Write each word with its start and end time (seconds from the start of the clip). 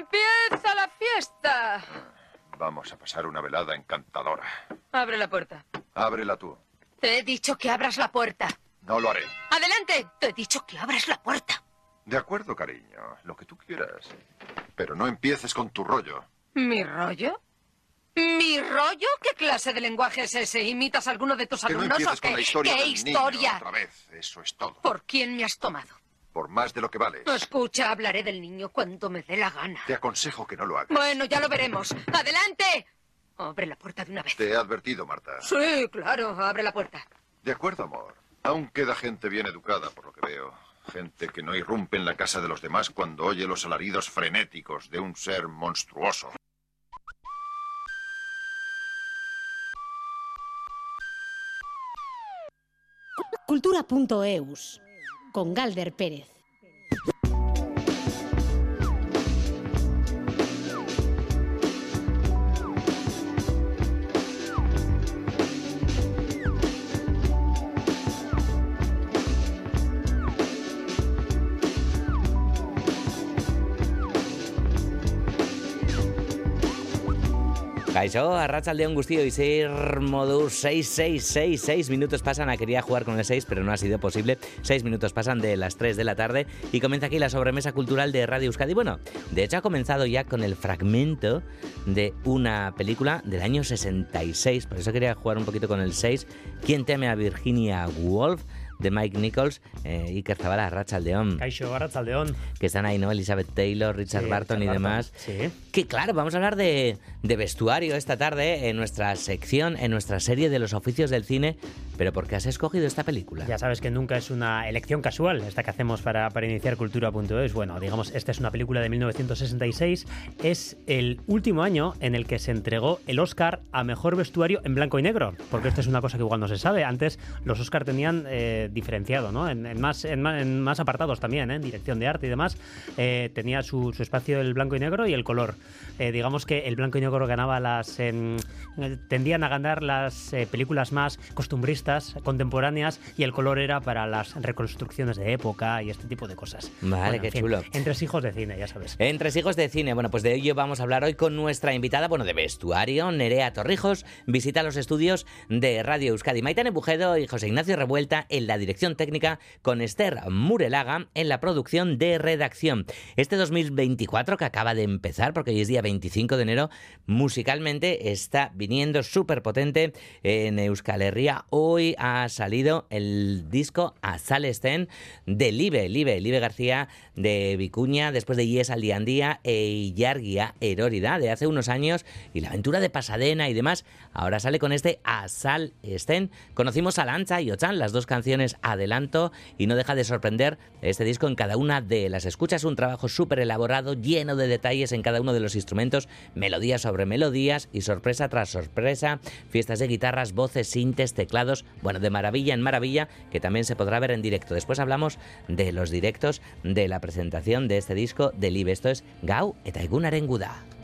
¡Empieza 0.00 0.74
la 0.74 0.88
fiesta! 0.88 1.84
Vamos 2.56 2.90
a 2.92 2.96
pasar 2.98 3.26
una 3.26 3.40
velada 3.42 3.74
encantadora. 3.74 4.44
Abre 4.92 5.18
la 5.18 5.28
puerta. 5.28 5.64
Ábrela 5.94 6.36
tú. 6.38 6.56
Te 6.98 7.18
he 7.18 7.22
dicho 7.22 7.56
que 7.58 7.68
abras 7.70 7.98
la 7.98 8.10
puerta. 8.10 8.48
No 8.82 8.98
lo 8.98 9.10
haré. 9.10 9.22
¡Adelante! 9.50 10.06
Te 10.18 10.28
he 10.28 10.32
dicho 10.32 10.64
que 10.66 10.78
abras 10.78 11.06
la 11.08 11.22
puerta. 11.22 11.62
De 12.06 12.16
acuerdo, 12.16 12.56
cariño. 12.56 13.18
Lo 13.24 13.36
que 13.36 13.44
tú 13.44 13.58
quieras. 13.58 14.06
Pero 14.74 14.94
no 14.94 15.06
empieces 15.06 15.52
con 15.52 15.68
tu 15.70 15.84
rollo. 15.84 16.24
¿Mi 16.54 16.82
rollo? 16.82 17.40
¿Mi 18.16 18.58
rollo? 18.58 19.06
¿Qué 19.22 19.34
clase 19.36 19.72
de 19.74 19.80
lenguaje 19.82 20.22
es 20.22 20.34
ese? 20.34 20.62
¿Imitas 20.62 21.06
a 21.08 21.10
alguno 21.10 21.36
de 21.36 21.46
tus 21.46 21.62
Que 21.64 21.74
no 21.74 21.80
alumnos 21.80 21.98
empieces 22.00 22.18
o 22.18 22.20
qué? 22.22 22.28
con 22.28 22.34
la 22.36 22.40
historia 22.40 22.72
¿Qué 22.74 22.84
niño 22.84 22.94
historia? 22.96 23.56
otra 23.56 23.70
vez. 23.70 24.08
Eso 24.12 24.40
es 24.40 24.54
todo. 24.56 24.80
¿Por 24.80 25.04
quién 25.04 25.36
me 25.36 25.44
has 25.44 25.58
tomado? 25.58 25.99
Por 26.32 26.48
más 26.48 26.72
de 26.72 26.80
lo 26.80 26.90
que 26.90 26.98
vales. 26.98 27.26
Escucha, 27.26 27.90
hablaré 27.90 28.22
del 28.22 28.40
niño 28.40 28.68
cuando 28.68 29.10
me 29.10 29.22
dé 29.22 29.36
la 29.36 29.50
gana. 29.50 29.80
Te 29.86 29.94
aconsejo 29.94 30.46
que 30.46 30.56
no 30.56 30.64
lo 30.64 30.78
hagas. 30.78 30.96
Bueno, 30.96 31.24
ya 31.24 31.40
lo 31.40 31.48
veremos. 31.48 31.94
¡Adelante! 32.12 32.86
Abre 33.36 33.66
la 33.66 33.76
puerta 33.76 34.04
de 34.04 34.12
una 34.12 34.22
vez. 34.22 34.36
Te 34.36 34.50
he 34.50 34.56
advertido, 34.56 35.06
Marta. 35.06 35.32
Sí, 35.40 35.88
claro, 35.90 36.28
abre 36.30 36.62
la 36.62 36.72
puerta. 36.72 37.04
De 37.42 37.52
acuerdo, 37.52 37.84
amor. 37.84 38.14
Aún 38.42 38.68
queda 38.68 38.94
gente 38.94 39.28
bien 39.28 39.46
educada, 39.46 39.90
por 39.90 40.06
lo 40.06 40.12
que 40.12 40.20
veo. 40.20 40.54
Gente 40.92 41.28
que 41.28 41.42
no 41.42 41.54
irrumpe 41.54 41.96
en 41.96 42.04
la 42.04 42.16
casa 42.16 42.40
de 42.40 42.48
los 42.48 42.62
demás 42.62 42.90
cuando 42.90 43.24
oye 43.24 43.46
los 43.46 43.64
alaridos 43.64 44.08
frenéticos 44.08 44.88
de 44.90 45.00
un 45.00 45.16
ser 45.16 45.48
monstruoso. 45.48 46.30
Cultura.eus 53.46 54.80
con 55.32 55.54
Galder 55.54 55.92
Pérez. 55.92 56.39
Kaixo, 78.00 78.30
arratsaldeon 78.32 78.94
guztio 78.96 79.20
izir 79.28 79.68
modus 80.00 80.54
6666 80.62 81.90
minutos 81.90 82.22
pasan, 82.24 82.48
quería 82.56 82.80
jugar 82.80 83.04
con 83.04 83.18
el 83.18 83.26
6, 83.26 83.44
pero 83.46 83.62
no 83.62 83.72
ha 83.72 83.76
sido 83.76 84.00
posible. 84.00 84.38
6 84.62 84.84
minutos 84.84 85.12
pasan 85.12 85.38
de 85.38 85.58
las 85.58 85.76
3 85.76 85.98
de 85.98 86.04
la 86.04 86.14
tarde 86.14 86.46
y 86.72 86.80
comienza 86.80 87.08
aquí 87.08 87.18
la 87.18 87.28
sobremesa 87.28 87.72
cultural 87.72 88.10
de 88.10 88.24
Radio 88.24 88.46
Euskadi. 88.46 88.72
Bueno, 88.72 89.00
de 89.32 89.44
hecho 89.44 89.58
ha 89.58 89.60
comenzado 89.60 90.06
ya 90.06 90.24
con 90.24 90.42
el 90.42 90.56
fragmento 90.56 91.42
de 91.84 92.14
una 92.24 92.72
película 92.74 93.20
del 93.26 93.42
año 93.42 93.64
66, 93.64 94.64
por 94.64 94.78
eso 94.78 94.94
quería 94.94 95.14
jugar 95.14 95.36
un 95.36 95.44
poquito 95.44 95.68
con 95.68 95.82
el 95.82 95.92
6. 95.92 96.26
¿Quién 96.64 96.86
teme 96.86 97.06
a 97.06 97.14
Virginia 97.14 97.86
Woolf? 97.86 98.40
De 98.80 98.90
Mike 98.90 99.18
Nichols, 99.18 99.60
eh, 99.84 100.06
Iker 100.08 100.36
Zabala, 100.36 100.70
Caixo, 101.38 101.74
Arratzaldeón. 101.74 102.34
que 102.58 102.66
están 102.66 102.86
ahí, 102.86 102.98
¿no? 102.98 103.10
Elizabeth 103.10 103.48
Taylor, 103.54 103.96
Richard 103.96 104.24
Sí, 104.24 104.28
Barton 104.30 104.62
y 104.62 104.66
demás. 104.66 105.12
Sí. 105.16 105.50
Que 105.72 105.86
claro, 105.86 106.14
vamos 106.14 106.34
a 106.34 106.38
hablar 106.38 106.56
de, 106.56 106.98
de 107.22 107.36
vestuario 107.36 107.94
esta 107.96 108.16
tarde 108.16 108.68
en 108.68 108.76
nuestra 108.76 109.14
sección, 109.16 109.76
en 109.76 109.90
nuestra 109.90 110.20
serie 110.20 110.50
de 110.50 110.58
los 110.58 110.72
oficios 110.72 111.10
del 111.10 111.24
cine. 111.24 111.56
Pero 111.96 112.12
¿por 112.14 112.26
qué 112.26 112.36
has 112.36 112.46
escogido 112.46 112.86
esta 112.86 113.04
película? 113.04 113.44
Ya 113.46 113.58
sabes 113.58 113.80
que 113.82 113.90
nunca 113.90 114.16
es 114.16 114.30
una 114.30 114.68
elección 114.68 115.02
casual 115.02 115.42
esta 115.42 115.62
que 115.62 115.68
hacemos 115.70 116.00
para, 116.00 116.30
para 116.30 116.46
iniciar 116.46 116.76
cultura.es. 116.78 117.52
Bueno, 117.52 117.78
digamos, 117.78 118.10
esta 118.14 118.32
es 118.32 118.38
una 118.38 118.50
película 118.50 118.80
de 118.80 118.88
1966. 118.88 120.06
Es 120.42 120.78
el 120.86 121.20
último 121.26 121.62
año 121.62 121.92
en 122.00 122.14
el 122.14 122.26
que 122.26 122.38
se 122.38 122.52
entregó 122.52 123.00
el 123.06 123.18
Oscar 123.18 123.60
a 123.72 123.84
mejor 123.84 124.16
vestuario 124.16 124.62
en 124.64 124.74
blanco 124.74 124.98
y 124.98 125.02
negro. 125.02 125.34
Porque 125.50 125.68
esto 125.68 125.82
es 125.82 125.86
una 125.88 126.00
cosa 126.00 126.16
que 126.16 126.22
igual 126.24 126.40
no 126.40 126.48
se 126.48 126.56
sabe. 126.56 126.84
Antes 126.84 127.18
los 127.44 127.60
Oscar 127.60 127.84
tenían 127.84 128.24
eh, 128.28 128.69
diferenciado, 128.72 129.32
¿no? 129.32 129.48
En, 129.48 129.66
en 129.66 129.80
más, 129.80 130.04
en, 130.04 130.60
más 130.60 130.80
apartados 130.80 131.20
también, 131.20 131.50
¿eh? 131.50 131.56
en 131.56 131.62
dirección 131.62 131.98
de 131.98 132.06
arte 132.06 132.26
y 132.26 132.30
demás. 132.30 132.56
eh, 132.96 133.30
tenía 133.34 133.62
su, 133.62 133.92
su 133.92 134.02
espacio 134.02 134.40
el 134.40 134.54
blanco 134.54 134.76
y 134.76 134.80
negro 134.80 135.06
y 135.06 135.12
el 135.14 135.24
color. 135.24 135.54
Eh, 135.98 136.12
digamos 136.12 136.46
que 136.46 136.66
el 136.68 136.76
blanco 136.76 136.98
y 136.98 137.00
negro 137.02 137.26
ganaba 137.26 137.60
las. 137.60 138.00
em, 138.00 138.36
tendían 139.08 139.44
a 139.44 139.48
ganar 139.48 139.82
las 139.82 140.34
películas 140.50 140.92
más 140.92 141.18
costumbristas, 141.34 142.14
contemporáneas, 142.24 143.00
y 143.18 143.24
el 143.24 143.32
color 143.32 143.58
era 143.58 143.80
para 143.80 144.06
las 144.06 144.34
reconstrucciones 144.40 145.16
de 145.16 145.32
época 145.32 145.82
y 145.82 145.90
este 145.90 146.06
tipo 146.06 146.26
de 146.28 146.36
cosas. 146.36 146.70
Vale, 146.80 147.20
qué 147.20 147.30
fin, 147.30 147.42
chulo. 147.42 147.62
Entre 147.72 147.92
hijos 148.00 148.22
de 148.22 148.32
cine, 148.32 148.56
ya 148.58 148.66
sabes. 148.66 148.96
Entre 148.98 149.30
hijos 149.38 149.56
de 149.56 149.68
cine, 149.68 149.92
bueno, 149.92 150.10
pues 150.10 150.22
de 150.22 150.34
ello 150.34 150.54
vamos 150.54 150.80
a 150.80 150.84
hablar 150.84 151.04
hoy 151.04 151.14
con 151.14 151.36
nuestra 151.36 151.74
invitada, 151.74 152.08
bueno, 152.08 152.24
de 152.24 152.32
vestuario, 152.32 153.10
Nerea 153.12 153.52
Torrijos, 153.52 154.06
visita 154.26 154.62
los 154.62 154.76
estudios 154.76 155.26
de 155.48 155.82
Radio 155.82 156.12
Euskadi, 156.12 156.40
Maitane 156.40 156.70
Bujedo 156.70 157.18
y 157.18 157.26
José 157.26 157.48
Ignacio 157.48 157.76
Revuelta 157.76 158.26
en 158.28 158.46
la 158.46 158.56
dirección 158.60 158.94
técnica, 158.94 159.40
con 159.62 159.80
Esther 159.80 160.30
Murelaga 160.30 161.08
en 161.14 161.28
la 161.28 161.40
producción 161.40 161.98
de 161.98 162.18
redacción. 162.18 162.86
Este 163.16 163.36
2024 163.36 164.36
que 164.36 164.44
acaba 164.44 164.74
de 164.74 164.84
empezar, 164.84 165.32
porque 165.32 165.50
hoy 165.50 165.60
es 165.60 165.68
día 165.68 165.82
25 165.82 166.36
de 166.36 166.42
enero, 166.42 166.70
musicalmente 167.06 168.12
está 168.12 168.52
viniendo 168.54 169.02
súper 169.02 169.42
potente 169.42 169.92
en 170.22 170.58
Euskal 170.58 171.02
Herria. 171.02 171.46
Hoy 171.50 171.94
ha 171.98 172.28
salido 172.28 172.86
el 172.90 173.50
disco 173.50 173.94
a 174.02 174.18
Salestén 174.18 174.88
de 175.26 175.50
Libe, 175.50 175.88
Libe, 175.88 176.20
Libe 176.20 176.38
García 176.38 176.88
de 177.16 177.56
Vicuña, 177.58 178.12
después 178.12 178.36
de 178.36 178.46
Yes 178.46 178.70
al 178.70 178.80
día 178.80 178.96
en 178.96 179.40
e 179.44 179.92
Yargia 179.94 180.54
Erórida 180.60 181.18
de 181.18 181.30
hace 181.30 181.46
unos 181.46 181.68
años 181.68 182.04
y 182.34 182.40
la 182.40 182.48
aventura 182.48 182.80
de 182.80 182.90
Pasadena 182.90 183.48
y 183.48 183.54
demás. 183.54 183.84
Ahora 184.12 184.40
sale 184.40 184.58
con 184.58 184.72
este 184.72 185.00
a 185.04 185.28
Sal 185.28 185.72
Estén. 185.82 186.30
Conocimos 186.54 186.98
a 186.98 187.04
Lancha 187.04 187.40
y 187.40 187.50
Ochan, 187.50 187.78
las 187.78 187.92
dos 187.92 188.06
canciones 188.06 188.56
adelanto 188.60 189.32
y 189.56 189.66
no 189.66 189.76
deja 189.76 189.94
de 189.94 190.04
sorprender 190.04 190.58
este 190.82 191.04
disco 191.04 191.28
en 191.28 191.36
cada 191.36 191.56
una 191.56 191.80
de 191.80 192.08
las 192.08 192.24
escuchas. 192.24 192.64
Un 192.64 192.76
trabajo 192.76 193.08
súper 193.08 193.38
elaborado, 193.38 193.94
lleno 193.94 194.36
de 194.36 194.48
detalles 194.48 194.92
en 194.92 195.02
cada 195.02 195.20
uno 195.20 195.32
de 195.32 195.40
los 195.40 195.54
instrumentos, 195.54 196.08
melodías 196.34 196.82
sobre 196.82 197.06
melodías 197.06 197.68
y 197.72 197.82
sorpresa 197.82 198.28
tras 198.28 198.50
sorpresa, 198.50 199.20
fiestas 199.48 199.78
de 199.78 199.86
guitarras, 199.86 200.32
voces, 200.32 200.68
sintes, 200.68 201.14
teclados, 201.14 201.64
bueno, 201.82 202.00
de 202.00 202.10
maravilla 202.10 202.54
en 202.54 202.62
maravilla, 202.62 203.08
que 203.30 203.40
también 203.40 203.64
se 203.64 203.76
podrá 203.76 204.00
ver 204.00 204.10
en 204.10 204.22
directo. 204.22 204.54
Después 204.54 204.80
hablamos 204.80 205.18
de 205.48 205.72
los 205.72 205.90
directos 205.90 206.42
de 206.64 206.88
la 206.88 207.00
presentación 207.00 207.68
de 207.68 207.78
este 207.78 207.94
disco 207.94 208.32
del 208.36 208.56
IBE. 208.56 208.72
Esto 208.72 208.88
es 208.88 209.04
Gau 209.22 209.54
eta 209.64 209.82
Egunaren. 209.82 210.79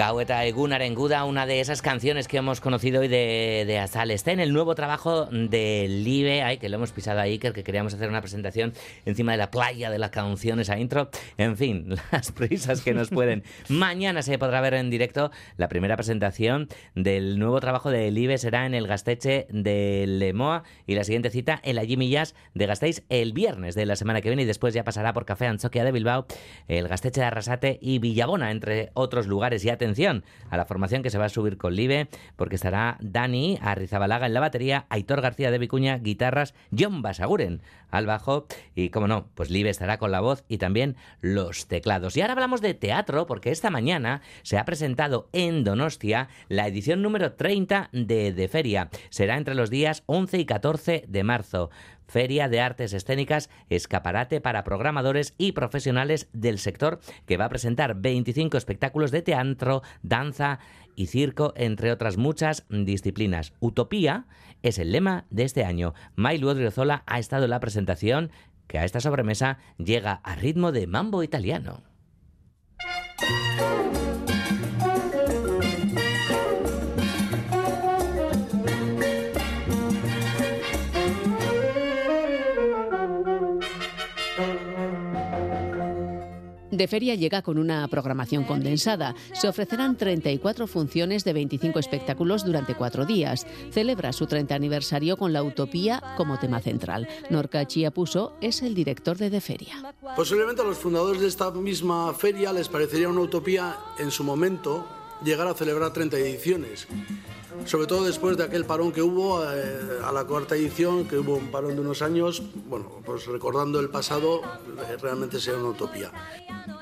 Gaueta 0.00 0.46
Egunaren 0.46 0.94
Guda, 0.94 1.26
una 1.26 1.44
de 1.44 1.60
esas 1.60 1.82
canciones 1.82 2.26
que 2.26 2.38
hemos 2.38 2.62
conocido 2.62 3.02
hoy 3.02 3.08
de, 3.08 3.64
de 3.66 3.78
Azal. 3.78 4.10
Está 4.10 4.32
en 4.32 4.40
el 4.40 4.54
nuevo 4.54 4.74
trabajo 4.74 5.26
de 5.26 5.88
Live, 5.90 6.40
ay, 6.40 6.56
que 6.56 6.70
lo 6.70 6.76
hemos 6.76 6.90
pisado 6.90 7.20
a 7.20 7.24
Iker, 7.24 7.52
que 7.52 7.62
queríamos 7.62 7.92
hacer 7.92 8.08
una 8.08 8.22
presentación 8.22 8.72
encima 9.04 9.32
de 9.32 9.36
la 9.36 9.50
playa 9.50 9.90
de 9.90 9.98
las 9.98 10.08
canciones 10.08 10.70
a 10.70 10.78
intro. 10.78 11.10
En 11.36 11.54
fin, 11.58 11.96
las 12.12 12.32
prisas 12.32 12.80
que 12.80 12.94
nos 12.94 13.10
pueden. 13.10 13.44
Mañana 13.68 14.22
se 14.22 14.38
podrá 14.38 14.62
ver 14.62 14.72
en 14.72 14.88
directo 14.88 15.32
la 15.58 15.68
primera 15.68 15.96
presentación 15.96 16.70
del 16.94 17.38
nuevo 17.38 17.60
trabajo 17.60 17.90
de 17.90 18.10
Live. 18.10 18.38
Será 18.38 18.64
en 18.64 18.72
el 18.72 18.86
Gasteche 18.86 19.48
de 19.50 20.06
Lemoa 20.08 20.62
y 20.86 20.94
la 20.94 21.04
siguiente 21.04 21.28
cita 21.28 21.60
en 21.62 21.76
la 21.76 21.84
Jimmy 21.84 22.08
Jazz 22.08 22.34
de 22.54 22.64
Gasteiz 22.64 23.02
el 23.10 23.34
viernes 23.34 23.74
de 23.74 23.84
la 23.84 23.96
semana 23.96 24.22
que 24.22 24.30
viene 24.30 24.44
y 24.44 24.46
después 24.46 24.72
ya 24.72 24.82
pasará 24.82 25.12
por 25.12 25.26
Café 25.26 25.46
Anchoquia 25.46 25.84
de 25.84 25.92
Bilbao, 25.92 26.24
el 26.68 26.88
Gasteche 26.88 27.20
de 27.20 27.26
Arrasate 27.26 27.78
y 27.82 27.98
Villabona, 27.98 28.50
entre 28.50 28.92
otros 28.94 29.26
lugares. 29.26 29.62
Y 29.62 29.68
atención 29.68 29.89
a 30.50 30.56
la 30.56 30.64
formación 30.66 31.02
que 31.02 31.10
se 31.10 31.18
va 31.18 31.26
a 31.26 31.30
subir 31.30 31.56
con 31.56 31.74
Live, 31.74 32.08
porque 32.36 32.56
estará 32.56 32.96
Dani 33.00 33.58
Arrizabalaga 33.60 34.26
en 34.26 34.34
la 34.34 34.40
batería, 34.40 34.86
Aitor 34.88 35.20
García 35.20 35.50
de 35.50 35.58
Vicuña, 35.58 35.98
guitarras, 35.98 36.54
John 36.76 37.02
Basaguren 37.02 37.62
al 37.90 38.06
bajo 38.06 38.46
y, 38.74 38.90
como 38.90 39.08
no, 39.08 39.26
pues 39.34 39.50
Live 39.50 39.70
estará 39.70 39.98
con 39.98 40.12
la 40.12 40.20
voz 40.20 40.44
y 40.48 40.58
también 40.58 40.96
los 41.20 41.66
teclados. 41.66 42.16
Y 42.16 42.20
ahora 42.20 42.34
hablamos 42.34 42.60
de 42.60 42.74
teatro, 42.74 43.26
porque 43.26 43.50
esta 43.50 43.70
mañana 43.70 44.22
se 44.42 44.58
ha 44.58 44.64
presentado 44.64 45.28
en 45.32 45.64
Donostia 45.64 46.28
la 46.48 46.66
edición 46.66 47.02
número 47.02 47.32
30 47.32 47.90
de 47.92 48.32
De 48.32 48.48
Feria. 48.48 48.90
Será 49.10 49.36
entre 49.36 49.54
los 49.54 49.70
días 49.70 50.02
11 50.06 50.38
y 50.38 50.44
14 50.44 51.04
de 51.08 51.24
marzo. 51.24 51.70
Feria 52.10 52.48
de 52.48 52.60
Artes 52.60 52.92
Escénicas, 52.92 53.48
escaparate 53.68 54.40
para 54.40 54.64
programadores 54.64 55.34
y 55.38 55.52
profesionales 55.52 56.28
del 56.32 56.58
sector, 56.58 57.00
que 57.24 57.36
va 57.36 57.46
a 57.46 57.48
presentar 57.48 57.94
25 57.94 58.56
espectáculos 58.56 59.12
de 59.12 59.22
teatro, 59.22 59.82
danza 60.02 60.58
y 60.96 61.06
circo, 61.06 61.54
entre 61.56 61.92
otras 61.92 62.16
muchas 62.16 62.66
disciplinas. 62.68 63.52
Utopía 63.60 64.26
es 64.62 64.78
el 64.78 64.92
lema 64.92 65.24
de 65.30 65.44
este 65.44 65.64
año. 65.64 65.94
Mailu 66.16 66.48
Odriozola 66.48 67.04
ha 67.06 67.18
estado 67.18 67.44
en 67.44 67.50
la 67.50 67.60
presentación, 67.60 68.30
que 68.66 68.78
a 68.78 68.84
esta 68.84 69.00
sobremesa 69.00 69.58
llega 69.78 70.20
a 70.24 70.34
ritmo 70.34 70.72
de 70.72 70.86
mambo 70.86 71.22
italiano. 71.22 71.82
Feria 86.88 87.14
llega 87.14 87.42
con 87.42 87.58
una 87.58 87.86
programación 87.88 88.44
condensada. 88.44 89.14
Se 89.32 89.48
ofrecerán 89.48 89.96
34 89.96 90.66
funciones 90.66 91.24
de 91.24 91.32
25 91.32 91.78
espectáculos 91.78 92.44
durante 92.44 92.74
cuatro 92.74 93.06
días. 93.06 93.46
Celebra 93.70 94.12
su 94.12 94.26
30 94.26 94.54
aniversario 94.54 95.16
con 95.16 95.32
la 95.32 95.42
utopía 95.42 96.02
como 96.16 96.38
tema 96.38 96.60
central. 96.60 97.08
Norca 97.30 97.66
Chiapuso 97.66 98.32
es 98.40 98.62
el 98.62 98.74
director 98.74 99.16
de 99.16 99.30
De 99.30 99.40
Feria. 99.40 99.94
Posiblemente 100.16 100.62
a 100.62 100.64
los 100.64 100.78
fundadores 100.78 101.20
de 101.20 101.28
esta 101.28 101.50
misma 101.50 102.12
feria 102.14 102.52
les 102.52 102.68
parecería 102.68 103.08
una 103.08 103.20
utopía 103.20 103.76
en 103.98 104.10
su 104.10 104.24
momento 104.24 104.99
llegar 105.24 105.46
a 105.46 105.54
celebrar 105.54 105.92
30 105.92 106.16
ediciones 106.18 106.86
sobre 107.66 107.86
todo 107.86 108.04
después 108.04 108.36
de 108.36 108.44
aquel 108.44 108.64
parón 108.64 108.92
que 108.92 109.02
hubo 109.02 109.44
eh, 109.44 110.00
a 110.04 110.12
la 110.12 110.24
cuarta 110.24 110.56
edición, 110.56 111.06
que 111.06 111.18
hubo 111.18 111.36
un 111.36 111.50
parón 111.50 111.74
de 111.74 111.80
unos 111.80 112.02
años, 112.02 112.42
bueno, 112.68 112.90
pues 113.04 113.26
recordando 113.26 113.80
el 113.80 113.88
pasado, 113.88 114.42
eh, 114.42 114.96
realmente 115.00 115.40
sea 115.40 115.54
una 115.54 115.68
utopía. 115.68 116.10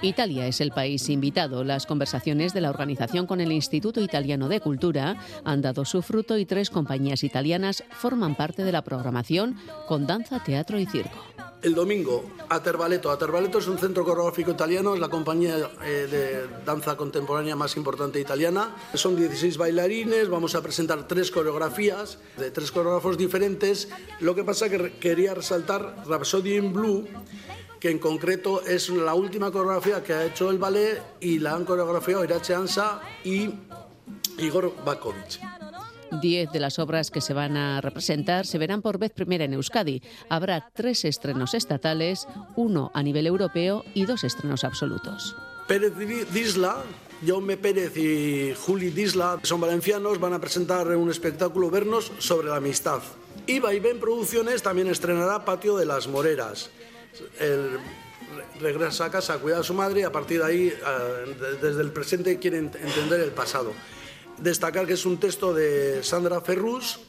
Italia 0.03 0.47
es 0.47 0.61
el 0.61 0.71
país 0.71 1.09
invitado. 1.09 1.65
Las 1.65 1.87
conversaciones 1.87 2.53
de 2.55 2.61
la 2.61 2.71
organización 2.71 3.27
con 3.27 3.41
el 3.41 3.51
Instituto 3.51 4.01
Italiano 4.01 4.49
de 4.49 4.61
Cultura 4.61 5.17
han 5.45 5.63
dado 5.63 5.85
su 5.85 6.03
fruto 6.03 6.39
y 6.39 6.47
tres 6.47 6.71
compañías 6.71 7.25
italianas 7.25 7.83
forman 7.91 8.37
parte 8.37 8.63
de 8.63 8.73
la 8.73 8.83
programación 8.83 9.57
con 9.89 10.07
danza, 10.07 10.43
teatro 10.43 10.79
y 10.79 10.87
circo. 10.87 11.19
El 11.61 11.75
domingo, 11.75 12.25
Aterbaleto. 12.49 13.11
Aterbaleto 13.11 13.59
es 13.59 13.67
un 13.67 13.79
centro 13.79 14.05
coreográfico 14.05 14.53
italiano, 14.53 14.95
es 14.95 15.01
la 15.01 15.09
compañía 15.09 15.57
eh, 15.83 16.07
de 16.09 16.65
danza 16.65 16.97
contemporánea 16.97 17.57
más 17.57 17.77
importante 17.77 18.21
italiana. 18.21 18.77
Son 18.95 19.17
16 19.17 19.57
bailarines, 19.57 20.29
vamos 20.29 20.55
a 20.55 20.63
presentar 20.63 21.09
tres 21.09 21.33
coreografías 21.33 22.19
de 22.37 22.53
tres 22.53 22.71
coreógrafos 22.71 23.19
diferentes. 23.19 23.89
Lo 24.21 24.37
que 24.37 24.45
pasa 24.45 24.69
que 24.69 24.99
quería 25.01 25.35
resaltar 25.35 26.05
Rhapsody 26.07 26.55
in 26.57 26.73
Blue, 26.73 27.09
que 27.81 27.91
en 27.91 27.99
concreto 27.99 28.63
es 28.63 28.89
la 28.89 29.15
última 29.15 29.51
coreografía 29.51 30.03
que 30.05 30.13
ha 30.13 30.25
hecho 30.27 30.51
el 30.51 30.59
ballet 30.59 31.03
y 31.21 31.41
la 31.41 31.55
han 31.55 31.65
coreografiado 31.65 32.23
Irache 32.23 32.55
Ansa 32.55 33.01
y 33.25 33.51
Igor 34.39 34.73
Bakovic. 34.85 35.58
Diez 36.11 36.51
de 36.51 36.61
las 36.61 36.79
obras 36.79 37.11
que 37.11 37.21
se 37.21 37.35
van 37.35 37.57
a 37.57 37.81
representar 37.81 38.47
se 38.47 38.59
verán 38.59 38.83
por 38.83 38.99
vez 38.99 39.13
primera 39.13 39.45
en 39.45 39.55
Euskadi. 39.55 40.03
Habrá 40.29 40.71
tres 40.75 41.05
estrenos 41.05 41.55
estatales, 41.55 42.27
uno 42.57 42.91
a 42.95 43.03
nivel 43.03 43.27
europeo 43.27 43.85
y 43.95 44.07
dos 44.07 44.25
estrenos 44.25 44.65
absolutos. 44.65 45.37
Pérez 45.67 45.93
Disla, 46.33 46.83
Jaume 47.27 47.57
Pérez 47.57 47.97
y 47.97 48.55
Juli 48.55 48.91
Disla 48.91 49.39
son 49.43 49.61
valencianos, 49.61 50.19
van 50.19 50.33
a 50.33 50.41
presentar 50.41 50.87
un 50.89 51.11
espectáculo 51.11 51.71
Vernos 51.71 52.11
sobre 52.19 52.49
la 52.49 52.57
amistad. 52.57 53.03
Y 53.47 53.61
Vaivén 53.61 54.01
Producciones 54.01 54.63
también 54.63 54.89
estrenará 54.89 55.45
Patio 55.45 55.77
de 55.77 55.87
las 55.87 56.09
Moreras. 56.09 56.71
El, 57.39 57.79
regresa 58.61 59.07
a 59.07 59.11
casa 59.11 59.35
a 59.35 59.39
cuidar 59.39 59.61
a 59.61 59.65
su 59.65 59.75
madre 59.75 60.01
y 60.01 60.05
a 60.05 60.13
partir 60.13 60.41
de 60.41 60.47
ahí, 60.47 60.69
eh, 60.69 61.57
desde 61.61 61.81
el 61.81 61.91
presente, 61.91 62.39
quiere 62.39 62.59
entender 62.59 63.21
el 63.21 63.31
pasado. 63.31 63.73
Destacar 64.41 64.87
que 64.87 64.95
es 64.95 65.05
un 65.05 65.19
texto 65.19 65.53
de 65.53 66.03
Sandra 66.03 66.41
Ferrus, 66.41 67.01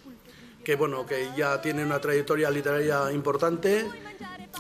que, 0.64 0.76
bueno, 0.76 1.06
que 1.06 1.30
ya 1.38 1.62
tiene 1.62 1.84
una 1.84 2.00
trayectoria 2.00 2.50
literaria 2.50 3.12
importante 3.12 3.86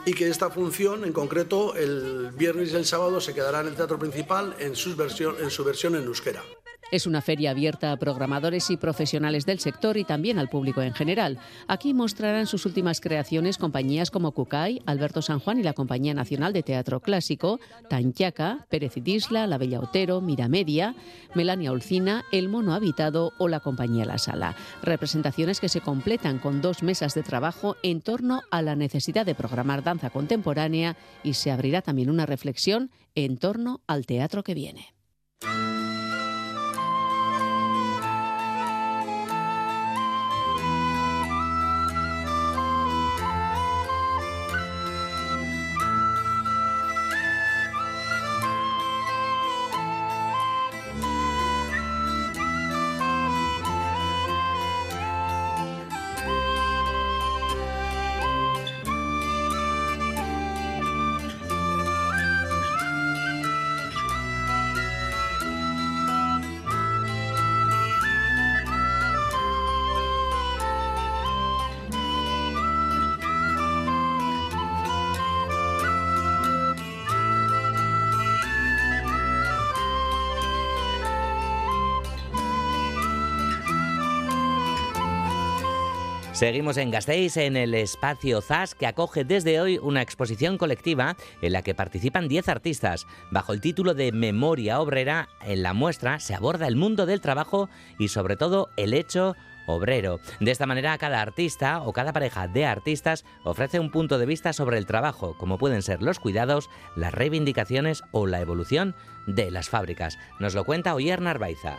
y 0.06 0.14
que 0.14 0.28
esta 0.28 0.50
función, 0.50 1.04
en 1.04 1.14
concreto, 1.14 1.76
el 1.76 2.32
viernes 2.32 2.72
y 2.72 2.76
el 2.76 2.86
sábado 2.86 3.20
se 3.20 3.34
quedará 3.34 3.62
en 3.62 3.68
el 3.68 3.76
teatro 3.76 3.98
principal 4.00 4.56
en, 4.60 4.76
su 4.76 4.96
versión 4.96 5.36
en, 5.40 5.50
su 5.50 5.64
versión 5.64 5.96
en 5.96 6.06
euskera. 6.06 6.44
Es 6.91 7.05
una 7.05 7.21
feria 7.21 7.51
abierta 7.51 7.91
a 7.91 7.98
programadores 7.98 8.71
y 8.71 8.77
profesionales 8.77 9.45
del 9.45 9.59
sector 9.59 9.98
y 9.98 10.05
también 10.05 10.39
al 10.39 10.50
público 10.50 10.81
en 10.81 10.93
general. 10.93 11.38
Aquí 11.67 11.93
mostrarán 11.93 12.48
sus 12.48 12.65
últimas 12.65 13.00
creaciones 13.00 13.59
compañías 13.59 14.09
como 14.09 14.31
Cucay, 14.31 14.81
Alberto 14.88 15.21
San 15.21 15.39
Juan 15.39 15.59
y 15.59 15.63
la 15.63 15.74
Compañía 15.74 16.15
Nacional 16.15 16.51
de 16.51 16.63
Teatro 16.63 17.00
Clásico, 17.00 17.59
Tanchaca, 17.89 18.65
Pérez 18.69 18.98
y 18.98 19.01
Disla, 19.01 19.45
La 19.45 19.59
Bella 19.59 19.79
Otero, 19.79 20.19
Miramedia, 20.19 20.95
Melania 21.36 21.71
Olcina, 21.71 22.25
El 22.31 22.50
Mono 22.50 22.74
Habitado 22.74 23.33
o 23.38 23.48
la 23.48 23.59
Compañía 23.59 24.05
La 24.05 24.17
Sala. 24.17 24.55
Representaciones 24.81 25.59
que 25.59 25.69
se 25.69 25.81
completan 25.81 26.39
con 26.39 26.59
dos 26.62 26.81
mesas 26.81 27.13
de 27.13 27.21
trabajo 27.21 27.75
en 27.83 28.01
torno 28.01 28.41
a 28.50 28.63
la 28.63 28.75
necesidad 28.75 29.27
de 29.27 29.36
programar 29.36 29.83
danza 29.83 30.09
contemporánea 30.09 30.98
y 31.24 31.36
se 31.36 31.51
abrirá 31.51 31.83
también 31.83 32.09
una 32.09 32.25
reflexión 32.25 32.89
en 33.13 33.38
torno 33.38 33.81
al 33.86 34.07
teatro 34.07 34.43
que 34.43 34.55
viene. 34.55 34.88
Seguimos 86.39 86.77
en 86.77 86.89
Gasteiz, 86.89 87.36
en 87.36 87.58
el 87.58 87.74
espacio 87.74 88.39
ZAS, 88.39 88.74
que 88.74 88.88
acoge 88.88 89.25
desde 89.25 89.60
hoy 89.60 89.77
una 89.77 90.01
exposición 90.01 90.58
colectiva 90.58 91.17
en 91.41 91.51
la 91.51 91.63
que 91.63 91.75
participan 91.75 92.29
10 92.29 92.48
artistas. 92.48 93.08
Bajo 93.29 93.51
el 93.51 93.60
título 93.60 93.93
de 93.93 94.13
Memoria 94.13 94.79
Obrera, 94.79 95.27
en 95.41 95.63
la 95.63 95.74
muestra 95.74 96.22
se 96.22 96.34
aborda 96.34 96.67
el 96.67 96.77
mundo 96.77 97.05
del 97.05 97.19
trabajo 97.19 97.67
y 97.98 98.08
sobre 98.08 98.38
todo 98.38 98.69
el 98.77 98.93
hecho 98.93 99.36
obrero. 99.67 100.22
De 100.39 100.51
esta 100.51 100.65
manera, 100.65 100.98
cada 100.98 101.22
artista 101.22 101.81
o 101.81 101.91
cada 101.91 102.13
pareja 102.13 102.48
de 102.48 102.65
artistas 102.65 103.25
ofrece 103.43 103.81
un 103.81 103.91
punto 103.91 104.17
de 104.17 104.25
vista 104.25 104.53
sobre 104.53 104.77
el 104.77 104.86
trabajo, 104.86 105.36
como 105.38 105.58
pueden 105.58 105.81
ser 105.81 106.01
los 106.01 106.19
cuidados, 106.19 106.69
las 106.96 107.13
reivindicaciones 107.13 108.01
o 108.13 108.27
la 108.27 108.39
evolución 108.39 108.96
de 109.27 109.51
las 109.51 109.67
fábricas. 109.67 110.17
Nos 110.39 110.55
lo 110.55 110.63
cuenta 110.63 110.96
Oyer 110.96 111.19
Narvaiza. 111.19 111.75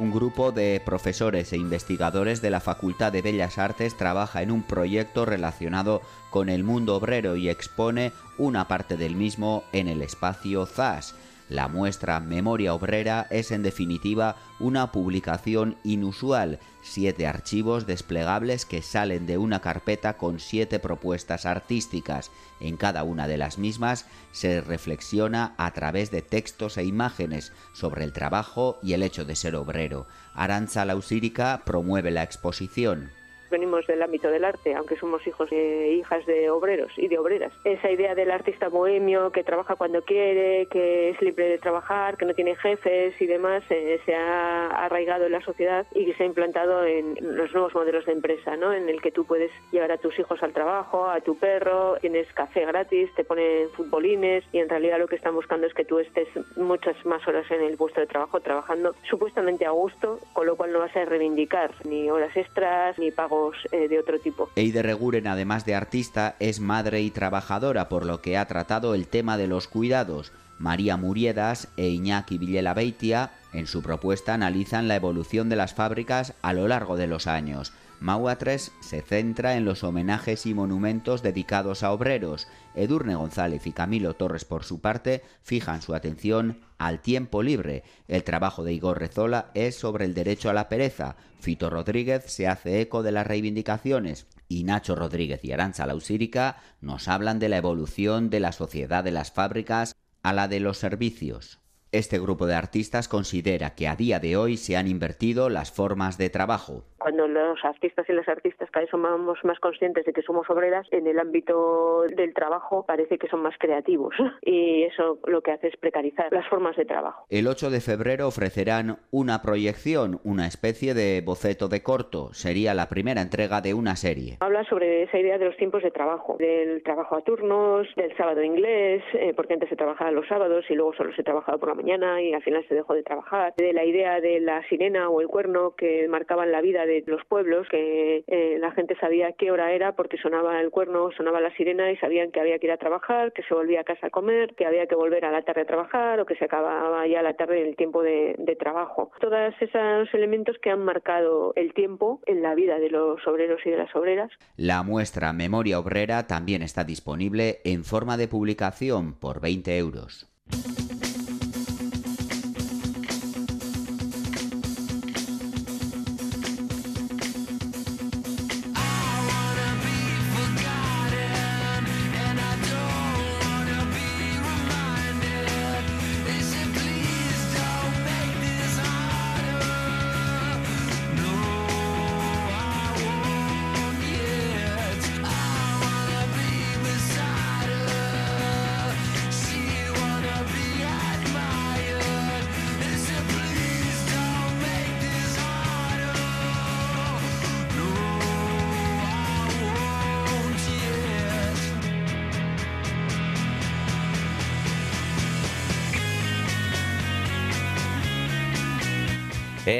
Un 0.00 0.10
grupo 0.10 0.50
de 0.50 0.82
profesores 0.84 1.52
e 1.52 1.56
investigadores 1.56 2.42
de 2.42 2.50
la 2.50 2.58
Facultad 2.60 3.12
de 3.12 3.22
Bellas 3.22 3.58
Artes 3.58 3.96
trabaja 3.96 4.42
en 4.42 4.50
un 4.50 4.64
proyecto 4.64 5.24
relacionado 5.24 6.02
con 6.30 6.48
el 6.48 6.64
mundo 6.64 6.96
obrero 6.96 7.36
y 7.36 7.48
expone 7.48 8.12
una 8.36 8.66
parte 8.66 8.96
del 8.96 9.14
mismo 9.14 9.62
en 9.72 9.86
el 9.86 10.02
espacio 10.02 10.66
ZAS. 10.66 11.14
La 11.48 11.68
muestra 11.68 12.20
Memoria 12.20 12.72
Obrera 12.72 13.26
es 13.30 13.50
en 13.50 13.62
definitiva 13.62 14.36
una 14.58 14.92
publicación 14.92 15.76
inusual, 15.84 16.58
siete 16.80 17.26
archivos 17.26 17.86
desplegables 17.86 18.64
que 18.64 18.80
salen 18.80 19.26
de 19.26 19.36
una 19.36 19.60
carpeta 19.60 20.16
con 20.16 20.40
siete 20.40 20.78
propuestas 20.78 21.44
artísticas. 21.44 22.30
En 22.60 22.78
cada 22.78 23.04
una 23.04 23.28
de 23.28 23.36
las 23.36 23.58
mismas 23.58 24.06
se 24.32 24.62
reflexiona 24.62 25.54
a 25.58 25.70
través 25.72 26.10
de 26.10 26.22
textos 26.22 26.78
e 26.78 26.84
imágenes 26.84 27.52
sobre 27.74 28.04
el 28.04 28.12
trabajo 28.12 28.78
y 28.82 28.94
el 28.94 29.02
hecho 29.02 29.26
de 29.26 29.36
ser 29.36 29.54
obrero. 29.54 30.06
Aranza 30.32 30.86
Lausírica 30.86 31.62
promueve 31.66 32.10
la 32.10 32.22
exposición 32.22 33.10
venimos 33.50 33.86
del 33.86 34.02
ámbito 34.02 34.28
del 34.30 34.44
arte, 34.44 34.74
aunque 34.74 34.96
somos 34.96 35.26
hijos 35.26 35.50
e 35.52 35.92
hijas 35.92 36.24
de 36.26 36.50
obreros 36.50 36.92
y 36.96 37.08
de 37.08 37.18
obreras. 37.18 37.52
Esa 37.64 37.90
idea 37.90 38.14
del 38.14 38.30
artista 38.30 38.68
bohemio 38.68 39.30
que 39.32 39.44
trabaja 39.44 39.76
cuando 39.76 40.02
quiere, 40.02 40.66
que 40.66 41.10
es 41.10 41.20
libre 41.22 41.48
de 41.48 41.58
trabajar, 41.58 42.16
que 42.16 42.24
no 42.24 42.34
tiene 42.34 42.56
jefes 42.56 43.20
y 43.20 43.26
demás, 43.26 43.62
eh, 43.70 44.00
se 44.04 44.14
ha 44.14 44.66
arraigado 44.84 45.26
en 45.26 45.32
la 45.32 45.40
sociedad 45.40 45.86
y 45.94 46.12
se 46.12 46.22
ha 46.22 46.26
implantado 46.26 46.84
en 46.84 47.16
los 47.20 47.52
nuevos 47.52 47.74
modelos 47.74 48.06
de 48.06 48.12
empresa, 48.12 48.56
¿no? 48.56 48.72
En 48.72 48.88
el 48.88 49.00
que 49.00 49.10
tú 49.10 49.24
puedes 49.24 49.50
llevar 49.72 49.92
a 49.92 49.98
tus 49.98 50.18
hijos 50.18 50.42
al 50.42 50.52
trabajo, 50.52 51.06
a 51.06 51.20
tu 51.20 51.36
perro, 51.36 51.96
tienes 52.00 52.26
café 52.32 52.64
gratis, 52.66 53.10
te 53.14 53.24
ponen 53.24 53.68
futbolines 53.70 54.44
y 54.52 54.58
en 54.58 54.68
realidad 54.68 54.98
lo 54.98 55.08
que 55.08 55.16
están 55.16 55.34
buscando 55.34 55.66
es 55.66 55.74
que 55.74 55.84
tú 55.84 55.98
estés 55.98 56.28
muchas 56.56 56.96
más 57.04 57.26
horas 57.26 57.50
en 57.50 57.62
el 57.62 57.76
puesto 57.76 58.00
de 58.00 58.06
trabajo 58.06 58.40
trabajando 58.40 58.94
supuestamente 59.08 59.66
a 59.66 59.70
gusto, 59.70 60.18
con 60.32 60.46
lo 60.46 60.56
cual 60.56 60.72
no 60.72 60.78
vas 60.80 60.94
a 60.96 61.04
reivindicar 61.04 61.70
ni 61.84 62.10
horas 62.10 62.36
extras 62.36 62.98
ni 62.98 63.10
pago 63.10 63.43
eh, 63.72 63.88
de 63.88 63.98
otro 63.98 64.18
tipo. 64.18 64.50
Eide 64.56 64.82
Reguren, 64.82 65.26
además 65.26 65.64
de 65.64 65.74
artista, 65.74 66.36
es 66.38 66.60
madre 66.60 67.02
y 67.02 67.10
trabajadora, 67.10 67.88
por 67.88 68.06
lo 68.06 68.20
que 68.20 68.36
ha 68.36 68.46
tratado 68.46 68.94
el 68.94 69.06
tema 69.06 69.36
de 69.36 69.46
los 69.46 69.68
cuidados. 69.68 70.32
María 70.58 70.96
Muriedas 70.96 71.68
e 71.76 71.88
Iñaki 71.88 72.38
Villela 72.38 72.74
Beitia, 72.74 73.32
en 73.52 73.66
su 73.66 73.82
propuesta, 73.82 74.34
analizan 74.34 74.88
la 74.88 74.96
evolución 74.96 75.48
de 75.48 75.56
las 75.56 75.74
fábricas 75.74 76.34
a 76.42 76.52
lo 76.52 76.68
largo 76.68 76.96
de 76.96 77.06
los 77.06 77.26
años. 77.26 77.72
Maua 78.04 78.36
3 78.36 78.70
se 78.80 79.00
centra 79.00 79.56
en 79.56 79.64
los 79.64 79.82
homenajes 79.82 80.44
y 80.44 80.52
monumentos 80.52 81.22
dedicados 81.22 81.82
a 81.82 81.90
obreros. 81.90 82.48
Edurne 82.74 83.14
González 83.14 83.66
y 83.66 83.72
Camilo 83.72 84.12
Torres, 84.12 84.44
por 84.44 84.64
su 84.64 84.82
parte, 84.82 85.22
fijan 85.42 85.80
su 85.80 85.94
atención 85.94 86.60
al 86.76 87.00
tiempo 87.00 87.42
libre. 87.42 87.82
El 88.06 88.22
trabajo 88.22 88.62
de 88.62 88.74
Igor 88.74 88.98
Rezola 88.98 89.50
es 89.54 89.76
sobre 89.76 90.04
el 90.04 90.12
derecho 90.12 90.50
a 90.50 90.52
la 90.52 90.68
pereza. 90.68 91.16
Fito 91.40 91.70
Rodríguez 91.70 92.24
se 92.26 92.46
hace 92.46 92.82
eco 92.82 93.02
de 93.02 93.12
las 93.12 93.26
reivindicaciones. 93.26 94.26
Y 94.48 94.64
Nacho 94.64 94.94
Rodríguez 94.96 95.42
y 95.42 95.52
Aranza 95.52 95.86
Lausírica 95.86 96.58
nos 96.82 97.08
hablan 97.08 97.38
de 97.38 97.48
la 97.48 97.56
evolución 97.56 98.28
de 98.28 98.40
la 98.40 98.52
sociedad 98.52 99.02
de 99.02 99.12
las 99.12 99.32
fábricas 99.32 99.96
a 100.22 100.34
la 100.34 100.46
de 100.46 100.60
los 100.60 100.76
servicios. 100.76 101.58
Este 101.94 102.18
grupo 102.18 102.46
de 102.46 102.56
artistas 102.56 103.06
considera 103.06 103.76
que 103.76 103.86
a 103.86 103.94
día 103.94 104.18
de 104.18 104.36
hoy 104.36 104.56
se 104.56 104.76
han 104.76 104.88
invertido 104.88 105.48
las 105.48 105.70
formas 105.70 106.18
de 106.18 106.28
trabajo. 106.28 106.84
Cuando 107.04 107.28
los 107.28 107.62
artistas 107.62 108.08
y 108.08 108.14
las 108.14 108.26
artistas 108.30 108.70
cada 108.70 108.84
vez 108.84 108.90
somos 108.90 109.38
más 109.44 109.60
conscientes 109.60 110.06
de 110.06 110.14
que 110.14 110.22
somos 110.22 110.48
obreras, 110.48 110.86
en 110.90 111.06
el 111.06 111.18
ámbito 111.18 112.04
del 112.04 112.32
trabajo 112.32 112.86
parece 112.86 113.18
que 113.18 113.28
son 113.28 113.42
más 113.42 113.54
creativos 113.58 114.14
y 114.40 114.84
eso 114.84 115.18
lo 115.26 115.42
que 115.42 115.50
hace 115.50 115.68
es 115.68 115.76
precarizar 115.76 116.32
las 116.32 116.48
formas 116.48 116.74
de 116.78 116.86
trabajo. 116.86 117.26
El 117.28 117.46
8 117.46 117.68
de 117.68 117.82
febrero 117.82 118.26
ofrecerán 118.26 119.00
una 119.10 119.42
proyección, 119.42 120.18
una 120.24 120.46
especie 120.46 120.94
de 120.94 121.20
boceto 121.20 121.68
de 121.68 121.82
corto. 121.82 122.32
Sería 122.32 122.72
la 122.72 122.88
primera 122.88 123.20
entrega 123.20 123.60
de 123.60 123.74
una 123.74 123.96
serie. 123.96 124.38
Habla 124.40 124.64
sobre 124.64 125.02
esa 125.02 125.18
idea 125.18 125.36
de 125.36 125.44
los 125.44 125.58
tiempos 125.58 125.82
de 125.82 125.90
trabajo, 125.90 126.38
del 126.38 126.82
trabajo 126.84 127.16
a 127.16 127.20
turnos, 127.20 127.86
del 127.96 128.16
sábado 128.16 128.42
inglés, 128.42 129.02
eh, 129.12 129.34
porque 129.36 129.52
antes 129.52 129.68
se 129.68 129.76
trabajaba 129.76 130.10
los 130.10 130.26
sábados 130.26 130.64
y 130.70 130.74
luego 130.74 130.94
solo 130.94 131.14
se 131.14 131.22
trabajaba 131.22 131.58
por 131.58 131.68
la 131.68 131.74
mañana 131.74 132.22
y 132.22 132.32
al 132.32 132.42
final 132.42 132.64
se 132.66 132.74
dejó 132.74 132.94
de 132.94 133.02
trabajar, 133.02 133.52
de 133.58 133.74
la 133.74 133.84
idea 133.84 134.22
de 134.22 134.40
la 134.40 134.66
sirena 134.70 135.10
o 135.10 135.20
el 135.20 135.28
cuerno 135.28 135.74
que 135.76 136.08
marcaban 136.08 136.50
la 136.50 136.62
vida 136.62 136.86
de 136.86 136.93
los 137.06 137.24
pueblos, 137.24 137.66
que 137.68 138.24
eh, 138.26 138.56
la 138.60 138.72
gente 138.72 138.96
sabía 138.96 139.32
qué 139.32 139.50
hora 139.50 139.72
era 139.72 139.92
porque 139.92 140.18
sonaba 140.18 140.60
el 140.60 140.70
cuerno, 140.70 141.10
sonaba 141.16 141.40
la 141.40 141.54
sirena 141.56 141.90
y 141.90 141.96
sabían 141.96 142.30
que 142.30 142.40
había 142.40 142.58
que 142.58 142.66
ir 142.66 142.72
a 142.72 142.76
trabajar, 142.76 143.32
que 143.32 143.42
se 143.42 143.54
volvía 143.54 143.80
a 143.80 143.84
casa 143.84 144.08
a 144.08 144.10
comer, 144.10 144.54
que 144.54 144.66
había 144.66 144.86
que 144.86 144.94
volver 144.94 145.24
a 145.24 145.32
la 145.32 145.42
tarde 145.42 145.62
a 145.62 145.66
trabajar 145.66 146.20
o 146.20 146.26
que 146.26 146.36
se 146.36 146.44
acababa 146.44 147.06
ya 147.06 147.22
la 147.22 147.34
tarde 147.34 147.62
el 147.62 147.76
tiempo 147.76 148.02
de, 148.02 148.34
de 148.38 148.56
trabajo. 148.56 149.10
Todos 149.20 149.54
esos 149.60 150.12
elementos 150.14 150.56
que 150.58 150.70
han 150.70 150.84
marcado 150.84 151.52
el 151.56 151.72
tiempo 151.74 152.20
en 152.26 152.42
la 152.42 152.54
vida 152.54 152.78
de 152.78 152.90
los 152.90 153.26
obreros 153.26 153.60
y 153.64 153.70
de 153.70 153.76
las 153.76 153.94
obreras. 153.94 154.30
La 154.56 154.82
muestra 154.82 155.32
Memoria 155.32 155.78
Obrera 155.78 156.26
también 156.26 156.62
está 156.62 156.84
disponible 156.84 157.60
en 157.64 157.84
forma 157.84 158.16
de 158.16 158.28
publicación 158.28 159.18
por 159.18 159.40
20 159.40 159.78
euros. 159.78 160.30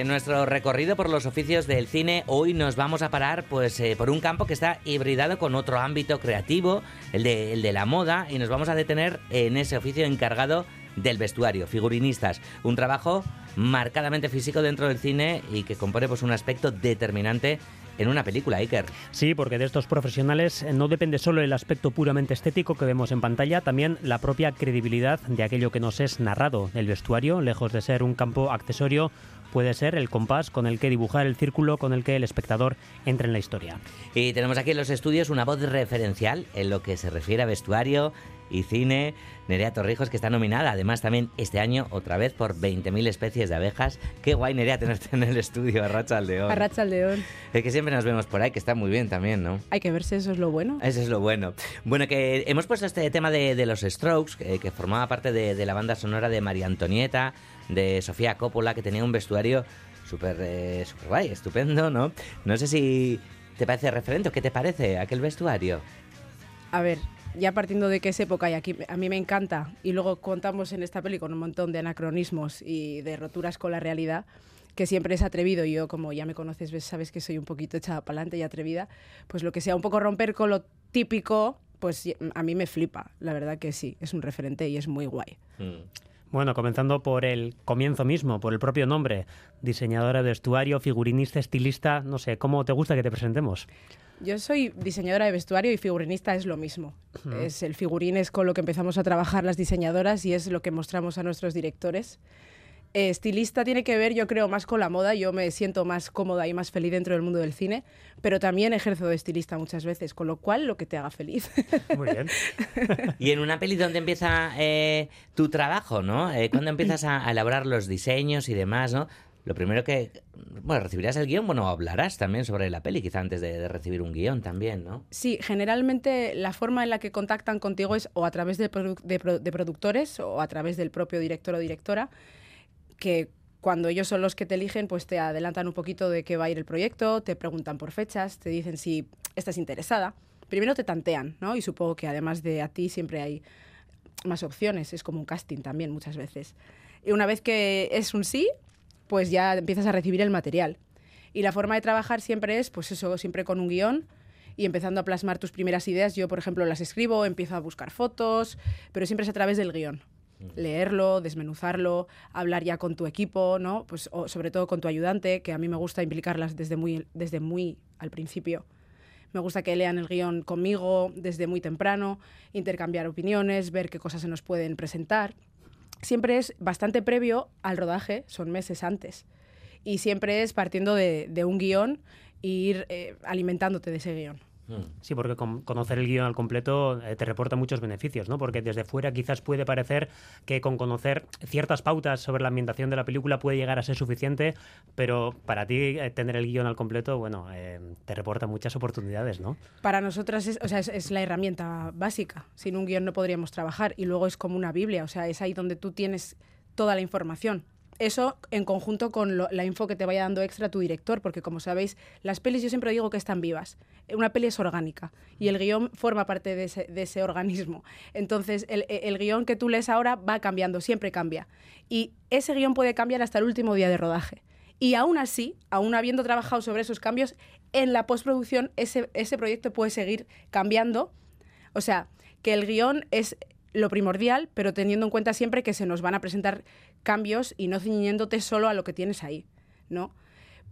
En 0.00 0.08
nuestro 0.08 0.44
recorrido 0.44 0.96
por 0.96 1.08
los 1.08 1.24
oficios 1.24 1.68
del 1.68 1.86
cine, 1.86 2.24
hoy 2.26 2.52
nos 2.52 2.74
vamos 2.74 3.02
a 3.02 3.10
parar 3.10 3.44
pues, 3.44 3.78
eh, 3.78 3.94
por 3.96 4.10
un 4.10 4.18
campo 4.18 4.44
que 4.44 4.52
está 4.52 4.80
hibridado 4.84 5.38
con 5.38 5.54
otro 5.54 5.78
ámbito 5.78 6.18
creativo, 6.18 6.82
el 7.12 7.22
de, 7.22 7.52
el 7.52 7.62
de 7.62 7.72
la 7.72 7.86
moda, 7.86 8.26
y 8.28 8.40
nos 8.40 8.48
vamos 8.48 8.68
a 8.68 8.74
detener 8.74 9.20
en 9.30 9.56
ese 9.56 9.76
oficio 9.76 10.04
encargado 10.04 10.66
del 10.96 11.16
vestuario, 11.16 11.68
figurinistas. 11.68 12.40
Un 12.64 12.74
trabajo 12.74 13.22
marcadamente 13.54 14.28
físico 14.28 14.62
dentro 14.62 14.88
del 14.88 14.98
cine 14.98 15.42
y 15.52 15.62
que 15.62 15.76
compone 15.76 16.08
pues, 16.08 16.22
un 16.22 16.32
aspecto 16.32 16.72
determinante 16.72 17.60
en 17.98 18.08
una 18.08 18.24
película, 18.24 18.58
Iker. 18.58 18.86
Sí, 19.12 19.34
porque 19.34 19.58
de 19.58 19.64
estos 19.64 19.86
profesionales 19.86 20.62
eh, 20.62 20.72
no 20.72 20.88
depende 20.88 21.18
solo 21.18 21.42
el 21.42 21.52
aspecto 21.52 21.90
puramente 21.90 22.34
estético 22.34 22.74
que 22.74 22.84
vemos 22.84 23.12
en 23.12 23.20
pantalla, 23.20 23.60
también 23.60 23.98
la 24.02 24.18
propia 24.18 24.52
credibilidad 24.52 25.20
de 25.20 25.42
aquello 25.42 25.70
que 25.70 25.80
nos 25.80 26.00
es 26.00 26.20
narrado. 26.20 26.70
El 26.74 26.86
vestuario, 26.86 27.40
lejos 27.40 27.72
de 27.72 27.82
ser 27.82 28.02
un 28.02 28.14
campo 28.14 28.50
accesorio, 28.50 29.10
puede 29.54 29.72
ser 29.72 29.94
el 29.94 30.10
compás 30.10 30.50
con 30.50 30.66
el 30.66 30.80
que 30.80 30.90
dibujar 30.90 31.28
el 31.28 31.36
círculo 31.36 31.78
con 31.78 31.92
el 31.92 32.02
que 32.02 32.16
el 32.16 32.24
espectador 32.24 32.76
entra 33.06 33.28
en 33.28 33.32
la 33.32 33.38
historia. 33.38 33.78
Y 34.12 34.32
tenemos 34.32 34.58
aquí 34.58 34.72
en 34.72 34.76
los 34.76 34.90
estudios 34.90 35.30
una 35.30 35.44
voz 35.44 35.62
referencial 35.62 36.46
en 36.54 36.70
lo 36.70 36.82
que 36.82 36.96
se 36.96 37.08
refiere 37.08 37.44
a 37.44 37.46
vestuario 37.46 38.12
y 38.50 38.62
cine, 38.62 39.14
Nerea 39.48 39.72
Torrijos, 39.72 40.10
que 40.10 40.16
está 40.16 40.30
nominada 40.30 40.72
además 40.72 41.00
también 41.00 41.30
este 41.36 41.60
año 41.60 41.86
otra 41.90 42.16
vez 42.16 42.32
por 42.32 42.54
20.000 42.54 43.06
especies 43.08 43.48
de 43.48 43.54
abejas. 43.54 43.98
Qué 44.22 44.34
guay, 44.34 44.54
Nerea, 44.54 44.78
tenerte 44.78 45.08
en 45.12 45.22
el 45.22 45.36
estudio, 45.36 45.84
Arracha 45.84 46.18
Aldeón. 46.18 46.50
Arracha 46.50 46.82
Aldeón. 46.82 47.24
Es 47.52 47.62
que 47.62 47.70
siempre 47.70 47.94
nos 47.94 48.04
vemos 48.04 48.26
por 48.26 48.42
ahí, 48.42 48.50
que 48.50 48.58
está 48.58 48.74
muy 48.74 48.90
bien 48.90 49.08
también, 49.08 49.42
¿no? 49.42 49.60
Hay 49.70 49.80
que 49.80 49.90
verse, 49.90 50.16
eso 50.16 50.32
es 50.32 50.38
lo 50.38 50.50
bueno. 50.50 50.78
Eso 50.82 51.00
es 51.00 51.08
lo 51.08 51.20
bueno. 51.20 51.54
Bueno, 51.84 52.06
que 52.08 52.44
hemos 52.46 52.66
puesto 52.66 52.86
este 52.86 53.10
tema 53.10 53.30
de, 53.30 53.66
los 53.66 53.80
Strokes, 53.80 54.36
que, 54.36 54.70
formaba 54.70 55.06
parte 55.08 55.32
de, 55.32 55.54
de 55.54 55.66
la 55.66 55.74
banda 55.74 55.94
sonora 55.94 56.28
de 56.28 56.40
María 56.40 56.66
Antonieta, 56.66 57.34
de 57.68 58.02
Sofía 58.02 58.36
Coppola, 58.36 58.74
que 58.74 58.82
tenía 58.82 59.04
un 59.04 59.12
vestuario 59.12 59.64
súper 60.04 60.36
eh, 60.40 60.84
super 60.86 61.08
guay, 61.08 61.28
estupendo, 61.28 61.90
¿no? 61.90 62.12
No 62.44 62.56
sé 62.56 62.66
si 62.66 63.20
te 63.58 63.66
parece 63.66 63.90
referente 63.90 64.28
o 64.28 64.32
qué 64.32 64.42
te 64.42 64.50
parece 64.50 64.98
aquel 64.98 65.20
vestuario. 65.20 65.80
A 66.72 66.82
ver, 66.82 66.98
ya 67.38 67.52
partiendo 67.52 67.88
de 67.88 68.00
que 68.00 68.10
es 68.10 68.20
época 68.20 68.50
y 68.50 68.54
aquí 68.54 68.76
a 68.88 68.96
mí 68.96 69.08
me 69.08 69.16
encanta, 69.16 69.72
y 69.82 69.92
luego 69.92 70.16
contamos 70.16 70.72
en 70.72 70.82
esta 70.82 71.02
peli 71.02 71.18
con 71.18 71.32
un 71.32 71.38
montón 71.38 71.72
de 71.72 71.78
anacronismos 71.78 72.62
y 72.62 73.02
de 73.02 73.16
roturas 73.16 73.58
con 73.58 73.72
la 73.72 73.80
realidad, 73.80 74.24
que 74.74 74.86
siempre 74.86 75.14
es 75.14 75.22
atrevido, 75.22 75.64
yo 75.64 75.88
como 75.88 76.12
ya 76.12 76.26
me 76.26 76.34
conoces, 76.34 76.84
sabes 76.84 77.12
que 77.12 77.20
soy 77.20 77.38
un 77.38 77.44
poquito 77.44 77.76
echada 77.76 78.00
para 78.00 78.18
adelante 78.20 78.38
y 78.38 78.42
atrevida, 78.42 78.88
pues 79.28 79.42
lo 79.42 79.52
que 79.52 79.60
sea 79.60 79.76
un 79.76 79.82
poco 79.82 80.00
romper 80.00 80.34
con 80.34 80.50
lo 80.50 80.64
típico, 80.90 81.58
pues 81.78 82.08
a 82.34 82.42
mí 82.42 82.54
me 82.54 82.66
flipa, 82.66 83.10
la 83.20 83.32
verdad 83.32 83.58
que 83.58 83.72
sí, 83.72 83.96
es 84.00 84.14
un 84.14 84.22
referente 84.22 84.68
y 84.68 84.76
es 84.76 84.88
muy 84.88 85.06
guay. 85.06 85.36
Mm. 85.58 86.04
Bueno, 86.34 86.52
comenzando 86.54 87.00
por 87.00 87.24
el 87.24 87.54
comienzo 87.64 88.04
mismo, 88.04 88.40
por 88.40 88.52
el 88.52 88.58
propio 88.58 88.86
nombre, 88.86 89.24
diseñadora 89.62 90.24
de 90.24 90.30
vestuario, 90.30 90.80
figurinista, 90.80 91.38
estilista, 91.38 92.00
no 92.00 92.18
sé, 92.18 92.38
¿cómo 92.38 92.64
te 92.64 92.72
gusta 92.72 92.96
que 92.96 93.04
te 93.04 93.10
presentemos? 93.12 93.68
Yo 94.20 94.38
soy 94.38 94.72
diseñadora 94.76 95.26
de 95.26 95.32
vestuario 95.32 95.72
y 95.72 95.76
figurinista 95.76 96.34
es 96.34 96.46
lo 96.46 96.56
mismo. 96.56 96.94
Es 97.40 97.62
el 97.62 97.74
figurín 97.74 98.16
es 98.16 98.30
con 98.30 98.46
lo 98.46 98.54
que 98.54 98.60
empezamos 98.60 98.98
a 98.98 99.02
trabajar 99.02 99.44
las 99.44 99.56
diseñadoras 99.56 100.24
y 100.24 100.34
es 100.34 100.46
lo 100.48 100.62
que 100.62 100.70
mostramos 100.70 101.18
a 101.18 101.22
nuestros 101.22 101.54
directores. 101.54 102.18
estilista 102.92 103.64
tiene 103.64 103.82
que 103.84 103.98
ver, 103.98 104.14
yo 104.14 104.26
creo, 104.26 104.48
más 104.48 104.66
con 104.66 104.80
la 104.80 104.88
moda. 104.88 105.14
Yo 105.14 105.32
me 105.32 105.50
siento 105.50 105.84
más 105.84 106.10
cómoda 106.10 106.46
y 106.46 106.54
más 106.54 106.70
feliz 106.70 106.92
dentro 106.92 107.14
del 107.14 107.22
mundo 107.22 107.38
del 107.38 107.52
cine, 107.52 107.84
pero 108.20 108.38
también 108.40 108.72
ejerzo 108.72 109.06
de 109.06 109.16
estilista 109.16 109.58
muchas 109.58 109.84
veces, 109.84 110.14
con 110.14 110.26
lo 110.26 110.36
cual 110.36 110.66
lo 110.66 110.76
que 110.76 110.86
te 110.86 110.96
haga 110.96 111.10
feliz. 111.10 111.50
Muy 111.96 112.10
bien. 112.10 112.28
y 113.18 113.30
en 113.30 113.40
una 113.40 113.58
peli 113.58 113.76
donde 113.76 113.98
empieza 113.98 114.52
eh, 114.56 115.08
tu 115.34 115.50
trabajo, 115.50 116.02
¿no? 116.02 116.32
Eh, 116.32 116.50
cuando 116.50 116.70
empiezas 116.70 117.04
a, 117.04 117.30
elaborar 117.30 117.66
los 117.66 117.88
diseños 117.88 118.48
y 118.48 118.54
demás, 118.54 118.92
¿no? 118.92 119.08
Lo 119.44 119.54
primero 119.54 119.84
que, 119.84 120.10
bueno, 120.62 120.82
recibirás 120.82 121.16
el 121.16 121.26
guion, 121.26 121.46
bueno, 121.46 121.68
hablarás 121.68 122.16
también 122.16 122.46
sobre 122.46 122.70
la 122.70 122.82
peli, 122.82 123.02
quizá 123.02 123.20
antes 123.20 123.42
de, 123.42 123.68
recibir 123.68 124.00
un 124.00 124.12
guion 124.12 124.40
también, 124.40 124.84
¿no? 124.84 125.04
Sí, 125.10 125.38
generalmente 125.42 126.34
la 126.34 126.54
forma 126.54 126.82
en 126.82 126.90
la 126.90 126.98
que 126.98 127.12
contactan 127.12 127.58
contigo 127.58 127.94
es 127.94 128.08
o 128.14 128.24
a 128.24 128.30
través 128.30 128.56
de, 128.56 128.68
de 128.68 129.52
productores 129.52 130.18
o 130.18 130.40
a 130.40 130.48
través 130.48 130.78
del 130.78 130.90
propio 130.90 131.20
director 131.20 131.54
o 131.54 131.58
directora, 131.58 132.08
que 132.96 133.28
cuando 133.64 133.88
ellos 133.88 134.08
son 134.08 134.20
los 134.20 134.34
que 134.34 134.44
te 134.44 134.56
eligen, 134.56 134.88
pues 134.88 135.06
te 135.06 135.18
adelantan 135.18 135.66
un 135.66 135.72
poquito 135.72 136.10
de 136.10 136.22
qué 136.22 136.36
va 136.36 136.44
a 136.44 136.50
ir 136.50 136.58
el 136.58 136.66
proyecto, 136.66 137.22
te 137.22 137.34
preguntan 137.34 137.78
por 137.78 137.92
fechas, 137.92 138.38
te 138.38 138.50
dicen 138.50 138.76
si 138.76 139.06
estás 139.36 139.56
interesada. 139.56 140.14
Primero 140.48 140.74
te 140.74 140.84
tantean, 140.84 141.36
¿no? 141.40 141.56
Y 141.56 141.62
supongo 141.62 141.96
que 141.96 142.06
además 142.06 142.42
de 142.42 142.60
a 142.60 142.68
ti 142.68 142.90
siempre 142.90 143.22
hay 143.22 143.42
más 144.24 144.42
opciones, 144.42 144.92
es 144.92 145.02
como 145.02 145.18
un 145.18 145.24
casting 145.24 145.62
también 145.62 145.90
muchas 145.90 146.18
veces. 146.18 146.54
Y 147.06 147.12
una 147.12 147.24
vez 147.24 147.40
que 147.40 147.88
es 147.92 148.12
un 148.12 148.24
sí, 148.24 148.50
pues 149.14 149.30
ya 149.30 149.56
empiezas 149.56 149.86
a 149.86 149.92
recibir 149.92 150.20
el 150.22 150.30
material. 150.30 150.76
Y 151.32 151.42
la 151.42 151.52
forma 151.52 151.76
de 151.76 151.80
trabajar 151.80 152.20
siempre 152.20 152.58
es, 152.58 152.70
pues 152.70 152.90
eso, 152.90 153.16
siempre 153.16 153.44
con 153.44 153.60
un 153.60 153.68
guion 153.68 154.08
y 154.56 154.64
empezando 154.64 155.00
a 155.00 155.04
plasmar 155.04 155.38
tus 155.38 155.52
primeras 155.52 155.86
ideas. 155.86 156.16
Yo, 156.16 156.26
por 156.26 156.40
ejemplo, 156.40 156.64
las 156.66 156.80
escribo, 156.80 157.24
empiezo 157.24 157.54
a 157.54 157.60
buscar 157.60 157.92
fotos, 157.92 158.58
pero 158.90 159.06
siempre 159.06 159.22
es 159.22 159.28
a 159.28 159.32
través 159.32 159.56
del 159.56 159.70
guion 159.70 160.02
leerlo, 160.56 161.20
desmenuzarlo, 161.20 162.08
hablar 162.32 162.64
ya 162.64 162.76
con 162.76 162.96
tu 162.96 163.06
equipo, 163.06 163.60
¿no? 163.60 163.86
Pues 163.86 164.10
sobre 164.26 164.50
todo 164.50 164.66
con 164.66 164.80
tu 164.80 164.88
ayudante, 164.88 165.42
que 165.42 165.52
a 165.52 165.58
mí 165.58 165.68
me 165.68 165.76
gusta 165.76 166.02
implicarlas 166.02 166.56
desde 166.56 166.74
muy, 166.74 167.06
desde 167.14 167.38
muy 167.38 167.78
al 168.00 168.10
principio. 168.10 168.66
Me 169.32 169.38
gusta 169.38 169.62
que 169.62 169.76
lean 169.76 169.96
el 169.96 170.08
guion 170.08 170.42
conmigo 170.42 171.12
desde 171.14 171.46
muy 171.46 171.60
temprano, 171.60 172.18
intercambiar 172.52 173.06
opiniones, 173.06 173.70
ver 173.70 173.90
qué 173.90 174.00
cosas 174.00 174.22
se 174.22 174.28
nos 174.28 174.42
pueden 174.42 174.74
presentar. 174.74 175.36
Siempre 176.04 176.36
es 176.36 176.54
bastante 176.58 177.00
previo 177.00 177.48
al 177.62 177.78
rodaje, 177.78 178.24
son 178.26 178.50
meses 178.50 178.84
antes. 178.84 179.24
Y 179.84 179.98
siempre 179.98 180.42
es 180.42 180.52
partiendo 180.52 180.94
de, 180.94 181.44
un 181.46 181.56
guion 181.56 182.02
e 182.42 182.48
ir 182.48 182.86
eh, 182.90 183.16
alimentándote 183.24 183.90
de 183.90 183.96
ese 183.96 184.14
guion. 184.14 184.38
Sí, 185.00 185.14
porque 185.14 185.36
conocer 185.36 185.98
el 185.98 186.06
guion 186.06 186.24
al 186.24 186.34
completo 186.34 187.00
eh, 187.02 187.16
te 187.16 187.24
reporta 187.24 187.54
muchos 187.56 187.80
beneficios, 187.80 188.28
¿no? 188.28 188.38
Porque 188.38 188.62
desde 188.62 188.84
fuera 188.84 189.12
quizás 189.12 189.42
puede 189.42 189.64
parecer 189.64 190.08
que 190.46 190.60
con 190.60 190.78
conocer 190.78 191.26
ciertas 191.44 191.82
pautas 191.82 192.20
sobre 192.20 192.42
la 192.42 192.48
ambientación 192.48 192.88
de 192.88 192.96
la 192.96 193.04
película 193.04 193.38
puede 193.38 193.58
llegar 193.58 193.78
a 193.78 193.82
ser 193.82 193.96
suficiente, 193.96 194.54
pero 194.94 195.34
para 195.44 195.66
ti 195.66 195.98
eh, 195.98 196.10
tener 196.10 196.36
el 196.36 196.46
guion 196.46 196.66
al 196.66 196.76
completo, 196.76 197.18
bueno, 197.18 197.46
eh, 197.52 197.78
te 198.06 198.14
reporta 198.14 198.46
muchas 198.46 198.74
oportunidades, 198.76 199.40
¿no? 199.40 199.56
Para 199.82 200.00
nosotras 200.00 200.46
es, 200.46 200.58
o 200.62 200.68
sea, 200.68 200.78
es, 200.78 201.10
la 201.10 201.20
herramienta 201.20 201.90
básica. 201.94 202.46
Sin 202.54 202.76
un 202.76 202.86
guion 202.86 203.04
no 203.04 203.12
podríamos 203.12 203.50
trabajar 203.50 203.94
y 203.96 204.06
luego 204.06 204.26
es 204.26 204.36
como 204.36 204.56
una 204.56 204.72
Biblia, 204.72 205.04
o 205.04 205.08
sea, 205.08 205.28
es 205.28 205.42
ahí 205.42 205.52
donde 205.52 205.76
tú 205.76 205.92
tienes 205.92 206.36
toda 206.74 206.94
la 206.94 207.02
información 207.02 207.64
eso 207.98 208.36
en 208.50 208.64
conjunto 208.64 209.12
con 209.12 209.38
la 209.38 209.64
info 209.64 209.86
que 209.86 209.96
te 209.96 210.06
vaya 210.06 210.22
dando 210.22 210.42
extra 210.42 210.70
tu 210.70 210.80
director, 210.80 211.20
porque 211.20 211.42
como 211.42 211.60
sabéis, 211.60 211.96
las 212.22 212.40
pelis 212.40 212.62
yo 212.62 212.68
siempre 212.68 212.90
digo 212.90 213.10
que 213.10 213.16
están 213.16 213.40
vivas. 213.40 213.78
Una 214.12 214.32
peli 214.32 214.48
es 214.48 214.58
orgánica 214.58 215.12
y 215.38 215.48
el 215.48 215.58
guion 215.58 215.90
forma 215.94 216.26
parte 216.26 216.54
de 216.56 217.02
ese, 217.02 217.22
organismo. 217.22 217.84
Entonces, 218.12 218.66
el, 218.68 218.84
el, 218.88 219.18
guion 219.18 219.44
que 219.44 219.56
tú 219.56 219.68
lees 219.68 219.88
ahora 219.88 220.16
va 220.16 220.40
cambiando, 220.40 220.80
siempre 220.80 221.12
cambia. 221.12 221.48
Y 221.88 222.12
ese 222.30 222.54
guion 222.54 222.74
puede 222.74 222.94
cambiar 222.94 223.22
hasta 223.22 223.38
el 223.38 223.44
último 223.44 223.74
día 223.74 223.88
de 223.88 223.96
rodaje. 223.96 224.42
Y 224.78 224.94
aún 224.94 225.18
así, 225.18 225.56
aún 225.70 225.94
habiendo 225.94 226.22
trabajado 226.24 226.60
sobre 226.62 226.82
esos 226.82 227.00
cambios, 227.00 227.36
en 227.72 227.92
la 227.92 228.06
postproducción 228.06 228.70
ese, 228.76 229.08
ese 229.14 229.38
proyecto 229.38 229.72
puede 229.72 229.90
seguir 229.90 230.26
cambiando. 230.50 231.12
O 231.72 231.80
sea, 231.80 232.08
que 232.42 232.52
el 232.52 232.66
guion 232.66 233.06
es 233.10 233.36
lo 233.74 233.88
primordial, 233.88 234.48
pero 234.54 234.72
teniendo 234.72 235.06
en 235.06 235.10
cuenta 235.10 235.32
siempre 235.34 235.62
que 235.62 235.74
se 235.74 235.84
nos 235.84 236.00
van 236.00 236.14
a 236.14 236.20
presentar 236.20 236.64
cambios 237.04 237.54
y 237.56 237.68
no 237.68 237.78
ciñéndote 237.78 238.40
solo 238.40 238.68
a 238.68 238.74
lo 238.74 238.82
que 238.82 238.92
tienes 238.92 239.22
ahí, 239.22 239.46
¿no? 239.88 240.12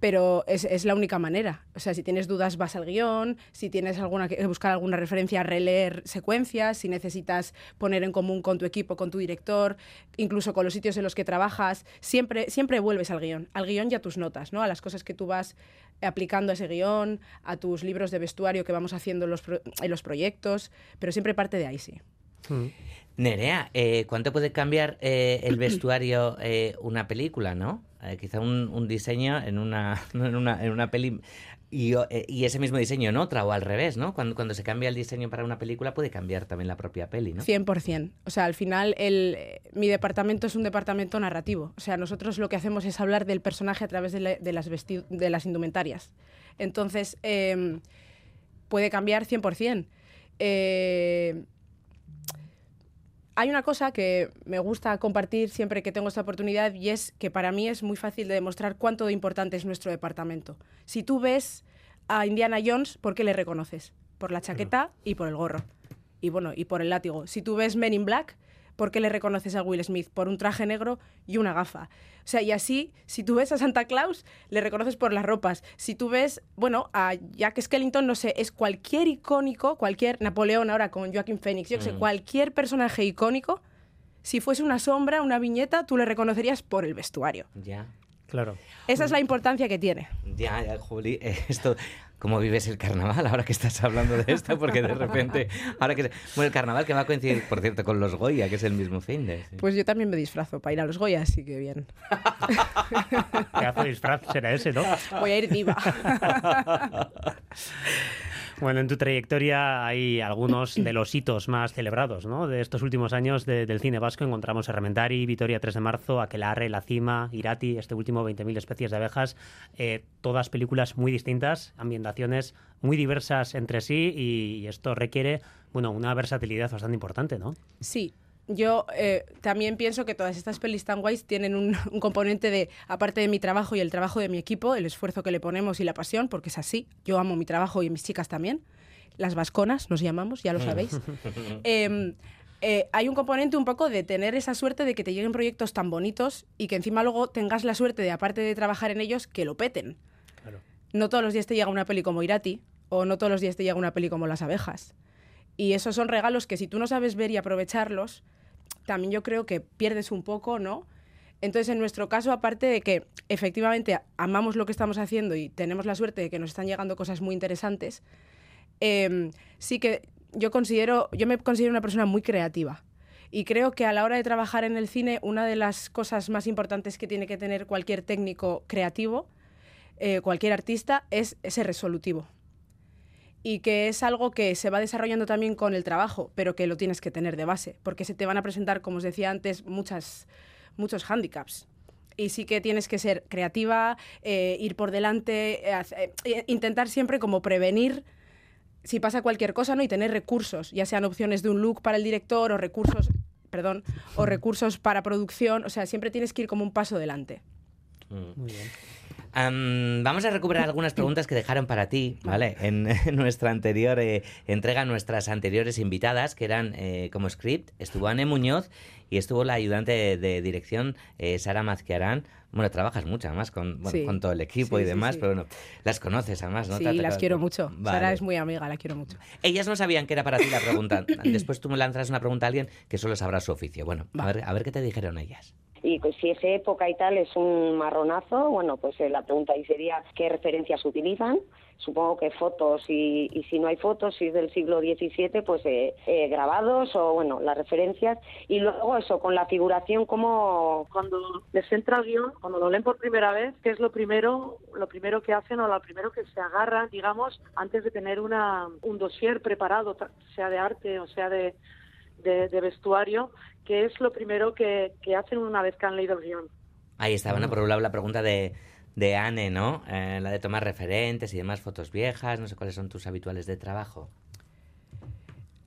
Pero 0.00 0.42
es, 0.48 0.84
la 0.84 0.96
única 0.96 1.20
manera. 1.20 1.64
O 1.76 1.78
sea, 1.78 1.94
si 1.94 2.02
tienes 2.02 2.26
dudas, 2.26 2.56
vas 2.56 2.74
al 2.74 2.84
guion, 2.84 3.36
si 3.52 3.70
tienes 3.70 4.00
alguna 4.00 4.26
que 4.26 4.44
buscar 4.48 4.72
alguna 4.72 4.96
referencia, 4.96 5.44
releer 5.44 6.02
secuencias, 6.04 6.78
si 6.78 6.88
necesitas 6.88 7.54
poner 7.78 8.02
en 8.02 8.10
común 8.10 8.42
con 8.42 8.58
tu 8.58 8.64
equipo, 8.64 8.96
con 8.96 9.12
tu 9.12 9.18
director, 9.18 9.76
incluso 10.16 10.54
con 10.54 10.64
los 10.64 10.74
sitios 10.74 10.96
en 10.96 11.04
los 11.04 11.14
que 11.14 11.24
trabajas, 11.24 11.86
siempre, 12.00 12.50
siempre 12.50 12.80
vuelves 12.80 13.12
al 13.12 13.20
guion, 13.20 13.48
al 13.52 13.64
guion 13.64 13.92
y 13.92 13.94
a 13.94 14.02
tus 14.02 14.16
notas, 14.16 14.52
¿no? 14.52 14.60
A 14.60 14.66
las 14.66 14.80
cosas 14.80 15.04
que 15.04 15.14
tú 15.14 15.26
vas 15.26 15.54
aplicando 16.00 16.50
a 16.50 16.54
ese 16.54 16.66
guion, 16.66 17.20
a 17.44 17.56
tus 17.58 17.84
libros 17.84 18.10
de 18.10 18.18
vestuario 18.18 18.64
que 18.64 18.72
vamos 18.72 18.94
haciendo 18.94 19.26
en 19.26 19.30
los, 19.30 19.44
en 19.46 19.90
los 19.90 20.02
proyectos, 20.02 20.72
pero 20.98 21.12
siempre 21.12 21.32
parte 21.32 21.58
de 21.58 21.66
ahí, 21.68 21.78
sí. 21.78 22.00
Mm. 22.48 22.66
Nerea, 23.16 23.70
eh, 23.74 24.06
¿cuánto 24.06 24.32
puede 24.32 24.52
cambiar 24.52 24.98
eh, 25.00 25.40
el 25.44 25.56
vestuario 25.56 26.36
eh, 26.40 26.74
una 26.80 27.08
película, 27.08 27.54
no? 27.54 27.82
quizá 28.20 28.40
un, 28.40 28.88
diseño 28.88 29.38
en 29.38 29.58
una, 29.58 30.02
en 30.14 30.34
una, 30.34 30.64
en 30.64 30.72
una 30.72 30.90
peli 30.90 31.20
y, 31.70 31.94
ese 32.44 32.58
mismo 32.58 32.76
diseño 32.76 33.08
en 33.08 33.16
otra 33.16 33.46
o 33.46 33.52
al 33.52 33.62
revés, 33.62 33.96
¿no? 33.96 34.12
Cuando, 34.12 34.34
cuando 34.34 34.52
se 34.52 34.62
cambia 34.62 34.90
el 34.90 34.94
diseño 34.94 35.30
para 35.30 35.42
una 35.42 35.58
película 35.58 35.94
puede 35.94 36.10
cambiar 36.10 36.44
también 36.44 36.68
la 36.68 36.76
propia 36.76 37.08
peli, 37.08 37.32
¿no? 37.32 37.42
100%. 37.42 38.10
O 38.24 38.30
sea, 38.30 38.44
al 38.44 38.52
final 38.52 38.94
el, 38.98 39.38
mi 39.72 39.88
departamento 39.88 40.46
es 40.46 40.54
un 40.54 40.64
departamento 40.64 41.18
narrativo. 41.18 41.72
O 41.76 41.80
sea, 41.80 41.96
nosotros 41.96 42.36
lo 42.36 42.50
que 42.50 42.56
hacemos 42.56 42.84
es 42.84 43.00
hablar 43.00 43.24
del 43.24 43.40
personaje 43.40 43.84
a 43.84 43.88
través 43.88 44.12
de, 44.12 44.20
las, 44.20 44.38
de 44.68 45.30
las 45.30 45.46
indumentarias. 45.46 46.12
Entonces, 46.58 47.16
em, 47.22 47.80
puede 48.68 48.90
cambiar 48.90 49.24
100%. 49.24 49.86
Eh, 50.38 51.44
hay 53.42 53.50
una 53.50 53.64
cosa 53.64 53.90
que 53.90 54.30
me 54.44 54.60
gusta 54.60 54.96
compartir 54.98 55.50
siempre 55.50 55.82
que 55.82 55.90
tengo 55.90 56.06
esta 56.06 56.20
oportunidad 56.20 56.74
y 56.74 56.90
es 56.90 57.12
que 57.18 57.28
para 57.28 57.50
mí 57.50 57.66
es 57.66 57.82
muy 57.82 57.96
fácil 57.96 58.28
de 58.28 58.34
demostrar 58.34 58.76
cuánto 58.76 59.04
de 59.06 59.12
importante 59.12 59.56
es 59.56 59.64
nuestro 59.64 59.90
departamento. 59.90 60.56
Si 60.84 61.02
tú 61.02 61.18
ves 61.18 61.64
a 62.06 62.24
Indiana 62.24 62.58
Jones, 62.64 62.98
¿por 62.98 63.16
qué 63.16 63.24
le 63.24 63.32
reconoces? 63.32 63.94
Por 64.18 64.30
la 64.30 64.40
chaqueta 64.40 64.92
y 65.02 65.16
por 65.16 65.26
el 65.26 65.34
gorro. 65.34 65.64
Y 66.20 66.30
bueno, 66.30 66.52
y 66.54 66.66
por 66.66 66.82
el 66.82 66.90
látigo. 66.90 67.26
Si 67.26 67.42
tú 67.42 67.56
ves 67.56 67.74
Men 67.74 67.94
in 67.94 68.04
Black, 68.04 68.36
¿por 68.76 68.90
qué 68.90 69.00
le 69.00 69.08
reconoces 69.08 69.54
a 69.54 69.62
Will 69.62 69.82
Smith? 69.84 70.08
Por 70.12 70.28
un 70.28 70.38
traje 70.38 70.66
negro 70.66 70.98
y 71.26 71.36
una 71.36 71.52
gafa. 71.52 71.88
O 72.24 72.26
sea, 72.26 72.42
y 72.42 72.52
así, 72.52 72.92
si 73.06 73.24
tú 73.24 73.34
ves 73.34 73.52
a 73.52 73.58
Santa 73.58 73.84
Claus, 73.86 74.24
le 74.48 74.60
reconoces 74.60 74.96
por 74.96 75.12
las 75.12 75.24
ropas. 75.24 75.64
Si 75.76 75.94
tú 75.94 76.08
ves, 76.08 76.42
bueno, 76.56 76.88
a 76.92 77.14
Jack 77.32 77.60
Skellington, 77.60 78.06
no 78.06 78.14
sé, 78.14 78.34
es 78.36 78.52
cualquier 78.52 79.08
icónico, 79.08 79.76
cualquier 79.76 80.20
Napoleón 80.20 80.70
ahora 80.70 80.90
con 80.90 81.12
Joaquin 81.12 81.38
Phoenix, 81.38 81.68
yo 81.68 81.78
que 81.78 81.84
sé, 81.84 81.92
mm. 81.92 81.98
cualquier 81.98 82.52
personaje 82.52 83.04
icónico, 83.04 83.60
si 84.22 84.40
fuese 84.40 84.62
una 84.62 84.78
sombra, 84.78 85.22
una 85.22 85.38
viñeta, 85.38 85.84
tú 85.84 85.96
le 85.96 86.04
reconocerías 86.04 86.62
por 86.62 86.84
el 86.84 86.94
vestuario. 86.94 87.46
Ya. 87.54 87.86
Claro. 88.28 88.56
Esa 88.88 89.04
es 89.04 89.10
la 89.10 89.20
importancia 89.20 89.68
que 89.68 89.78
tiene. 89.78 90.08
Ya, 90.36 90.64
ya, 90.64 90.78
Juli, 90.78 91.18
esto 91.48 91.76
cómo 92.22 92.38
vives 92.38 92.68
el 92.68 92.78
carnaval 92.78 93.26
ahora 93.26 93.44
que 93.44 93.50
estás 93.50 93.82
hablando 93.82 94.16
de 94.16 94.32
esto, 94.32 94.56
porque 94.56 94.80
de 94.80 94.94
repente, 94.94 95.48
ahora 95.80 95.96
que 95.96 96.12
bueno, 96.36 96.46
el 96.46 96.52
carnaval 96.52 96.86
que 96.86 96.94
va 96.94 97.00
a 97.00 97.04
coincidir, 97.04 97.42
por 97.48 97.60
cierto, 97.60 97.82
con 97.82 97.98
los 97.98 98.14
Goya, 98.14 98.48
que 98.48 98.54
es 98.54 98.62
el 98.62 98.74
mismo 98.74 99.00
fin 99.00 99.26
de. 99.26 99.44
Pues 99.58 99.74
yo 99.74 99.84
también 99.84 100.08
me 100.08 100.14
disfrazo 100.14 100.60
para 100.60 100.72
ir 100.72 100.80
a 100.80 100.86
los 100.86 100.98
Goya, 100.98 101.22
así 101.22 101.44
que 101.44 101.58
bien. 101.58 101.84
¿Qué 103.58 103.66
hace 103.66 103.88
disfraz? 103.88 104.20
Será 104.32 104.52
ese, 104.52 104.72
¿no? 104.72 104.84
Voy 105.18 105.32
a 105.32 105.38
ir 105.38 105.50
diva. 105.50 105.76
Bueno, 108.62 108.78
en 108.78 108.86
tu 108.86 108.96
trayectoria 108.96 109.84
hay 109.84 110.20
algunos 110.20 110.76
de 110.76 110.92
los 110.92 111.12
hitos 111.16 111.48
más 111.48 111.72
celebrados 111.72 112.26
¿no? 112.26 112.46
de 112.46 112.60
estos 112.60 112.82
últimos 112.82 113.12
años 113.12 113.44
de- 113.44 113.66
del 113.66 113.80
cine 113.80 113.98
vasco. 113.98 114.22
Encontramos 114.22 114.68
Hermentari, 114.68 115.26
Vitoria 115.26 115.58
3 115.58 115.74
de 115.74 115.80
marzo, 115.80 116.20
Aquelarre, 116.20 116.68
La 116.68 116.80
Cima, 116.80 117.28
Irati, 117.32 117.76
este 117.76 117.96
último 117.96 118.22
20.000 118.22 118.56
especies 118.56 118.92
de 118.92 118.98
abejas. 118.98 119.36
Eh, 119.78 120.04
todas 120.20 120.48
películas 120.48 120.96
muy 120.96 121.10
distintas, 121.10 121.74
ambientaciones 121.76 122.54
muy 122.80 122.96
diversas 122.96 123.56
entre 123.56 123.80
sí 123.80 124.14
y, 124.16 124.60
y 124.62 124.68
esto 124.68 124.94
requiere 124.94 125.40
bueno, 125.72 125.90
una 125.90 126.14
versatilidad 126.14 126.70
bastante 126.70 126.94
importante, 126.94 127.40
¿no? 127.40 127.54
Sí. 127.80 128.14
Yo 128.56 128.86
eh, 128.94 129.24
también 129.40 129.76
pienso 129.76 130.04
que 130.04 130.14
todas 130.14 130.36
estas 130.36 130.58
pelis 130.58 130.84
tan 130.84 131.00
guays 131.00 131.24
tienen 131.24 131.54
un, 131.54 131.76
un 131.90 132.00
componente 132.00 132.50
de, 132.50 132.68
aparte 132.88 133.20
de 133.20 133.28
mi 133.28 133.38
trabajo 133.38 133.76
y 133.76 133.80
el 133.80 133.90
trabajo 133.90 134.20
de 134.20 134.28
mi 134.28 134.38
equipo, 134.38 134.74
el 134.74 134.86
esfuerzo 134.86 135.22
que 135.22 135.30
le 135.30 135.40
ponemos 135.40 135.80
y 135.80 135.84
la 135.84 135.94
pasión, 135.94 136.28
porque 136.28 136.48
es 136.48 136.58
así. 136.58 136.88
Yo 137.04 137.18
amo 137.18 137.36
mi 137.36 137.44
trabajo 137.44 137.82
y 137.82 137.90
mis 137.90 138.02
chicas 138.02 138.28
también. 138.28 138.62
Las 139.16 139.34
vasconas 139.34 139.90
nos 139.90 140.00
llamamos, 140.00 140.42
ya 140.42 140.52
lo 140.52 140.60
sabéis. 140.60 140.98
Em, 141.64 142.14
eh, 142.60 142.88
hay 142.92 143.08
un 143.08 143.14
componente 143.14 143.56
un 143.56 143.64
poco 143.64 143.88
de 143.90 144.04
tener 144.04 144.34
esa 144.34 144.54
suerte 144.54 144.84
de 144.84 144.94
que 144.94 145.02
te 145.04 145.12
lleguen 145.12 145.32
proyectos 145.32 145.72
tan 145.72 145.90
bonitos 145.90 146.46
y 146.58 146.68
que 146.68 146.76
encima 146.76 147.02
luego 147.02 147.28
tengas 147.28 147.64
la 147.64 147.74
suerte 147.74 148.02
de, 148.02 148.10
aparte 148.10 148.40
de 148.40 148.54
trabajar 148.54 148.90
en 148.90 149.00
ellos, 149.00 149.26
que 149.26 149.44
lo 149.44 149.56
peten. 149.56 149.96
Claro. 150.40 150.60
No 150.92 151.08
todos 151.08 151.24
los 151.24 151.32
días 151.32 151.46
te 151.46 151.54
llega 151.54 151.68
una 151.68 151.84
peli 151.84 152.02
como 152.02 152.22
Irati 152.22 152.62
o 152.88 153.04
no 153.04 153.18
todos 153.18 153.32
los 153.32 153.40
días 153.40 153.56
te 153.56 153.64
llega 153.64 153.74
una 153.74 153.92
peli 153.92 154.08
como 154.08 154.26
Las 154.26 154.42
abejas. 154.42 154.94
Y 155.56 155.72
esos 155.72 155.96
son 155.96 156.08
regalos 156.08 156.46
que 156.46 156.56
si 156.56 156.68
tú 156.68 156.78
no 156.78 156.86
sabes 156.86 157.14
ver 157.14 157.30
y 157.30 157.36
aprovecharlos, 157.36 158.22
también 158.84 159.10
yo 159.10 159.22
creo 159.22 159.46
que 159.46 159.60
pierdes 159.60 160.12
un 160.12 160.22
poco, 160.22 160.58
¿no? 160.58 160.86
Entonces, 161.40 161.68
en 161.68 161.78
nuestro 161.78 162.08
caso, 162.08 162.30
aparte 162.30 162.66
de 162.66 162.80
que 162.80 163.04
efectivamente 163.28 163.98
amamos 164.16 164.54
lo 164.54 164.64
que 164.64 164.72
estamos 164.72 164.98
haciendo 164.98 165.34
y 165.34 165.48
tenemos 165.48 165.86
la 165.86 165.94
suerte 165.94 166.20
de 166.20 166.30
que 166.30 166.38
nos 166.38 166.50
están 166.50 166.66
llegando 166.66 166.94
cosas 166.94 167.20
muy 167.20 167.34
interesantes, 167.34 168.02
eh, 168.80 169.30
sí 169.58 169.78
que 169.78 170.02
yo 170.32 170.50
considero, 170.50 171.08
yo 171.12 171.26
me 171.26 171.38
considero 171.38 171.70
una 171.70 171.80
persona 171.80 172.06
muy 172.06 172.22
creativa. 172.22 172.84
Y 173.30 173.44
creo 173.44 173.70
que 173.72 173.86
a 173.86 173.92
la 173.92 174.04
hora 174.04 174.16
de 174.16 174.22
trabajar 174.22 174.64
en 174.64 174.76
el 174.76 174.88
cine, 174.88 175.18
una 175.22 175.46
de 175.46 175.56
las 175.56 175.88
cosas 175.88 176.28
más 176.28 176.46
importantes 176.46 176.98
que 176.98 177.06
tiene 177.06 177.26
que 177.26 177.38
tener 177.38 177.66
cualquier 177.66 178.02
técnico 178.02 178.62
creativo, 178.66 179.26
eh, 179.96 180.20
cualquier 180.20 180.52
artista, 180.52 181.04
es 181.10 181.36
ese 181.42 181.62
resolutivo. 181.62 182.28
Y 183.42 183.58
que 183.58 183.88
es 183.88 184.02
algo 184.02 184.30
que 184.30 184.54
se 184.54 184.70
va 184.70 184.78
desarrollando 184.80 185.26
también 185.26 185.54
con 185.54 185.74
el 185.74 185.84
trabajo, 185.84 186.30
pero 186.34 186.54
que 186.54 186.66
lo 186.66 186.76
tienes 186.76 187.00
que 187.00 187.10
tener 187.10 187.36
de 187.36 187.44
base, 187.44 187.76
porque 187.82 188.04
se 188.04 188.14
te 188.14 188.26
van 188.26 188.36
a 188.36 188.42
presentar, 188.42 188.80
como 188.80 188.98
os 188.98 189.02
decía 189.02 189.30
antes, 189.30 189.64
muchas, 189.64 190.28
muchos 190.76 191.04
hándicaps. 191.04 191.66
Y 192.16 192.28
sí 192.28 192.44
que 192.44 192.60
tienes 192.60 192.88
que 192.88 192.98
ser 192.98 193.24
creativa, 193.28 193.96
eh, 194.22 194.56
ir 194.60 194.76
por 194.76 194.90
delante, 194.90 195.68
eh, 195.68 196.12
eh, 196.24 196.44
intentar 196.46 196.88
siempre 196.88 197.18
como 197.18 197.42
prevenir 197.42 198.04
si 198.84 199.00
pasa 199.00 199.22
cualquier 199.22 199.54
cosa, 199.54 199.76
¿no? 199.76 199.82
Y 199.82 199.88
tener 199.88 200.10
recursos, 200.10 200.70
ya 200.72 200.86
sean 200.86 201.04
opciones 201.04 201.42
de 201.42 201.50
un 201.50 201.62
look 201.62 201.82
para 201.82 201.96
el 201.96 202.04
director 202.04 202.52
o 202.52 202.58
recursos, 202.58 203.10
perdón, 203.50 203.84
o 204.16 204.26
recursos 204.26 204.78
para 204.78 205.02
producción, 205.02 205.64
o 205.64 205.70
sea, 205.70 205.86
siempre 205.86 206.10
tienes 206.10 206.32
que 206.32 206.42
ir 206.42 206.48
como 206.48 206.64
un 206.64 206.72
paso 206.72 206.98
delante. 206.98 207.42
Muy 208.10 208.52
bien. 208.52 208.68
Am, 209.32 210.02
vamos 210.04 210.24
a 210.24 210.30
recuperar 210.30 210.64
algunas 210.64 210.92
preguntas 210.94 211.26
que 211.26 211.34
dejaron 211.34 211.66
para 211.66 211.88
ti, 211.88 212.18
¿vale? 212.22 212.56
En, 212.60 212.86
en 213.06 213.16
nuestra 213.16 213.50
anterior 213.50 213.98
eh, 213.98 214.22
entrega, 214.46 214.84
nuestras 214.84 215.28
anteriores 215.28 215.78
invitadas, 215.78 216.34
que 216.34 216.44
eran 216.44 216.74
eh, 216.76 217.08
como 217.12 217.28
script, 217.30 217.70
estuvo 217.78 218.08
Anne 218.08 218.26
Muñoz 218.26 218.70
y 219.08 219.16
estuvo 219.18 219.44
la 219.44 219.54
ayudante 219.54 219.92
de, 219.92 220.16
de 220.18 220.42
dirección, 220.42 220.96
eh, 221.18 221.38
Sara 221.38 221.62
Mazquiarán. 221.62 222.26
Bueno, 222.50 222.70
trabajas 222.70 223.06
mucho 223.06 223.28
además 223.28 223.50
con, 223.50 223.82
bueno, 223.82 223.90
Sí. 223.98 224.04
con 224.04 224.20
todo 224.20 224.32
el 224.32 224.42
equipo 224.42 224.76
Sí, 224.76 224.82
y 224.82 224.86
demás, 224.86 225.14
sí. 225.14 225.20
pero 225.22 225.34
bueno, 225.34 225.48
las 225.84 226.00
conoces 226.00 226.42
además, 226.42 226.68
¿no? 226.68 226.76
sí, 226.76 226.84
Te 226.84 226.92
las 226.92 227.16
quiero 227.16 227.38
mucho. 227.38 227.70
Vale. 227.78 227.96
Sara 227.96 228.12
es 228.12 228.20
muy 228.20 228.36
amiga, 228.36 228.68
la 228.68 228.76
quiero 228.76 228.94
mucho. 228.96 229.16
Ellas 229.42 229.66
no 229.66 229.74
sabían 229.76 230.06
que 230.06 230.12
era 230.12 230.22
para 230.22 230.36
ti 230.36 230.50
la 230.50 230.60
pregunta. 230.60 231.06
Después 231.24 231.60
tú 231.60 231.70
me 231.70 231.78
lanzas 231.78 232.10
una 232.10 232.20
pregunta 232.20 232.44
a 232.44 232.48
alguien 232.48 232.68
que 232.88 232.98
solo 232.98 233.16
sabrá 233.16 233.40
su 233.40 233.52
oficio. 233.52 233.86
Bueno, 233.86 234.06
a 234.18 234.26
ver, 234.26 234.42
a 234.44 234.52
ver 234.52 234.64
qué 234.64 234.70
te 234.72 234.82
dijeron 234.82 235.16
ellas. 235.16 235.54
Y 235.82 235.98
pues 235.98 236.14
si 236.16 236.30
es 236.30 236.38
época 236.42 236.88
y 236.88 236.94
tal 236.94 237.18
es 237.18 237.34
un 237.34 237.76
marronazo, 237.76 238.50
bueno, 238.50 238.76
pues 238.76 238.98
eh, 239.00 239.08
la 239.08 239.22
pregunta 239.22 239.52
ahí 239.52 239.64
sería 239.64 240.04
qué 240.14 240.28
referencias 240.28 240.84
utilizan. 240.84 241.40
Supongo 241.78 242.16
que 242.18 242.30
fotos 242.30 242.84
y, 242.88 243.28
y 243.32 243.42
si 243.44 243.58
no 243.58 243.66
hay 243.66 243.76
fotos, 243.76 244.14
si 244.14 244.28
es 244.28 244.34
del 244.34 244.52
siglo 244.52 244.78
XVII, 244.78 245.42
pues 245.44 245.66
eh, 245.66 245.94
eh, 246.06 246.28
grabados 246.28 246.94
o 246.94 247.14
bueno, 247.14 247.40
las 247.40 247.58
referencias. 247.58 248.18
Y 248.46 248.60
luego 248.60 248.96
eso, 248.96 249.18
con 249.18 249.34
la 249.34 249.46
figuración, 249.46 250.06
como 250.06 250.86
cuando 250.92 251.18
les 251.52 251.70
entra 251.72 251.98
el 251.98 252.04
guion, 252.04 252.32
cuando 252.40 252.60
lo 252.60 252.70
leen 252.70 252.84
por 252.84 252.98
primera 252.98 253.32
vez, 253.32 253.52
¿qué 253.64 253.70
es 253.70 253.80
lo 253.80 253.90
primero, 253.90 254.58
lo 254.74 254.86
primero 254.86 255.22
que 255.22 255.32
hacen 255.32 255.58
o 255.58 255.66
lo 255.66 255.80
primero 255.80 256.12
que 256.12 256.24
se 256.26 256.40
agarran, 256.40 256.88
digamos, 256.90 257.42
antes 257.56 257.82
de 257.82 257.90
tener 257.90 258.20
una, 258.20 258.68
un 258.82 258.98
dossier 258.98 259.42
preparado, 259.42 259.96
sea 260.36 260.48
de 260.48 260.58
arte 260.58 261.00
o 261.00 261.08
sea 261.08 261.28
de, 261.28 261.54
de 262.22 262.60
vestuario, 262.60 263.30
¿qué 263.64 263.84
es 263.84 264.00
lo 264.00 264.12
primero 264.12 264.54
que, 264.54 264.92
que 265.02 265.16
hacen 265.16 265.38
una 265.38 265.62
vez 265.62 265.76
que 265.76 265.86
han 265.86 265.96
leído 265.96 266.18
el 266.18 266.24
guion? 266.24 266.48
Ahí 266.98 267.14
está, 267.14 267.32
bueno, 267.32 267.48
por 267.48 267.58
un 267.58 267.68
lado 267.68 267.80
la 267.80 267.90
pregunta 267.90 268.22
de, 268.22 268.52
de 268.96 269.16
Anne, 269.16 269.50
¿no? 269.50 269.82
Eh, 269.88 270.20
la 270.20 270.30
de 270.30 270.38
tomar 270.38 270.64
referentes 270.64 271.32
y 271.34 271.36
demás, 271.36 271.60
fotos 271.60 271.90
viejas, 271.90 272.38
no 272.40 272.48
sé 272.48 272.56
cuáles 272.56 272.74
son 272.74 272.88
tus 272.88 273.06
habituales 273.06 273.46
de 273.46 273.56
trabajo. 273.56 274.10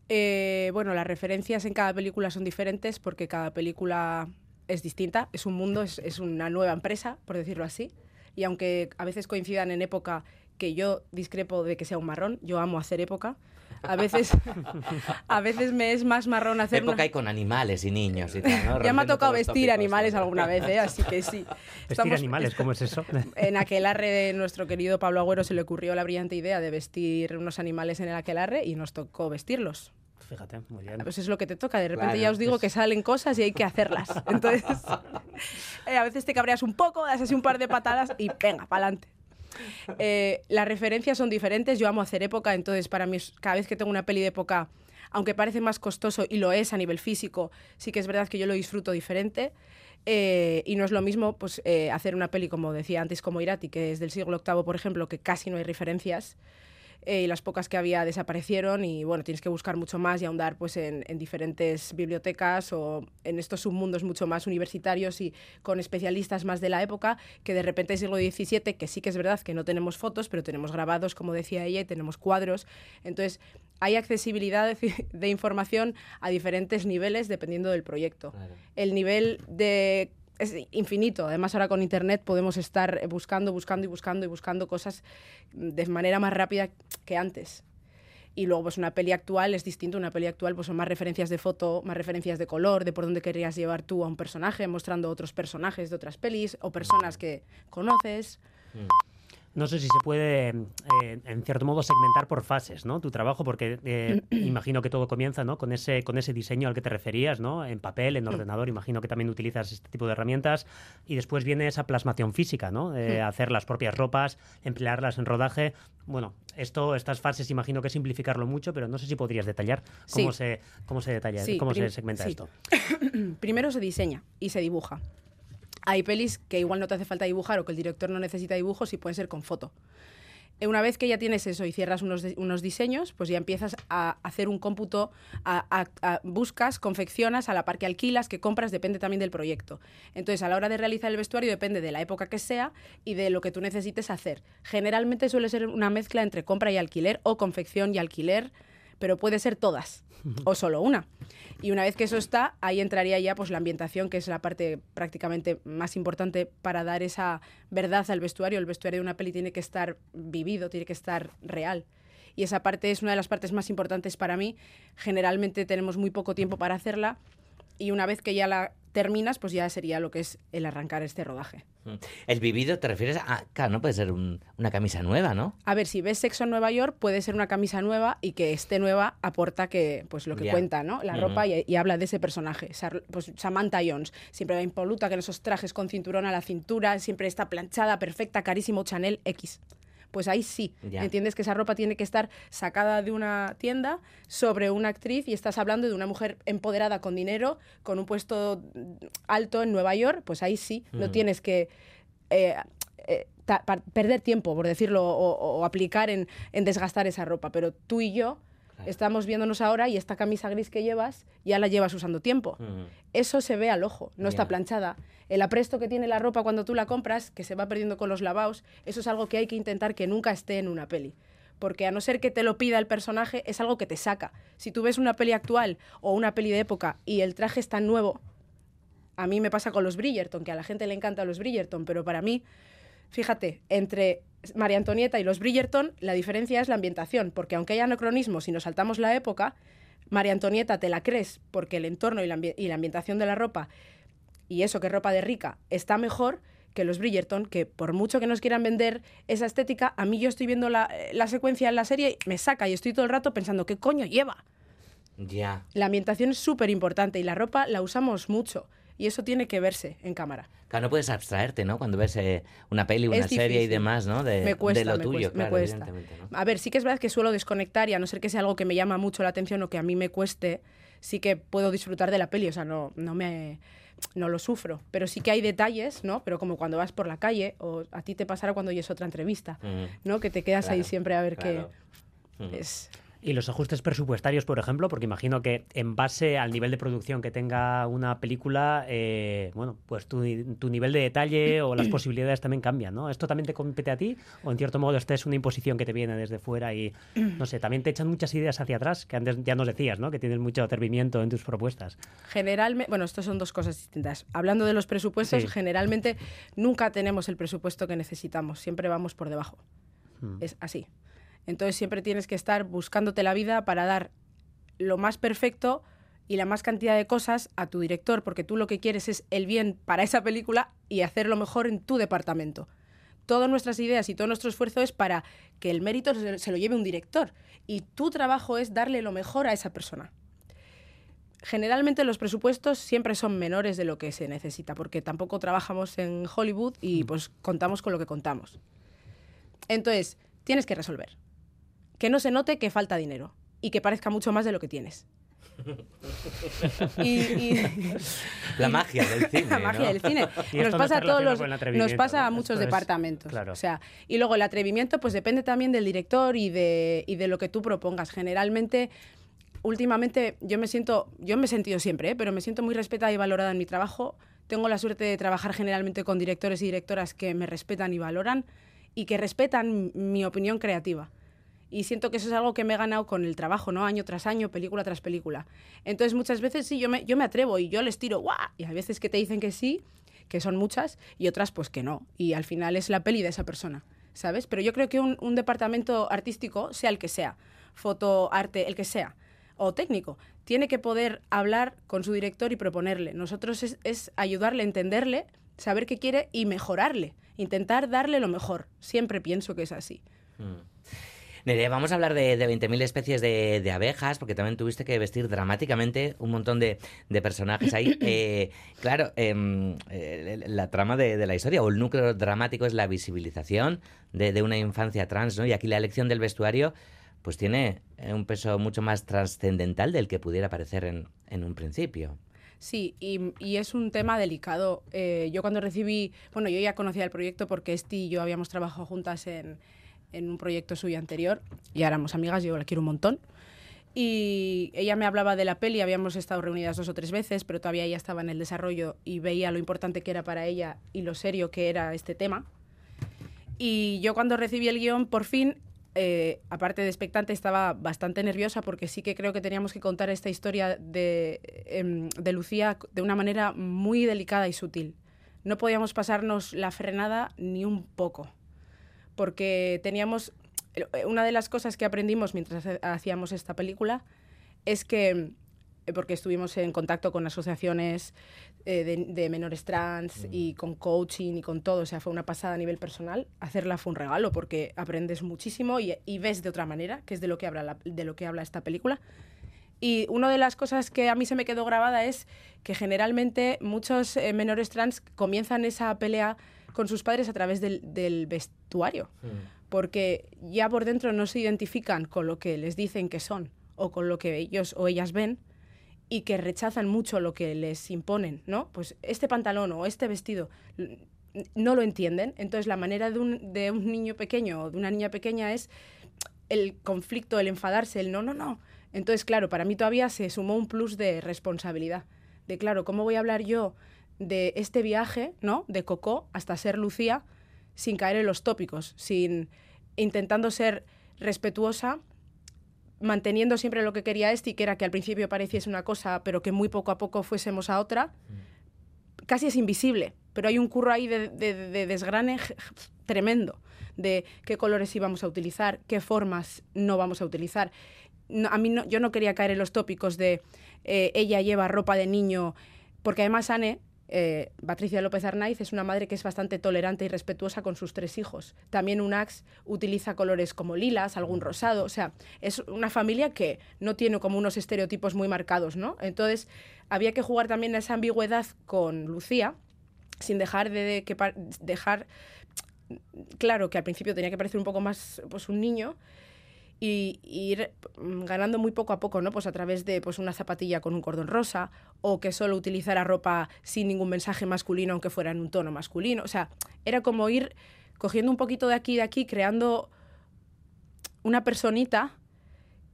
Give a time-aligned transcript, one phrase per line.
[0.08, 4.28] Eh, bueno, las referencias en cada película son diferentes porque cada película
[4.68, 7.92] es distinta, es un mundo, es, es una nueva empresa, por decirlo así.
[8.36, 10.24] Y aunque a veces coincidan en época
[10.58, 13.36] que yo discrepo de que sea un marrón, yo amo hacer época.
[13.84, 14.32] A veces,
[15.28, 18.42] a veces me es más marrón hacer una- Época y con animales y niños y
[18.42, 18.82] tal, ¿no?
[18.84, 20.80] Ya me ha tocado vestir animales alguna vez, ¿eh?
[20.80, 21.40] así que sí.
[21.44, 21.58] Vestir
[21.90, 23.06] Estamos- animales, ¿cómo es eso?
[23.36, 27.38] En aquelarre de nuestro querido Pablo Agüero se le ocurrió la brillante idea de vestir
[27.38, 29.94] unos animales en el aquelarre y nos tocó vestirlos.
[30.28, 30.98] Fíjate, muy bien.
[31.04, 31.78] Pues es lo que te toca.
[31.78, 34.10] De repente Claro, ya os digo es- que salen cosas y hay que hacerlas.
[34.28, 34.64] Entonces,
[35.86, 38.66] eh, a veces te cabreas un poco, das así un par de patadas y venga,
[38.66, 38.92] para
[39.56, 40.42] adelante.
[40.50, 41.80] las referencias son diferentes.
[41.80, 44.70] Yo amo hacer época, entonces para mí cada vez que tengo una peli de época,
[45.12, 48.38] aunque parece más costoso y lo es a nivel físico, sí que es verdad que
[48.38, 49.52] yo lo disfruto diferente.
[50.08, 53.42] Eh, y no es lo mismo pues, eh, hacer una peli, como decía antes, como
[53.42, 56.38] Irati, que es del siglo VIII, por ejemplo, que casi no hay referencias
[57.06, 60.26] eh, y las pocas que había desaparecieron y bueno, tienes que buscar mucho más y
[60.26, 65.80] ahondar pues en, en diferentes bibliotecas o en estos submundos mucho más universitarios y con
[65.80, 69.18] especialistas más de la época que de repente el siglo XVII, que sí que es
[69.18, 72.68] verdad que no tenemos fotos, pero tenemos grabados, como decía ella, y tenemos cuadros.
[73.04, 73.40] Entonces,
[73.80, 78.32] hay accesibilidad de, de información a diferentes niveles dependiendo del proyecto.
[78.32, 78.54] Claro.
[78.76, 81.28] El nivel de es infinito.
[81.28, 85.04] Además, ahora con Internet podemos estar buscando, buscando y buscando y buscando cosas
[85.54, 86.70] de manera más rápida
[87.06, 87.64] que antes.
[88.38, 89.98] Y luego, pues una peli actual es distinto.
[89.98, 93.06] Una peli actual pues son más referencias de foto, más referencias de color, de por
[93.06, 97.18] dónde querrías llevar tú a un personaje, mostrando otros personajes de otras pelis o personas
[97.18, 98.40] que conoces.
[99.56, 103.00] No sé si se puede, eh, en cierto modo, segmentar por fases, ¿no?
[103.00, 105.58] Tu trabajo, porque eh, imagino que todo comienza, ¿no?
[105.58, 107.66] Con ese, con ese diseño al que te referías, ¿no?
[107.66, 110.68] En papel, en ordenador, imagino que también utilizas este tipo de herramientas.
[111.06, 112.96] Y después viene esa plasmación física, ¿no?
[112.98, 115.74] Eh, hacer las propias ropas, emplearlas en rodaje.
[116.06, 120.32] Bueno, esto, estas fases, imagino que simplificarlo mucho, pero no sé si podrías detallar cómo,
[120.34, 120.38] Sí.
[120.38, 122.32] se, cómo se detalla, Sí, cómo se segmenta sí.
[122.32, 122.50] esto.
[123.40, 125.00] Primero se diseña y se dibuja.
[125.86, 128.56] Hay pelis que igual no te hace falta dibujar o que el director no necesita
[128.56, 129.72] dibujos y pueden ser con foto.
[130.62, 134.18] Una vez que ya tienes eso y cierras unos, unos diseños, pues ya empiezas a
[134.24, 135.12] hacer un cómputo,
[135.44, 135.66] a-
[136.02, 139.82] a- buscas, confeccionas, a la par que alquilas, que compras, depende también del proyecto.
[140.14, 142.72] Entonces, a la hora de realizar el vestuario depende de la época que sea
[143.04, 144.44] y de lo que tú necesites hacer.
[144.64, 148.54] Generalmente suele ser una mezcla entre compra y alquiler o confección y alquiler,
[149.00, 150.04] pero puede ser todas
[150.44, 151.08] o solo una.
[151.62, 154.40] Y una vez que eso está, ahí entraría ya pues la ambientación, que es la
[154.40, 158.60] parte prácticamente más importante para dar esa verdad al vestuario.
[158.60, 161.86] El vestuario de una peli tiene que estar vivido, tiene que estar real.
[162.36, 164.58] Y esa parte es una de las partes más importantes para mí.
[164.96, 167.18] Generalmente tenemos muy poco tiempo para hacerla
[167.78, 171.04] y una vez que ya la terminas, pues ya sería lo que es el arrancar
[171.04, 171.66] este rodaje.
[171.84, 171.96] Mm.
[172.28, 173.44] El vivido te refieres a.
[173.54, 175.56] Claro, no puede ser un- una camisa nueva, ¿no?
[175.66, 178.54] A ver, si ves Sexo en Nueva York, puede ser una camisa nueva y que
[178.54, 181.04] esté nueva aporta que, pues lo que cuenta, ¿no?
[181.04, 182.74] La ropa y, y habla de ese personaje.
[182.74, 186.42] Sar- pues Samantha Jones, siempre va impoluta, que en esos trajes con cinturón a la
[186.42, 189.60] cintura, siempre está planchada, perfecta, carísimo, Chanel X.
[190.16, 191.04] Pues ahí sí, Ya.
[191.04, 194.00] entiendes que esa ropa tiene que estar sacada de una tienda
[194.30, 198.62] sobre una actriz y estás hablando de una mujer empoderada con dinero, con un puesto
[199.28, 201.12] alto en Nueva York, pues ahí sí, no Mm.
[201.12, 201.68] tienes que
[202.30, 202.56] eh,
[203.10, 203.28] eh,
[203.92, 207.52] perder tiempo, por decirlo, o, o aplicar en, en desgastar esa ropa.
[207.52, 208.38] Pero tú y yo
[208.86, 212.58] estamos viéndonos ahora y esta camisa gris que llevas ya la llevas usando tiempo.
[212.60, 212.84] Mm.
[213.14, 214.98] Eso se ve al ojo, no está planchada.
[215.30, 218.10] El apresto que tiene la ropa cuando tú la compras, que se va perdiendo con
[218.10, 221.14] los lavados, eso es algo que hay que intentar que nunca esté en una peli.
[221.60, 224.34] Porque a no ser que te lo pida el personaje, es algo que te saca.
[224.58, 227.70] Si tú ves una peli actual o una peli de época y el traje es
[227.70, 228.20] tan nuevo,
[229.16, 231.86] a mí me pasa con los Bridgerton, que a la gente le encantan los Bridgerton,
[231.86, 232.44] pero para mí,
[233.10, 234.22] fíjate, entre
[234.54, 238.52] María Antonieta y los Bridgerton, la diferencia es la ambientación, porque aunque hay anacronismos y
[238.52, 239.56] nos saltamos la época,
[240.10, 243.26] María Antonieta te la crees porque el entorno y la, ambi- y la ambientación de
[243.26, 243.70] la ropa,
[244.48, 246.42] y eso que ropa de rica, está mejor
[246.76, 250.30] que los Bridgerton, que por mucho que nos quieran vender esa estética, a mí yo
[250.30, 253.10] estoy viendo la, la secuencia en la serie y me saca y estoy todo el
[253.12, 254.44] rato pensando, ¿qué coño lleva?
[255.18, 255.64] Ya.
[255.74, 259.60] La ambientación es súper importante y la ropa la usamos mucho y eso tiene que
[259.60, 260.50] verse en cámara.
[260.68, 261.78] Claro, no puedes abstraerte, ¿no?
[261.78, 264.24] Cuando ves eh, una peli, una serie y demás, ¿no?
[264.24, 265.76] De, me cuesta, de lo me tuyo, cuesta, me claro, cuesta.
[265.88, 266.38] evidentemente, ¿no?
[266.38, 268.40] A ver, sí que es verdad que suelo desconectar y a no ser que sea
[268.42, 270.62] algo que me llama mucho la atención o que a mí me cueste,
[271.00, 273.60] sí que puedo disfrutar de la peli, o sea, no, no me
[274.14, 276.22] no lo sufro, pero sí que hay detalles, ¿no?
[276.26, 279.06] Pero como cuando vas por la calle o a ti te pasará cuando oyes otra
[279.06, 279.86] entrevista, Mm.
[280.04, 280.20] ¿no?
[280.20, 281.70] Que te quedas ahí siempre a ver claro.
[282.38, 282.54] qué Mm.
[282.56, 282.90] es
[283.26, 287.24] Y los ajustes presupuestarios, por ejemplo, porque imagino que en base al nivel de producción
[287.24, 290.24] que tenga una película, eh, bueno, pues tu,
[290.60, 293.10] tu nivel de detalle o las posibilidades también cambian, ¿no?
[293.10, 294.16] ¿Esto también te compete a ti?
[294.44, 297.48] ¿O en cierto modo esta es una imposición que te viene desde fuera y, no
[297.48, 300.12] sé, también te echan muchas ideas hacia atrás, que antes ya nos decías, ¿no?
[300.12, 301.98] Que tienes mucho atrevimiento en tus propuestas.
[302.30, 304.28] Generalmente, bueno, esto son dos cosas distintas.
[304.34, 305.48] Hablando de los presupuestos, Sí.
[305.48, 306.16] generalmente
[306.56, 309.58] nunca tenemos el presupuesto que necesitamos, siempre vamos por debajo.
[310.22, 310.38] Mm.
[310.42, 310.86] Es así.
[311.48, 314.12] Entonces siempre tienes que estar buscándote la vida para dar
[314.78, 315.84] lo más perfecto
[316.28, 319.24] y la más cantidad de cosas a tu director, porque tú lo que quieres es
[319.30, 322.68] el bien para esa película y hacerlo mejor en tu departamento.
[323.26, 325.24] Todas nuestras ideas y todo nuestro esfuerzo es para
[325.60, 327.34] que el mérito se se lo lleve un director
[327.68, 330.12] y tu trabajo es darle lo mejor a esa persona.
[331.42, 336.26] Generalmente los presupuestos siempre son menores de lo que se necesita, porque tampoco trabajamos en
[336.34, 338.60] Hollywood y pues contamos con lo que contamos.
[339.68, 341.18] Entonces, tienes que resolver.
[341.98, 344.68] Que no se note que falta dinero y que parezca mucho más de lo que
[344.68, 345.06] tienes.
[347.04, 347.66] Y- y-
[348.60, 349.46] La magia del cine.
[349.50, 349.94] la magia ¿no?
[349.94, 350.28] del cine.
[350.54, 351.40] Nos pasa a todos los,
[351.74, 353.30] nos pasa a muchos es- departamentos.
[353.32, 353.54] claro.
[353.54, 357.28] O sea, y luego el atrevimiento, pues depende también del director y de, y de
[357.28, 358.12] lo que tú propongas.
[358.12, 358.90] Generalmente,
[359.62, 362.16] últimamente, yo me siento, yo me he sentido siempre, ¿eh?
[362.16, 364.16] pero me siento muy respetada y valorada en mi trabajo.
[364.48, 368.46] Tengo la suerte de trabajar generalmente con directores y directoras que me respetan y valoran
[368.94, 371.10] y que respetan mi opinión creativa.
[371.70, 373.86] Y siento que eso es algo que me he ganado con el trabajo, ¿no?
[373.86, 375.48] Año tras año, película tras película.
[375.84, 378.38] Entonces, muchas veces sí, yo me, yo me atrevo y yo les tiro, ¡guau!
[378.58, 379.84] Y hay veces que te dicen que sí,
[380.28, 382.06] que son muchas, y otras pues que no.
[382.18, 384.48] Y al final es la peli de esa persona, ¿sabes?
[384.48, 387.38] Pero yo creo que un, departamento artístico, sea el que sea,
[387.74, 389.16] foto, arte, el que sea,
[389.58, 393.14] o técnico, tiene que poder hablar con su director y proponerle.
[393.14, 395.26] Nosotros es, es ayudarle entenderle,
[395.58, 397.14] saber qué quiere y mejorarle.
[397.38, 398.68] Intentar darle lo mejor.
[398.80, 400.02] Siempre pienso que es así.
[400.38, 400.75] Mm.
[401.46, 404.98] Nerea, vamos a hablar de, de 20.000 especies de, de abejas, porque también tuviste que
[404.98, 406.80] vestir dramáticamente un montón de,
[407.10, 407.98] de personajes ahí.
[408.08, 412.88] Eh, claro, em, eh, la trama de, la historia o el núcleo dramático es la
[412.88, 413.80] visibilización
[414.14, 415.46] de, una infancia trans, ¿no?
[415.46, 416.74] Y aquí la elección del vestuario
[417.22, 421.56] pues tiene eh, un peso mucho más trascendental del que pudiera parecer en, en un
[421.56, 422.18] principio.
[422.60, 424.84] Sí, y, y es un tema delicado.
[424.92, 428.50] Eh, yo cuando recibí, bueno, yo ya conocía el proyecto porque Esti y yo habíamos
[428.50, 429.58] trabajado juntas en,
[430.16, 431.42] en un proyecto suyo anterior
[431.74, 433.20] y éramos amigas, yo la quiero un montón.
[433.94, 437.62] Y ella me hablaba de la peli, habíamos estado reunidas dos o tres veces, pero
[437.62, 441.04] todavía ella estaba en el desarrollo y veía lo importante que era para ella y
[441.04, 442.46] lo serio que era este tema.
[443.58, 445.56] Y yo cuando recibí el guion, por fin,
[445.96, 450.10] eh, aparte de expectante, estaba bastante nerviosa porque sí que creo que teníamos que contar
[450.10, 454.96] esta historia de, em, de Lucía de una manera muy delicada y sutil.
[455.46, 458.30] No podíamos pasarnos la frenada ni un poco,
[459.16, 460.34] porque teníamos...
[460.76, 464.04] eh, Una de las cosas que aprendimos mientras ha- hacíamos esta película
[464.66, 465.32] es que,
[465.86, 468.14] eh, porque estuvimos en contacto con asociaciones
[468.66, 472.26] eh, de, de menores trans y con coaching y con todo, o sea, fue una
[472.26, 473.28] pasada a nivel personal.
[473.40, 477.22] Hacerla fue un regalo porque aprendes muchísimo y, y ves de otra manera, que es
[477.22, 479.00] de lo que habla, la- de lo que habla esta película.
[479.82, 482.28] Y una de las cosas que a mí se me quedó grabada es
[482.64, 486.38] que generalmente muchos eh, menores trans comienzan esa pelea
[486.76, 489.10] con sus padres a través del, del vestuario,
[489.70, 493.92] porque ya por dentro no se identifican con lo que les dicen que son o
[493.92, 495.40] con lo que ellos o ellas ven
[496.10, 498.70] y que rechazan mucho lo que les imponen, ¿no?
[498.74, 500.50] Pues este pantalón o este vestido
[501.56, 504.92] no lo entienden, entonces la manera de un, de un niño pequeño o de una
[504.92, 505.70] niña pequeña es
[506.50, 508.60] el conflicto, el enfadarse, el no, no, no.
[508.94, 512.04] Entonces, claro, para mí todavía se sumó un plus de responsabilidad.
[512.48, 513.74] De, claro, ¿cómo voy a hablar yo
[514.20, 515.66] de este viaje, ¿no?
[515.68, 517.24] De Coco hasta ser Lucía
[517.76, 519.50] sin caer en los tópicos, sin
[519.98, 520.86] intentando ser
[521.20, 522.00] respetuosa,
[523.02, 526.24] manteniendo siempre lo que quería este y que era que al principio pareciese una cosa,
[526.24, 528.14] pero que muy poco a poco fuésemos a otra.
[529.26, 532.38] Casi es invisible, pero hay un curro ahí de, de- de desgrane
[533.06, 533.60] tremendo
[533.98, 537.72] de qué colores íbamos a utilizar, qué formas no vamos a utilizar.
[538.28, 540.42] No, a mí no, yo no quería caer en los tópicos de
[540.84, 542.56] eh, ella lleva ropa de niño,
[543.04, 547.08] porque además Anne, eh, Patricia López Arnaiz, es una madre que es bastante tolerante y
[547.08, 548.56] respetuosa con sus tres hijos.
[548.70, 553.96] También Unax utiliza colores como lilas, algún rosado, o sea, es una familia que no
[553.96, 555.98] tiene como unos estereotipos muy marcados, ¿no?
[556.02, 556.48] Entonces,
[556.90, 559.56] había que jugar también esa ambigüedad con Lucía,
[560.20, 561.16] sin dejar de, de que
[561.62, 562.08] dejar
[563.38, 565.96] claro que al principio tenía que parecer un poco más pues un niño
[566.80, 569.32] y, ir mm, ganando muy poco a poco, ¿no?
[569.32, 573.04] Pues a través de pues una zapatilla con un cordón rosa o que solo utilizara
[573.04, 576.50] ropa sin ningún mensaje masculino aunque fuera en un tono masculino, o sea,
[576.86, 577.56] era como ir
[577.98, 579.90] cogiendo un poquito de aquí y de aquí creando
[581.24, 582.14] una personita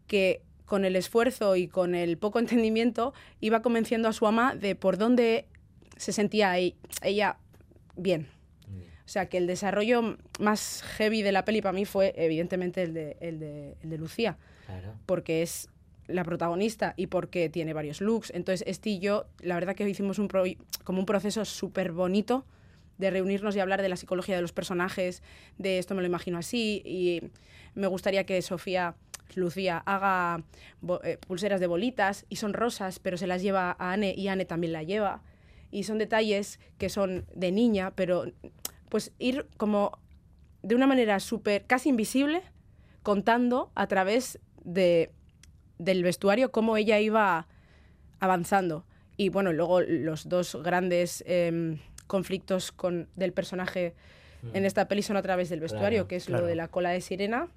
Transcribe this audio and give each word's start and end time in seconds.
que 0.08 0.41
con 0.65 0.86
el 0.86 0.96
esfuerzo 0.96 1.58
y 1.58 1.67
con 1.67 1.96
el 1.96 2.17
poco 2.17 2.39
entendimiento 2.39 3.13
iba 3.41 3.62
convenciendo 3.62 4.08
a 4.08 4.13
su 4.13 4.26
ama 4.26 4.56
de 4.56 4.76
por 4.76 4.98
dónde 4.98 5.48
se 5.98 6.13
sentía 6.13 6.58
e- 6.60 6.76
ella 7.02 7.38
bien. 7.96 8.28
O 9.12 9.13
sea, 9.13 9.26
que 9.26 9.36
el 9.38 9.45
desarrollo 9.45 10.15
más 10.39 10.84
heavy 10.95 11.21
de 11.21 11.34
la 11.34 11.43
peli 11.43 11.62
para 11.62 11.74
mí 11.74 11.84
fue 11.84 12.13
evidentemente 12.15 12.82
el 12.82 12.93
de, 12.93 13.17
el 13.19 13.39
de, 13.41 13.76
el 13.84 13.89
de 13.89 13.97
Lucía, 13.97 14.38
Claro. 14.65 14.93
porque 15.06 15.41
es 15.41 15.67
la 16.08 16.24
protagonista 16.24 16.93
y 16.95 17.08
porque 17.08 17.50
tiene 17.50 17.74
varios 17.74 18.00
looks. 18.00 18.32
Entonces, 18.34 18.63
este 18.65 18.91
y 18.91 19.00
yo, 19.00 19.26
la 19.41 19.56
verdad 19.56 19.76
que 19.76 19.84
hicimos 19.89 20.17
un 20.17 20.30
pro- 20.30 20.45
como 20.86 21.00
un 21.02 21.06
proceso 21.06 21.43
súper 21.43 21.91
bonito 21.91 22.45
de 23.00 23.10
reunirnos 23.10 23.54
y 23.58 23.60
hablar 23.60 23.82
de 23.82 23.89
la 23.89 23.97
psicología 23.97 24.38
de 24.38 24.41
los 24.43 24.54
personajes, 24.54 25.21
de 25.58 25.78
esto 25.78 25.93
me 25.93 26.00
lo 26.02 26.08
imagino 26.08 26.38
así, 26.38 26.82
y 26.86 27.21
me 27.76 27.88
gustaría 27.88 28.26
que 28.26 28.41
Sofía, 28.41 28.95
Lucía, 29.36 29.80
haga 29.86 30.41
eh, 31.04 31.17
pulseras 31.28 31.60
de 31.60 31.67
bolitas 31.67 32.26
y 32.30 32.38
son 32.38 32.54
rosas, 32.54 33.00
pero 33.00 33.17
se 33.17 33.28
las 33.28 33.41
lleva 33.41 33.76
a 33.78 33.91
Anne 33.91 34.13
y 34.15 34.30
Anne 34.30 34.45
también 34.45 34.71
la 34.71 34.84
lleva. 34.84 35.21
Y 35.74 35.84
son 35.84 35.97
detalles 36.00 36.60
que 36.78 36.89
son 36.89 37.26
de 37.34 37.52
niña, 37.54 37.91
pero 37.95 38.26
pues 38.91 39.13
ir 39.19 39.47
como 39.56 39.97
de 40.63 40.75
una 40.75 40.86
manera 40.86 41.21
súper, 41.21 41.65
casi 41.65 41.88
invisible, 41.88 42.43
contando 43.04 43.71
a 43.73 43.88
través 43.88 44.38
de, 44.65 45.12
del 45.80 46.04
vestuario 46.04 46.51
cómo 46.51 46.75
ella 46.75 46.99
iba 46.99 47.47
avanzando. 48.19 48.86
Y 49.15 49.30
bueno, 49.30 49.54
luego 49.54 49.80
los 49.80 50.27
dos 50.27 50.58
grandes 50.62 51.23
em, 51.25 51.80
conflictos 52.06 52.73
con, 52.73 53.08
del 53.15 53.32
personaje 53.32 53.95
en 54.54 54.65
esta 54.65 54.88
peli 54.89 55.04
son 55.04 55.15
a 55.15 55.21
través 55.21 55.49
del 55.49 55.62
vestuario, 55.62 55.99
Claro, 55.99 56.08
que 56.10 56.15
es 56.17 56.25
claro. 56.25 56.41
lo 56.43 56.47
de 56.47 56.56
la 56.56 56.67
cola 56.67 56.89
de 56.89 56.99
sirena, 56.99 57.47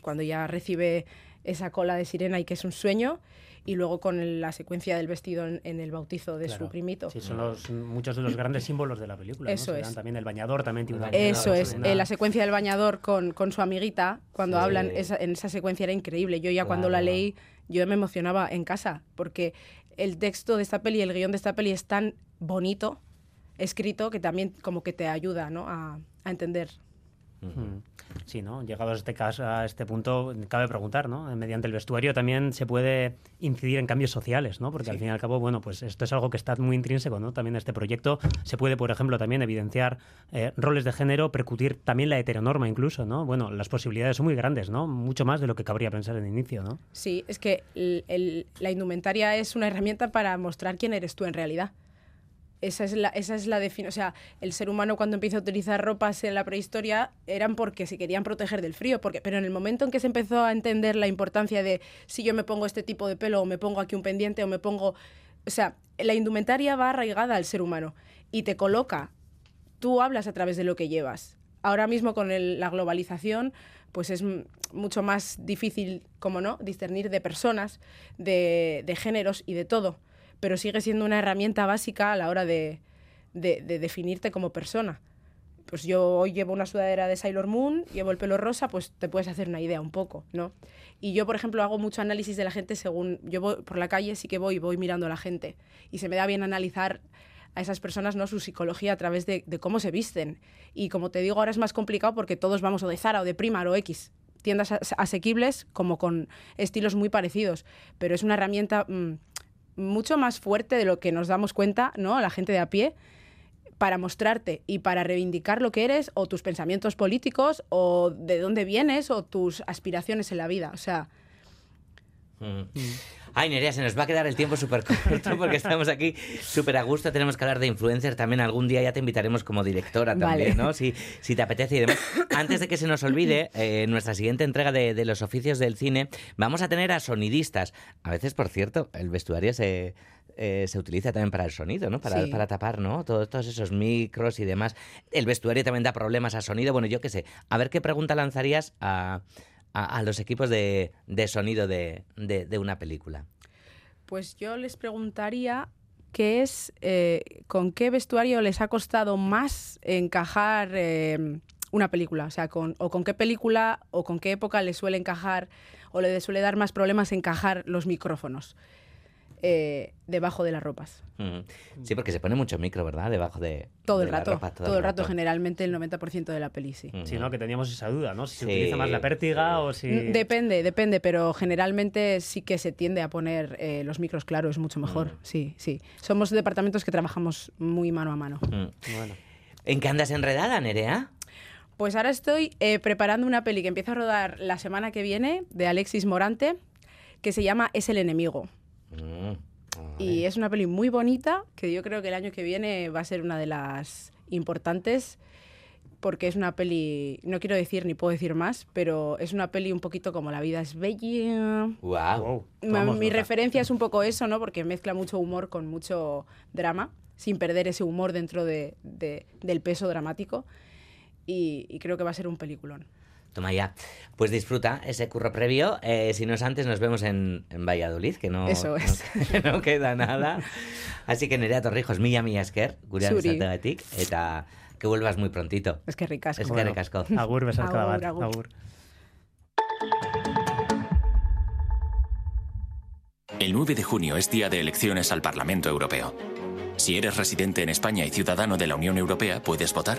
cuando 0.00 0.22
ya 0.22 0.46
recibe 0.46 1.04
esa 1.44 1.70
cola 1.70 1.94
de 1.96 2.06
sirena 2.06 2.40
y 2.40 2.44
que 2.44 2.54
es 2.54 2.64
un 2.64 2.72
sueño, 2.72 3.20
y 3.66 3.76
luego 3.76 3.98
con 4.00 4.20
el- 4.20 4.40
la 4.40 4.52
secuencia 4.52 4.96
del 4.96 5.06
vestido 5.06 5.46
en, 5.46 5.60
en 5.64 5.80
el 5.80 5.90
bautizo 5.90 6.36
de 6.38 6.46
Claro. 6.46 6.64
su 6.66 6.70
primito. 6.70 7.10
Sí, 7.10 7.20
son 7.20 7.38
los, 7.38 7.70
muchos 7.70 8.14
de 8.16 8.22
los 8.22 8.36
grandes 8.36 8.64
símbolos 8.64 9.00
de 9.00 9.06
la 9.06 9.16
película. 9.16 9.48
¿no? 9.50 9.54
Eso 9.54 9.72
dan 9.72 9.80
es. 9.82 9.94
También 9.94 10.16
el 10.16 10.24
bañador 10.24 10.62
también 10.62 10.86
tiene 10.86 11.00
una. 11.02 11.08
Eso 11.10 11.54
es, 11.54 11.74
una- 11.74 11.88
eh, 11.88 11.94
la 11.94 12.04
secuencia 12.06 12.42
del 12.42 12.50
bañador 12.50 13.00
con, 13.00 13.32
con 13.32 13.52
su 13.52 13.62
amiguita, 13.62 14.20
cuando 14.32 14.58
Sí. 14.58 14.64
hablan, 14.64 14.90
esa- 14.90 15.16
en 15.16 15.32
esa 15.32 15.48
secuencia 15.48 15.84
era 15.84 15.92
increíble. 15.92 16.40
Yo 16.40 16.50
ya 16.50 16.64
cuando 16.66 16.90
la 16.90 17.00
leí, 17.00 17.34
yo 17.68 17.86
me 17.86 17.94
emocionaba 17.94 18.46
en 18.50 18.64
casa, 18.64 19.02
porque 19.14 19.54
el 19.96 20.18
texto 20.18 20.56
de 20.56 20.62
esta 20.62 20.82
peli, 20.82 21.00
el 21.00 21.12
guion 21.14 21.30
de 21.32 21.36
esta 21.36 21.54
peli 21.54 21.70
es 21.70 21.84
tan 21.86 22.14
bonito, 22.40 23.00
escrito, 23.56 24.10
que 24.10 24.20
también 24.20 24.52
como 24.62 24.82
que 24.82 24.92
te 24.92 25.08
ayuda 25.08 25.48
¿no? 25.50 25.68
a, 25.68 26.00
a 26.24 26.30
entender. 26.30 26.68
Mm. 27.48 27.82
Sí, 28.26 28.42
¿no? 28.42 28.62
Llegados 28.62 28.92
a 28.92 28.96
este 28.96 29.14
caso, 29.14 29.44
a 29.44 29.64
este 29.64 29.86
punto, 29.86 30.32
cabe 30.48 30.68
preguntar, 30.68 31.08
¿no? 31.08 31.34
Mediante 31.36 31.66
el 31.66 31.72
vestuario 31.72 32.14
también 32.14 32.52
se 32.52 32.64
puede 32.64 33.16
incidir 33.40 33.78
en 33.78 33.86
cambios 33.86 34.10
sociales, 34.12 34.60
¿no? 34.60 34.70
Porque 34.70 34.90
al 34.90 34.98
fin 34.98 35.08
y 35.08 35.10
al 35.10 35.18
cabo, 35.18 35.40
bueno, 35.40 35.60
pues 35.60 35.82
esto 35.82 36.04
es 36.04 36.12
algo 36.12 36.30
que 36.30 36.36
está 36.36 36.54
muy 36.56 36.76
intrínseco, 36.76 37.18
¿no? 37.18 37.32
También 37.32 37.56
este 37.56 37.72
proyecto 37.72 38.20
se 38.44 38.56
puede, 38.56 38.76
por 38.76 38.90
ejemplo, 38.90 39.18
también 39.18 39.42
evidenciar 39.42 39.98
eh, 40.32 40.52
roles 40.56 40.84
de 40.84 40.92
género, 40.92 41.32
percutir 41.32 41.74
también 41.82 42.08
la 42.10 42.18
heteronorma 42.18 42.68
incluso, 42.68 43.04
¿no? 43.04 43.24
Bueno, 43.26 43.50
las 43.50 43.68
posibilidades 43.68 44.16
son 44.18 44.24
muy 44.26 44.34
grandes, 44.36 44.70
¿no? 44.70 44.86
Mucho 44.86 45.24
más 45.24 45.40
de 45.40 45.46
lo 45.48 45.54
que 45.56 45.64
cabría 45.64 45.90
pensar 45.90 46.16
en 46.16 46.26
inicio, 46.26 46.62
¿no? 46.62 46.78
Sí, 46.92 47.24
es 47.26 47.38
que 47.38 47.64
el- 47.74 48.04
el- 48.08 48.46
la 48.60 48.70
indumentaria 48.70 49.36
es 49.36 49.56
una 49.56 49.66
herramienta 49.66 50.12
para 50.12 50.36
mostrar 50.38 50.76
quién 50.78 50.92
eres 50.92 51.14
tú 51.16 51.24
en 51.24 51.34
realidad. 51.34 51.72
Esa 52.60 52.84
es 52.84 52.94
la, 52.94 53.08
esa 53.08 53.34
es 53.34 53.46
la 53.46 53.58
definición. 53.58 53.88
O 53.88 53.92
sea, 53.92 54.14
el 54.40 54.52
ser 54.52 54.70
humano 54.70 54.96
cuando 54.96 55.14
empieza 55.16 55.36
a 55.36 55.40
utilizar 55.40 55.84
ropas 55.84 56.24
en 56.24 56.34
la 56.34 56.44
prehistoria 56.44 57.10
eran 57.26 57.56
porque 57.56 57.86
se 57.86 57.98
querían 57.98 58.22
proteger 58.24 58.62
del 58.62 58.72
frío. 58.74 59.00
Porque, 59.00 59.20
pero 59.20 59.36
en 59.36 59.44
el 59.44 59.50
momento 59.50 59.84
en 59.84 59.90
que 59.90 60.00
se 60.00 60.06
empezó 60.06 60.42
a 60.42 60.52
entender 60.52 60.96
la 60.96 61.06
importancia 61.06 61.62
de 61.62 61.80
si 62.06 62.22
yo 62.22 62.32
me 62.32 62.44
pongo 62.44 62.64
este 62.64 62.82
tipo 62.82 63.06
de 63.06 63.16
pelo 63.16 63.42
o 63.42 63.44
me 63.44 63.58
pongo 63.58 63.80
aquí 63.80 63.94
un 63.96 64.02
pendiente 64.02 64.42
o 64.42 64.46
me 64.46 64.58
pongo... 64.58 64.94
O 65.46 65.50
sea, 65.50 65.76
la 65.98 66.14
indumentaria 66.14 66.74
va 66.74 66.90
arraigada 66.90 67.36
al 67.36 67.44
ser 67.44 67.60
humano 67.60 67.94
y 68.30 68.44
te 68.44 68.56
coloca. 68.56 69.10
Tú 69.78 70.00
hablas 70.00 70.26
a 70.26 70.32
través 70.32 70.56
de 70.56 70.64
lo 70.64 70.74
que 70.74 70.88
llevas. 70.88 71.36
Ahora 71.62 71.86
mismo 71.86 72.14
con 72.14 72.30
el- 72.30 72.60
la 72.60 72.70
globalización, 72.70 73.52
pues 73.92 74.08
es 74.08 74.24
mucho 74.72 75.02
más 75.02 75.36
difícil, 75.44 76.02
como 76.18 76.40
no, 76.40 76.58
discernir 76.62 77.10
de 77.10 77.20
personas, 77.20 77.78
de, 78.16 78.82
de 78.86 78.96
géneros 78.96 79.42
y 79.46 79.52
de 79.54 79.64
todo. 79.66 79.98
Pero 80.44 80.58
sigue 80.58 80.82
siendo 80.82 81.06
una 81.06 81.20
herramienta 81.20 81.64
básica 81.64 82.12
a 82.12 82.16
la 82.16 82.28
hora 82.28 82.44
de, 82.44 82.78
de- 83.32 83.62
de 83.62 83.78
definirte 83.78 84.30
como 84.30 84.50
persona. 84.50 85.00
pues 85.64 85.84
yo 85.84 86.06
hoy 86.18 86.34
llevo 86.34 86.52
una 86.52 86.66
sudadera 86.66 87.08
de 87.08 87.16
Sailor 87.16 87.46
Moon, 87.46 87.86
llevo 87.94 88.10
el 88.10 88.18
pelo 88.18 88.36
rosa, 88.36 88.68
pues 88.68 88.92
te 88.98 89.08
puedes 89.08 89.26
hacer 89.26 89.48
una 89.48 89.62
idea 89.62 89.80
un 89.80 89.90
poco, 89.90 90.22
¿no? 90.34 90.52
Y 91.00 91.14
yo, 91.14 91.24
por 91.24 91.34
ejemplo, 91.34 91.62
hago 91.62 91.78
mucho 91.78 92.02
análisis 92.02 92.36
de 92.36 92.44
la 92.44 92.50
gente 92.50 92.76
según 92.76 93.20
yo 93.22 93.40
voy 93.40 93.62
por 93.62 93.78
la 93.78 93.88
calle, 93.88 94.14
sí 94.16 94.28
que 94.28 94.36
voy, 94.36 94.58
voy 94.58 94.76
mirando 94.76 95.06
a 95.06 95.08
la 95.08 95.16
gente 95.16 95.56
y 95.90 95.96
se 95.96 96.10
me 96.10 96.16
da 96.16 96.26
bien 96.26 96.42
analizar 96.42 97.00
a 97.54 97.62
esas 97.62 97.80
personas, 97.80 98.14
¿no? 98.14 98.26
Su 98.26 98.38
psicología 98.38 98.92
a 98.92 98.96
través 98.98 99.24
de, 99.24 99.44
cómo 99.60 99.80
se 99.80 99.90
visten. 99.90 100.38
Y 100.74 100.90
como 100.90 101.10
te 101.10 101.20
digo, 101.20 101.38
ahora 101.38 101.52
es 101.52 101.56
más 101.56 101.72
complicado 101.72 102.12
porque 102.14 102.36
todos 102.36 102.60
vamos 102.60 102.82
o 102.82 102.88
de 102.88 102.98
Zara 102.98 103.22
o 103.22 103.24
de 103.24 103.32
Primar 103.34 103.66
o 103.66 103.74
X, 103.76 104.12
tiendas 104.42 104.72
as- 104.72 104.94
asequibles 104.98 105.66
como 105.72 105.96
con 105.96 106.28
estilos 106.58 106.94
muy 106.94 107.08
parecidos, 107.08 107.64
pero 107.96 108.14
es 108.14 108.22
una 108.22 108.34
herramienta 108.34 108.84
mm, 108.86 109.14
mucho 109.76 110.16
más 110.16 110.40
fuerte 110.40 110.76
de 110.76 110.84
lo 110.84 111.00
que 111.00 111.12
nos 111.12 111.28
damos 111.28 111.52
cuenta, 111.52 111.92
¿no? 111.96 112.20
La 112.20 112.30
gente 112.30 112.52
de 112.52 112.58
a 112.58 112.70
pie 112.70 112.94
para 113.78 113.98
mostrarte 113.98 114.62
y 114.66 114.78
para 114.80 115.02
reivindicar 115.04 115.60
lo 115.60 115.72
que 115.72 115.84
eres 115.84 116.10
o 116.14 116.26
tus 116.26 116.42
pensamientos 116.42 116.96
políticos 116.96 117.64
o 117.68 118.10
de 118.10 118.38
dónde 118.38 118.64
vienes 118.64 119.10
o 119.10 119.24
tus 119.24 119.62
aspiraciones 119.66 120.30
en 120.30 120.38
la 120.38 120.46
vida. 120.46 120.70
O 120.72 120.76
sea, 120.76 121.08
Mm. 122.40 122.62
Ay, 123.34 123.50
Nerea, 123.50 123.72
se 123.72 123.82
nos 123.82 123.98
va 123.98 124.04
a 124.04 124.06
quedar 124.06 124.26
el 124.26 124.36
tiempo 124.36 124.56
súper 124.56 124.84
corto 124.84 125.36
porque 125.38 125.56
estamos 125.56 125.88
aquí 125.88 126.14
súper 126.40 126.76
a 126.76 126.82
gusto. 126.82 127.10
Tenemos 127.12 127.36
que 127.36 127.44
hablar 127.44 127.58
de 127.58 127.66
influencers 127.66 128.16
también. 128.16 128.40
Algún 128.40 128.68
día 128.68 128.80
ya 128.82 128.92
te 128.92 129.00
invitaremos 129.00 129.42
como 129.42 129.64
directora 129.64 130.12
también, 130.16 130.50
Vale. 130.50 130.54
¿no? 130.54 130.72
Si, 130.72 130.94
si 131.20 131.34
te 131.34 131.42
apetece 131.42 131.76
y 131.76 131.80
demás. 131.80 131.98
Antes 132.34 132.60
de 132.60 132.68
que 132.68 132.76
se 132.76 132.86
nos 132.86 133.02
olvide, 133.02 133.50
eh, 133.54 133.82
en 133.82 133.90
nuestra 133.90 134.14
siguiente 134.14 134.44
entrega 134.44 134.70
de, 134.72 134.94
de 134.94 135.04
los 135.04 135.20
oficios 135.22 135.58
del 135.58 135.76
cine, 135.76 136.08
vamos 136.36 136.62
a 136.62 136.68
tener 136.68 136.92
a 136.92 137.00
sonidistas. 137.00 137.74
A 138.04 138.10
veces, 138.10 138.34
por 138.34 138.48
cierto, 138.48 138.88
el 138.92 139.10
vestuario 139.10 139.52
se, 139.52 139.94
eh, 140.36 140.66
se 140.68 140.78
utiliza 140.78 141.12
también 141.12 141.30
para 141.30 141.44
el 141.44 141.50
sonido, 141.50 141.90
¿no? 141.90 142.00
Para, 142.00 142.24
Sí. 142.24 142.30
para 142.30 142.46
tapar, 142.46 142.78
¿no? 142.78 143.04
Todos, 143.04 143.28
todos 143.28 143.46
esos 143.48 143.72
micros 143.72 144.38
y 144.38 144.44
demás. 144.44 144.76
El 145.10 145.26
vestuario 145.26 145.64
también 145.64 145.82
da 145.82 145.92
problemas 145.92 146.34
a 146.34 146.40
sonido. 146.40 146.72
Bueno, 146.72 146.86
yo 146.86 147.00
qué 147.00 147.08
sé. 147.08 147.24
A 147.48 147.58
ver 147.58 147.68
qué 147.70 147.80
pregunta 147.80 148.14
lanzarías 148.14 148.74
a, 148.80 149.22
a- 149.74 150.02
los 150.02 150.18
equipos 150.20 150.48
de, 150.48 150.92
de 151.06 151.28
sonido 151.28 151.66
de, 151.66 152.04
de- 152.16 152.46
una 152.58 152.78
película. 152.78 153.26
pues 154.06 154.36
yo 154.36 154.56
les 154.56 154.76
preguntaría 154.76 155.68
qué 156.12 156.42
es, 156.42 156.72
eh, 156.80 157.42
con 157.48 157.72
qué 157.72 157.90
vestuario 157.90 158.40
les 158.40 158.60
ha 158.60 158.68
costado 158.68 159.16
más 159.16 159.78
encajar 159.82 160.70
eh, 160.74 161.40
una 161.72 161.90
película, 161.90 162.26
o 162.26 162.30
sea, 162.30 162.46
con, 162.48 162.76
o 162.78 162.88
con 162.90 163.02
qué 163.02 163.14
película 163.14 163.80
o 163.90 164.04
con 164.04 164.20
qué 164.20 164.30
época 164.32 164.62
les 164.62 164.76
suele 164.76 164.96
encajar 164.96 165.48
o 165.90 166.00
le 166.00 166.20
suele 166.20 166.40
dar 166.40 166.54
más 166.56 166.70
problemas 166.72 167.10
encajar 167.12 167.64
los 167.66 167.86
micrófonos 167.86 168.56
eh, 169.42 169.92
debajo 170.06 170.44
de 170.44 170.52
las 170.52 170.62
ropas. 170.62 171.02
Sí, 171.82 171.94
porque 171.94 172.10
se 172.12 172.18
pone 172.20 172.34
mucho 172.34 172.58
micro, 172.58 172.84
¿verdad? 172.84 173.10
Debajo 173.10 173.38
de. 173.38 173.68
Todo 173.84 173.98
de 174.00 174.06
el 174.06 174.10
rato, 174.12 174.32
ropa, 174.32 174.50
todo, 174.52 174.76
el 174.76 174.82
rato, 174.82 175.04
generalmente 175.04 175.62
el 175.64 175.72
90% 175.74 176.24
de 176.32 176.40
la 176.40 176.48
peli, 176.50 176.72
sí. 176.72 176.90
Ujú. 176.92 177.06
Sí, 177.06 177.18
¿no? 177.18 177.30
Que 177.30 177.38
teníamos 177.38 177.72
esa 177.72 177.88
duda, 177.88 178.14
¿no? 178.14 178.26
Si 178.26 178.36
se 178.36 178.46
Sí, 178.46 178.50
utiliza 178.50 178.76
más 178.76 178.90
la 178.90 179.00
pértiga 179.00 179.60
o 179.60 179.72
si... 179.72 179.86
Mm, 179.88 180.12
Depende, 180.12 180.62
depende, 180.62 181.00
pero 181.00 181.32
generalmente 181.34 182.20
sí 182.20 182.42
que 182.42 182.58
se 182.58 182.72
tiende 182.72 183.00
a 183.02 183.08
poner 183.10 183.56
eh, 183.60 183.82
los 183.84 184.00
micros 184.00 184.24
claros, 184.24 184.52
es 184.52 184.58
mucho 184.58 184.80
mejor. 184.80 185.16
Sí, 185.22 185.54
sí. 185.56 185.80
Somos 186.00 186.30
departamentos 186.30 186.84
que 186.84 186.90
trabajamos 186.90 187.52
muy 187.58 187.92
mano 187.92 188.10
a 188.12 188.16
mano. 188.16 188.40
Bueno. 188.40 189.14
¿En 189.64 189.80
qué 189.80 189.88
andas 189.88 190.10
enredada, 190.10 190.60
Nerea? 190.60 191.10
Pues 191.76 191.96
ahora 191.96 192.10
estoy 192.10 192.52
eh, 192.60 192.78
preparando 192.78 193.26
una 193.26 193.44
peli 193.44 193.62
que 193.62 193.68
empieza 193.68 193.92
a 193.92 193.94
rodar 193.96 194.38
la 194.38 194.58
semana 194.58 194.90
que 194.92 195.02
viene 195.02 195.44
de 195.50 195.66
Alexis 195.66 196.04
Morante, 196.06 196.56
que 197.20 197.32
se 197.32 197.42
llama 197.42 197.70
Es 197.72 197.88
el 197.88 197.96
enemigo. 197.98 198.48
Mm. 199.02 199.32
Y 199.98 200.24
es 200.24 200.36
una 200.36 200.48
peli 200.50 200.66
muy 200.66 200.88
bonita, 200.88 201.44
que 201.56 201.72
yo 201.72 201.82
creo 201.82 202.00
que 202.02 202.08
el 202.08 202.14
año 202.14 202.30
que 202.30 202.42
viene 202.42 202.88
va 202.90 203.00
a 203.00 203.04
ser 203.04 203.22
una 203.22 203.38
de 203.38 203.46
las 203.46 204.12
importantes, 204.30 205.18
porque 206.00 206.28
es 206.28 206.36
una 206.36 206.54
peli, 206.54 207.18
no 207.22 207.40
quiero 207.40 207.56
decir 207.56 207.86
ni 207.86 207.94
puedo 207.94 208.10
decir 208.12 208.34
más, 208.34 208.66
pero 208.72 209.18
es 209.18 209.32
una 209.32 209.50
peli 209.50 209.72
un 209.72 209.80
poquito 209.80 210.12
como 210.12 210.30
La 210.30 210.40
vida 210.40 210.60
es 210.60 210.74
bella. 210.74 211.70
Wow. 211.80 212.44
Mi 212.98 213.10
referencia 213.10 213.60
es 213.60 213.70
un 213.70 213.78
poco 213.78 214.02
eso, 214.02 214.26
¿no? 214.28 214.38
Porque 214.38 214.64
mezcla 214.64 214.94
mucho 214.94 215.18
humor 215.18 215.48
con 215.48 215.66
mucho 215.66 216.26
drama, 216.52 216.90
sin 217.16 217.38
perder 217.38 217.68
ese 217.68 217.84
humor 217.84 218.12
dentro 218.12 218.44
de- 218.44 218.74
de- 218.82 219.26
del 219.42 219.60
peso 219.60 219.88
dramático. 219.88 220.44
Y, 221.26 221.66
y 221.70 221.78
creo 221.78 221.96
que 221.96 222.04
va 222.04 222.10
a 222.10 222.14
ser 222.14 222.28
un 222.28 222.36
peliculón. 222.36 222.84
Toma 223.34 223.52
ya. 223.52 223.74
Pues 224.16 224.30
disfruta 224.30 224.80
ese 224.86 225.08
curro 225.08 225.32
previo. 225.32 225.78
Eh, 225.82 226.12
si 226.14 226.24
no 226.24 226.34
es 226.34 226.42
antes, 226.42 226.66
nos 226.66 226.80
vemos 226.80 227.02
en, 227.02 227.44
en 227.50 227.66
Valladolid, 227.66 228.16
que 228.16 228.30
no, 228.30 228.48
Eso 228.48 228.76
es. 228.76 229.04
no, 229.44 229.52
no 229.52 229.62
queda 229.62 229.94
nada. 229.94 230.40
Así 231.06 231.28
que 231.28 231.36
Nerea 231.36 231.60
Torrijos, 231.60 231.98
mila 231.98 232.22
mila 232.22 232.40
esker, 232.40 232.78
gurean 232.84 233.14
Zuri. 233.14 233.30
izateagatik, 233.30 233.82
eta 233.98 234.46
que 234.78 234.86
vuelvas 234.86 235.18
muy 235.18 235.28
prontito. 235.28 235.82
Es 235.86 235.96
que 235.96 236.06
ricasco. 236.06 236.42
Es 236.42 236.50
que 236.50 236.64
recasco. 236.64 237.04
Agur, 237.18 237.44
besarkada 237.44 237.94
Agur, 237.94 238.06
agur. 238.06 238.24
Agur. 238.24 238.48
El 243.40 243.52
9 243.52 243.74
de 243.74 243.82
junio 243.82 244.16
es 244.16 244.30
día 244.30 244.48
de 244.48 244.60
elecciones 244.60 245.10
al 245.12 245.20
Parlamento 245.20 245.68
Europeo. 245.68 246.14
Si 246.76 246.96
eres 246.96 247.16
residente 247.16 247.62
en 247.62 247.68
España 247.68 248.04
y 248.04 248.10
ciudadano 248.10 248.56
de 248.56 248.66
la 248.66 248.76
Unión 248.76 248.96
Europea, 248.96 249.42
puedes 249.42 249.74
votar. 249.74 249.98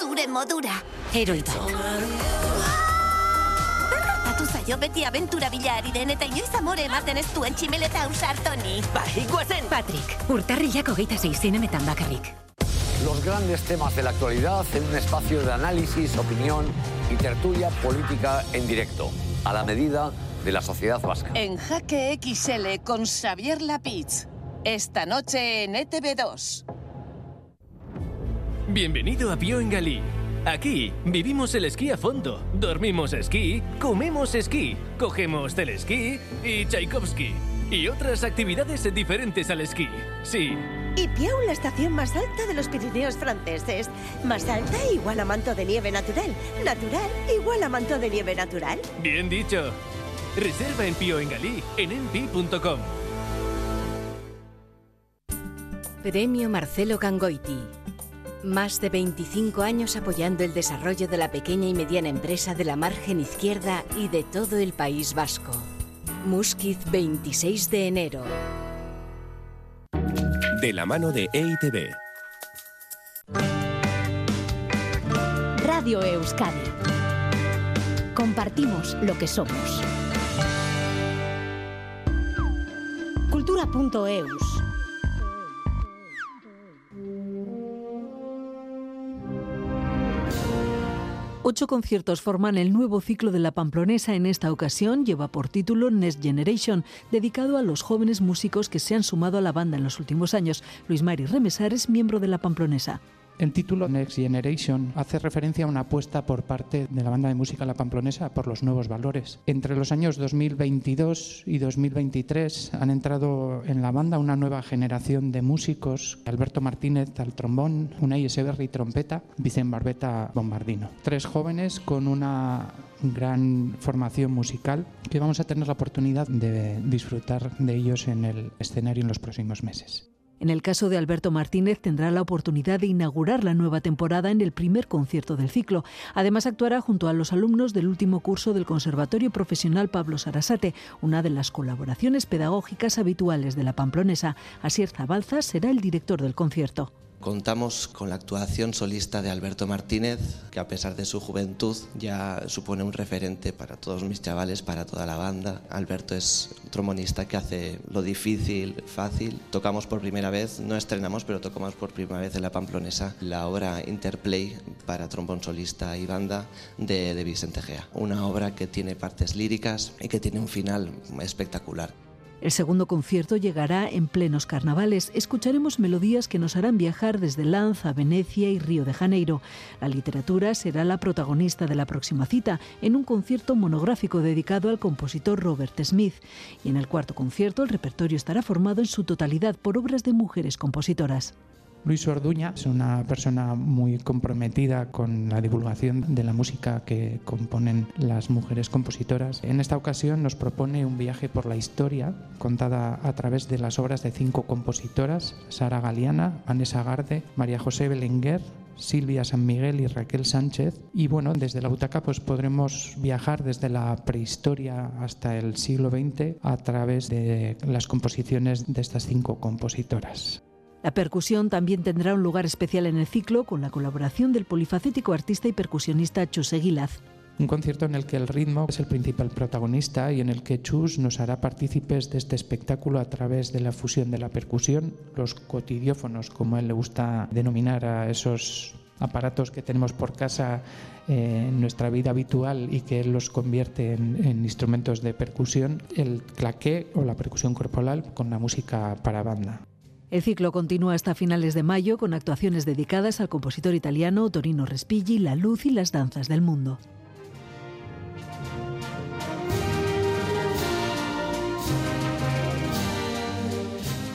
Egin 0.00 0.08
zure 0.08 0.26
modura. 0.28 0.72
Heroi 1.12 1.42
bat. 1.44 1.72
Gertatu 3.90 4.46
zaio 4.46 4.78
beti 4.78 5.04
abentura 5.04 5.50
bila 5.50 5.76
ari 5.78 5.92
den 5.92 6.10
eta 6.14 6.24
inoiz 6.24 6.48
amore 6.56 6.84
ematen 6.86 7.18
ez 7.18 7.26
duen 7.34 7.54
tximeleta 7.54 8.04
ausartoni. 8.06 8.80
Bai, 8.94 9.26
guazen! 9.30 9.66
Patrick, 9.68 10.14
urtarrilak 10.30 10.88
hogeita 10.88 11.18
zei 11.18 11.34
zinemetan 11.34 11.84
bakarrik. 11.86 12.32
Los 13.04 13.24
grandes 13.24 13.62
temas 13.62 13.96
de 13.96 14.02
la 14.02 14.10
actualidad 14.10 14.64
en 14.74 14.84
un 14.84 14.96
espacio 14.96 15.42
de 15.42 15.52
análisis, 15.52 16.16
opinión 16.16 16.66
y 17.10 17.16
tertulia 17.16 17.70
política 17.82 18.44
en 18.52 18.66
directo, 18.66 19.10
a 19.44 19.52
la 19.52 19.64
medida 19.64 20.12
de 20.44 20.52
la 20.52 20.62
sociedad 20.62 21.00
vasca. 21.00 21.32
En 21.34 21.56
Jaque 21.56 22.18
XL 22.22 22.82
con 22.84 23.04
Xavier 23.04 23.60
Lapitz. 23.62 24.26
Esta 24.64 25.06
noche 25.06 25.64
en 25.64 25.76
E 25.76 25.88
ETV2. 25.88 26.79
Bienvenido 28.68 29.32
a 29.32 29.36
Pío 29.36 29.58
en 29.60 29.70
Galí. 29.70 30.00
Aquí 30.44 30.92
vivimos 31.04 31.54
el 31.54 31.64
esquí 31.64 31.90
a 31.90 31.96
fondo, 31.96 32.42
dormimos 32.54 33.12
esquí, 33.12 33.62
comemos 33.78 34.34
esquí, 34.34 34.76
cogemos 34.98 35.56
del 35.56 35.70
esquí 35.70 36.18
y 36.44 36.64
Tchaikovsky. 36.66 37.34
Y 37.70 37.88
otras 37.88 38.24
actividades 38.24 38.92
diferentes 38.94 39.50
al 39.50 39.60
esquí. 39.60 39.88
Sí, 40.22 40.56
Y 40.96 41.08
Piau, 41.08 41.40
la 41.46 41.52
estación 41.52 41.92
más 41.92 42.14
alta 42.16 42.46
de 42.46 42.54
los 42.54 42.68
Pirineos 42.68 43.16
franceses. 43.16 43.88
Más 44.24 44.48
alta 44.48 44.78
igual 44.92 45.20
a 45.20 45.24
manto 45.24 45.54
de 45.54 45.64
nieve 45.64 45.90
natural. 45.90 46.34
Natural 46.64 47.10
igual 47.34 47.62
a 47.62 47.68
manto 47.68 47.98
de 47.98 48.10
nieve 48.10 48.34
natural. 48.34 48.80
bien 49.02 49.28
dicho. 49.28 49.72
Reserva 50.36 50.86
en 50.86 50.94
Pío 50.94 51.18
en 51.18 51.28
Galí 51.28 51.62
en. 51.76 51.90
Premio 56.02 56.48
Marcelo 56.48 56.98
Gangoiti. 56.98 57.79
Más 58.42 58.80
de 58.80 58.88
25 58.88 59.60
años 59.60 59.96
apoyando 59.96 60.44
el 60.44 60.54
desarrollo 60.54 61.06
de 61.06 61.18
la 61.18 61.30
pequeña 61.30 61.68
y 61.68 61.74
mediana 61.74 62.08
empresa 62.08 62.54
de 62.54 62.64
la 62.64 62.74
margen 62.74 63.20
izquierda 63.20 63.84
y 63.98 64.08
de 64.08 64.24
todo 64.24 64.56
el 64.56 64.72
País 64.72 65.12
Vasco. 65.12 65.52
Musquiz 66.24 66.78
26 66.90 67.70
de 67.70 67.86
enero. 67.86 68.22
De 70.62 70.72
la 70.72 70.86
mano 70.86 71.12
de 71.12 71.28
EITB. 71.34 71.90
Radio 75.62 76.02
Euskadi. 76.02 76.58
Compartimos 78.14 78.96
lo 79.02 79.18
que 79.18 79.26
somos. 79.26 79.82
Cultura.eus. 83.30 84.69
Ocho 91.50 91.66
conciertos 91.66 92.20
forman 92.20 92.56
el 92.56 92.72
nuevo 92.72 93.00
ciclo 93.00 93.32
de 93.32 93.40
la 93.40 93.50
Pamplonesa. 93.50 94.14
En 94.14 94.24
esta 94.24 94.52
ocasión 94.52 95.04
lleva 95.04 95.26
por 95.26 95.48
título 95.48 95.90
Next 95.90 96.22
Generation, 96.22 96.84
dedicado 97.10 97.58
a 97.58 97.62
los 97.62 97.82
jóvenes 97.82 98.20
músicos 98.20 98.68
que 98.68 98.78
se 98.78 98.94
han 98.94 99.02
sumado 99.02 99.36
a 99.36 99.40
la 99.40 99.50
banda 99.50 99.76
en 99.76 99.82
los 99.82 99.98
últimos 99.98 100.32
años. 100.32 100.62
Luis 100.86 101.02
Mari 101.02 101.26
Remesar 101.26 101.74
es 101.74 101.88
miembro 101.88 102.20
de 102.20 102.28
la 102.28 102.38
Pamplonesa. 102.38 103.00
El 103.40 103.54
título 103.54 103.88
Next 103.88 104.16
Generation 104.16 104.92
hace 104.96 105.18
referencia 105.18 105.64
a 105.64 105.68
una 105.68 105.80
apuesta 105.80 106.26
por 106.26 106.42
parte 106.42 106.86
de 106.90 107.02
la 107.02 107.08
banda 107.08 107.30
de 107.30 107.34
música 107.34 107.64
La 107.64 107.72
Pamplonesa 107.72 108.34
por 108.34 108.46
los 108.46 108.62
nuevos 108.62 108.86
valores. 108.86 109.38
Entre 109.46 109.74
los 109.74 109.92
años 109.92 110.18
2022 110.18 111.44
y 111.46 111.56
2023 111.56 112.74
han 112.74 112.90
entrado 112.90 113.62
en 113.64 113.80
la 113.80 113.92
banda 113.92 114.18
una 114.18 114.36
nueva 114.36 114.60
generación 114.60 115.32
de 115.32 115.40
músicos, 115.40 116.18
Alberto 116.26 116.60
Martínez 116.60 117.18
al 117.18 117.32
trombón, 117.32 117.94
Unai 118.02 118.26
Eseberri 118.26 118.68
trompeta, 118.68 119.22
Vicente 119.38 119.72
Barbeta 119.72 120.30
bombardino. 120.34 120.90
Tres 121.02 121.24
jóvenes 121.24 121.80
con 121.80 122.08
una 122.08 122.74
gran 123.02 123.74
formación 123.80 124.32
musical 124.32 124.84
que 125.08 125.18
vamos 125.18 125.40
a 125.40 125.44
tener 125.44 125.66
la 125.66 125.72
oportunidad 125.72 126.28
de 126.28 126.78
disfrutar 126.82 127.56
de 127.56 127.74
ellos 127.74 128.06
en 128.06 128.26
el 128.26 128.52
escenario 128.58 129.00
en 129.00 129.08
los 129.08 129.18
próximos 129.18 129.62
meses. 129.62 130.10
En 130.40 130.48
el 130.48 130.62
caso 130.62 130.88
de 130.88 130.96
Alberto 130.96 131.30
Martínez 131.30 131.80
tendrá 131.80 132.10
la 132.10 132.22
oportunidad 132.22 132.80
de 132.80 132.86
inaugurar 132.86 133.44
la 133.44 133.52
nueva 133.52 133.82
temporada 133.82 134.30
en 134.30 134.40
el 134.40 134.52
primer 134.52 134.88
concierto 134.88 135.36
del 135.36 135.50
ciclo. 135.50 135.84
Además 136.14 136.46
actuará 136.46 136.80
junto 136.80 137.08
a 137.08 137.12
los 137.12 137.34
alumnos 137.34 137.74
del 137.74 137.86
último 137.86 138.20
curso 138.20 138.54
del 138.54 138.64
Conservatorio 138.64 139.30
Profesional 139.30 139.90
Pablo 139.90 140.16
Sarasate, 140.16 140.74
una 141.02 141.22
de 141.22 141.28
las 141.28 141.50
colaboraciones 141.50 142.24
pedagógicas 142.24 142.96
habituales 142.96 143.54
de 143.54 143.64
la 143.64 143.74
Pamplonesa. 143.74 144.34
Asier 144.62 144.88
Zabalza 144.88 145.42
será 145.42 145.70
el 145.70 145.80
director 145.80 146.22
del 146.22 146.34
concierto. 146.34 146.90
Contamos 147.20 147.86
con 147.86 148.08
la 148.08 148.14
actuación 148.14 148.72
solista 148.72 149.20
de 149.20 149.28
Alberto 149.28 149.66
Martínez, 149.66 150.18
que 150.50 150.58
a 150.58 150.68
pesar 150.68 150.96
de 150.96 151.04
su 151.04 151.20
juventud 151.20 151.76
ya 151.98 152.44
supone 152.46 152.82
un 152.82 152.94
referente 152.94 153.52
para 153.52 153.76
todos 153.76 154.04
mis 154.04 154.22
chavales, 154.22 154.62
para 154.62 154.86
toda 154.86 155.04
la 155.04 155.18
banda. 155.18 155.60
Alberto 155.68 156.14
es 156.14 156.48
un 156.64 156.70
trombonista 156.70 157.28
que 157.28 157.36
hace 157.36 157.78
lo 157.90 158.00
difícil 158.00 158.82
fácil. 158.86 159.38
Tocamos 159.50 159.86
por 159.86 160.00
primera 160.00 160.30
vez, 160.30 160.60
no 160.60 160.76
estrenamos, 160.76 161.26
pero 161.26 161.42
tocamos 161.42 161.74
por 161.74 161.92
primera 161.92 162.20
vez 162.20 162.36
en 162.36 162.42
la 162.42 162.52
Pamplonesa 162.52 163.14
la 163.20 163.46
obra 163.46 163.82
Interplay 163.86 164.56
para 164.86 165.10
trombón 165.10 165.42
solista 165.42 165.98
y 165.98 166.06
banda 166.06 166.46
de, 166.78 167.14
de 167.14 167.24
Vicente 167.24 167.60
Gea. 167.60 167.86
Una 167.92 168.26
obra 168.26 168.54
que 168.54 168.66
tiene 168.66 168.96
partes 168.96 169.36
líricas 169.36 169.92
y 170.00 170.08
que 170.08 170.20
tiene 170.20 170.40
un 170.40 170.48
final 170.48 170.90
espectacular. 171.20 171.92
El 172.40 172.50
segundo 172.50 172.86
concierto 172.86 173.36
llegará 173.36 173.86
en 173.86 174.08
plenos 174.08 174.46
carnavales. 174.46 175.12
Escucharemos 175.14 175.78
melodías 175.78 176.26
que 176.26 176.38
nos 176.38 176.56
harán 176.56 176.78
viajar 176.78 177.20
desde 177.20 177.44
Lanza, 177.44 177.92
Venecia 177.92 178.48
y 178.48 178.58
Río 178.58 178.86
de 178.86 178.94
Janeiro. 178.94 179.42
La 179.80 179.88
literatura 179.88 180.54
será 180.54 180.84
la 180.84 180.98
protagonista 180.98 181.66
de 181.66 181.74
la 181.74 181.84
próxima 181.84 182.24
cita, 182.24 182.58
en 182.80 182.96
un 182.96 183.04
concierto 183.04 183.54
monográfico 183.56 184.20
dedicado 184.20 184.70
al 184.70 184.78
compositor 184.78 185.38
Robert 185.38 185.78
Smith. 185.84 186.14
Y 186.64 186.70
en 186.70 186.78
el 186.78 186.88
cuarto 186.88 187.14
concierto 187.14 187.62
el 187.62 187.68
repertorio 187.68 188.16
estará 188.16 188.40
formado 188.40 188.80
en 188.80 188.86
su 188.86 189.04
totalidad 189.04 189.56
por 189.56 189.76
obras 189.76 190.02
de 190.02 190.14
mujeres 190.14 190.56
compositoras. 190.56 191.34
Luis 191.84 192.06
Orduña 192.06 192.52
es 192.54 192.66
una 192.66 193.04
persona 193.06 193.54
muy 193.54 193.98
comprometida 193.98 194.90
con 194.90 195.30
la 195.30 195.40
divulgación 195.40 196.14
de 196.14 196.24
la 196.24 196.34
música 196.34 196.84
que 196.84 197.20
componen 197.24 197.86
las 197.96 198.28
mujeres 198.28 198.68
compositoras. 198.68 199.42
En 199.42 199.60
esta 199.60 199.78
ocasión 199.78 200.22
nos 200.22 200.36
propone 200.36 200.84
un 200.84 200.98
viaje 200.98 201.30
por 201.30 201.46
la 201.46 201.56
historia 201.56 202.14
contada 202.38 203.00
a 203.02 203.14
través 203.14 203.48
de 203.48 203.58
las 203.58 203.78
obras 203.78 204.02
de 204.02 204.10
cinco 204.10 204.42
compositoras, 204.42 205.34
Sara 205.48 205.80
Galeana, 205.80 206.42
Vanessa 206.46 206.82
Garde, 206.82 207.22
María 207.36 207.58
José 207.58 207.88
Belenguer, 207.88 208.42
Silvia 208.76 209.24
San 209.24 209.46
Miguel 209.46 209.80
y 209.80 209.86
Raquel 209.86 210.26
Sánchez. 210.26 210.80
Y 210.92 211.08
bueno, 211.08 211.32
desde 211.32 211.62
la 211.62 211.68
butaca 211.68 212.02
pues 212.02 212.20
podremos 212.20 212.94
viajar 212.98 213.42
desde 213.42 213.68
la 213.70 213.96
prehistoria 213.96 214.86
hasta 215.00 215.36
el 215.38 215.56
siglo 215.56 215.90
XX 215.90 216.36
a 216.42 216.56
través 216.58 217.08
de 217.08 217.56
las 217.66 217.86
composiciones 217.86 218.70
de 218.72 218.80
estas 218.80 219.06
cinco 219.06 219.40
compositoras. 219.40 220.42
La 220.82 220.94
percusión 220.94 221.50
también 221.50 221.82
tendrá 221.82 222.14
un 222.14 222.22
lugar 222.22 222.46
especial 222.46 222.86
en 222.86 222.96
el 222.96 223.06
ciclo 223.06 223.44
con 223.44 223.60
la 223.60 223.70
colaboración 223.70 224.32
del 224.32 224.46
polifacético 224.46 225.12
artista 225.12 225.46
y 225.46 225.52
percusionista 225.52 226.28
Chus 226.30 226.54
Eguilaz. 226.54 227.00
Un 227.38 227.46
concierto 227.46 227.84
en 227.84 227.94
el 227.94 228.06
que 228.06 228.16
el 228.16 228.28
ritmo 228.28 228.66
es 228.68 228.80
el 228.80 228.86
principal 228.86 229.28
protagonista 229.28 230.12
y 230.12 230.20
en 230.20 230.30
el 230.30 230.42
que 230.42 230.60
Chus 230.60 230.98
nos 230.98 231.20
hará 231.20 231.40
partícipes 231.40 232.10
de 232.10 232.18
este 232.18 232.36
espectáculo 232.36 232.98
a 232.98 233.06
través 233.06 233.52
de 233.52 233.60
la 233.60 233.72
fusión 233.72 234.10
de 234.10 234.18
la 234.18 234.30
percusión, 234.30 234.94
los 235.16 235.34
cotidiófonos, 235.34 236.30
como 236.30 236.58
él 236.58 236.68
le 236.68 236.74
gusta 236.74 237.28
denominar 237.30 237.84
a 237.84 238.10
esos 238.10 238.74
aparatos 238.98 239.50
que 239.50 239.62
tenemos 239.62 239.92
por 239.94 240.14
casa 240.14 240.62
eh, 241.08 241.46
en 241.48 241.60
nuestra 241.60 241.88
vida 241.88 242.10
habitual 242.10 242.68
y 242.70 242.82
que 242.82 243.00
él 243.00 243.12
los 243.12 243.30
convierte 243.30 243.94
en, 243.94 244.22
en 244.24 244.44
instrumentos 244.44 245.00
de 245.00 245.14
percusión, 245.14 245.82
el 245.96 246.22
claqué 246.22 246.90
o 246.94 247.04
la 247.04 247.16
percusión 247.16 247.54
corporal 247.54 248.12
con 248.14 248.28
la 248.28 248.38
música 248.38 248.96
para 249.02 249.22
banda. 249.22 249.62
El 250.10 250.22
ciclo 250.22 250.50
continúa 250.50 250.94
hasta 250.94 251.14
finales 251.14 251.54
de 251.54 251.62
mayo 251.62 251.96
con 251.96 252.14
actuaciones 252.14 252.66
dedicadas 252.66 253.20
al 253.20 253.28
compositor 253.28 253.74
italiano 253.74 254.28
Torino 254.28 254.66
Respighi, 254.66 255.20
La 255.20 255.36
luz 255.36 255.66
y 255.66 255.70
las 255.70 255.92
danzas 255.92 256.26
del 256.26 256.40
mundo. 256.40 256.78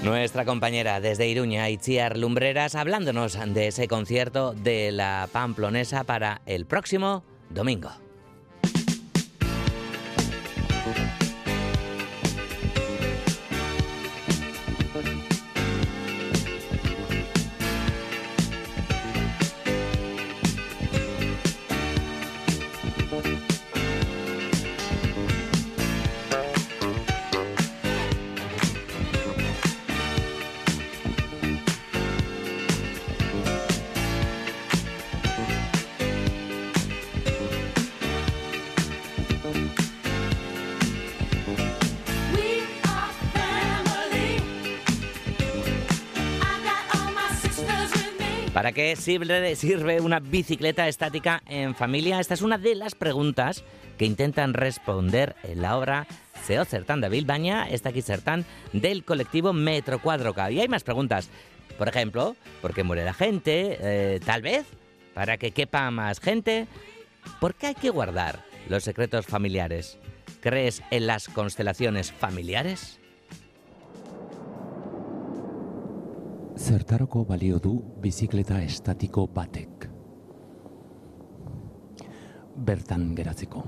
Nuestra 0.03 0.43
compañera 0.43 0.99
desde 0.99 1.29
Iruña, 1.29 1.69
Itziar 1.69 2.17
Lumbreras, 2.17 2.75
hablándonos 2.75 3.39
de 3.53 3.67
ese 3.67 3.87
concierto 3.87 4.53
de 4.53 4.91
la 4.91 5.29
Pamplonesa 5.31 6.03
para 6.03 6.41
el 6.45 6.65
próximo 6.65 7.23
domingo. 7.49 8.04
Qué 48.75 48.97
sirve, 48.97 50.01
una 50.01 50.19
bicicleta 50.19 50.87
estática 50.89 51.41
en 51.47 51.75
familia? 51.75 52.19
Esta 52.19 52.33
es 52.33 52.41
una 52.41 52.57
de 52.57 52.75
las 52.75 52.93
preguntas 52.93 53.63
que 53.97 54.05
intentan 54.05 54.53
responder 54.53 55.33
en 55.43 55.61
la 55.61 55.77
obra 55.77 56.05
Seo 56.43 56.65
Certán 56.65 56.99
de 56.99 57.07
Bilbaña, 57.07 57.69
está 57.69 57.89
aquí 57.89 58.01
Certán, 58.01 58.45
del 58.73 59.05
colectivo 59.05 59.53
Metro 59.53 59.99
Cuadroca. 59.99 60.51
Y 60.51 60.59
hay 60.59 60.67
más 60.67 60.83
preguntas. 60.83 61.29
Por 61.77 61.87
ejemplo, 61.87 62.35
¿por 62.61 62.73
qué 62.73 62.83
muere 62.83 63.05
la 63.05 63.13
gente? 63.13 63.77
Eh, 63.79 64.19
Tal 64.25 64.41
vez, 64.41 64.65
para 65.13 65.37
que 65.37 65.51
quepa 65.51 65.89
más 65.89 66.19
gente. 66.19 66.67
¿Por 67.39 67.55
qué 67.55 67.67
hay 67.67 67.75
que 67.75 67.89
guardar 67.89 68.43
los 68.67 68.83
secretos 68.83 69.25
familiares? 69.25 69.97
¿Crees 70.41 70.83
en 70.91 71.07
las 71.07 71.29
constelaciones 71.29 72.11
familiares? 72.11 72.99
Zertarako 76.55 77.25
balio 77.27 77.57
du 77.59 77.73
bizikleta 77.99 78.61
estatiko 78.63 79.25
batek. 79.27 79.89
Bertan 82.55 83.09
geratzeko. 83.17 83.63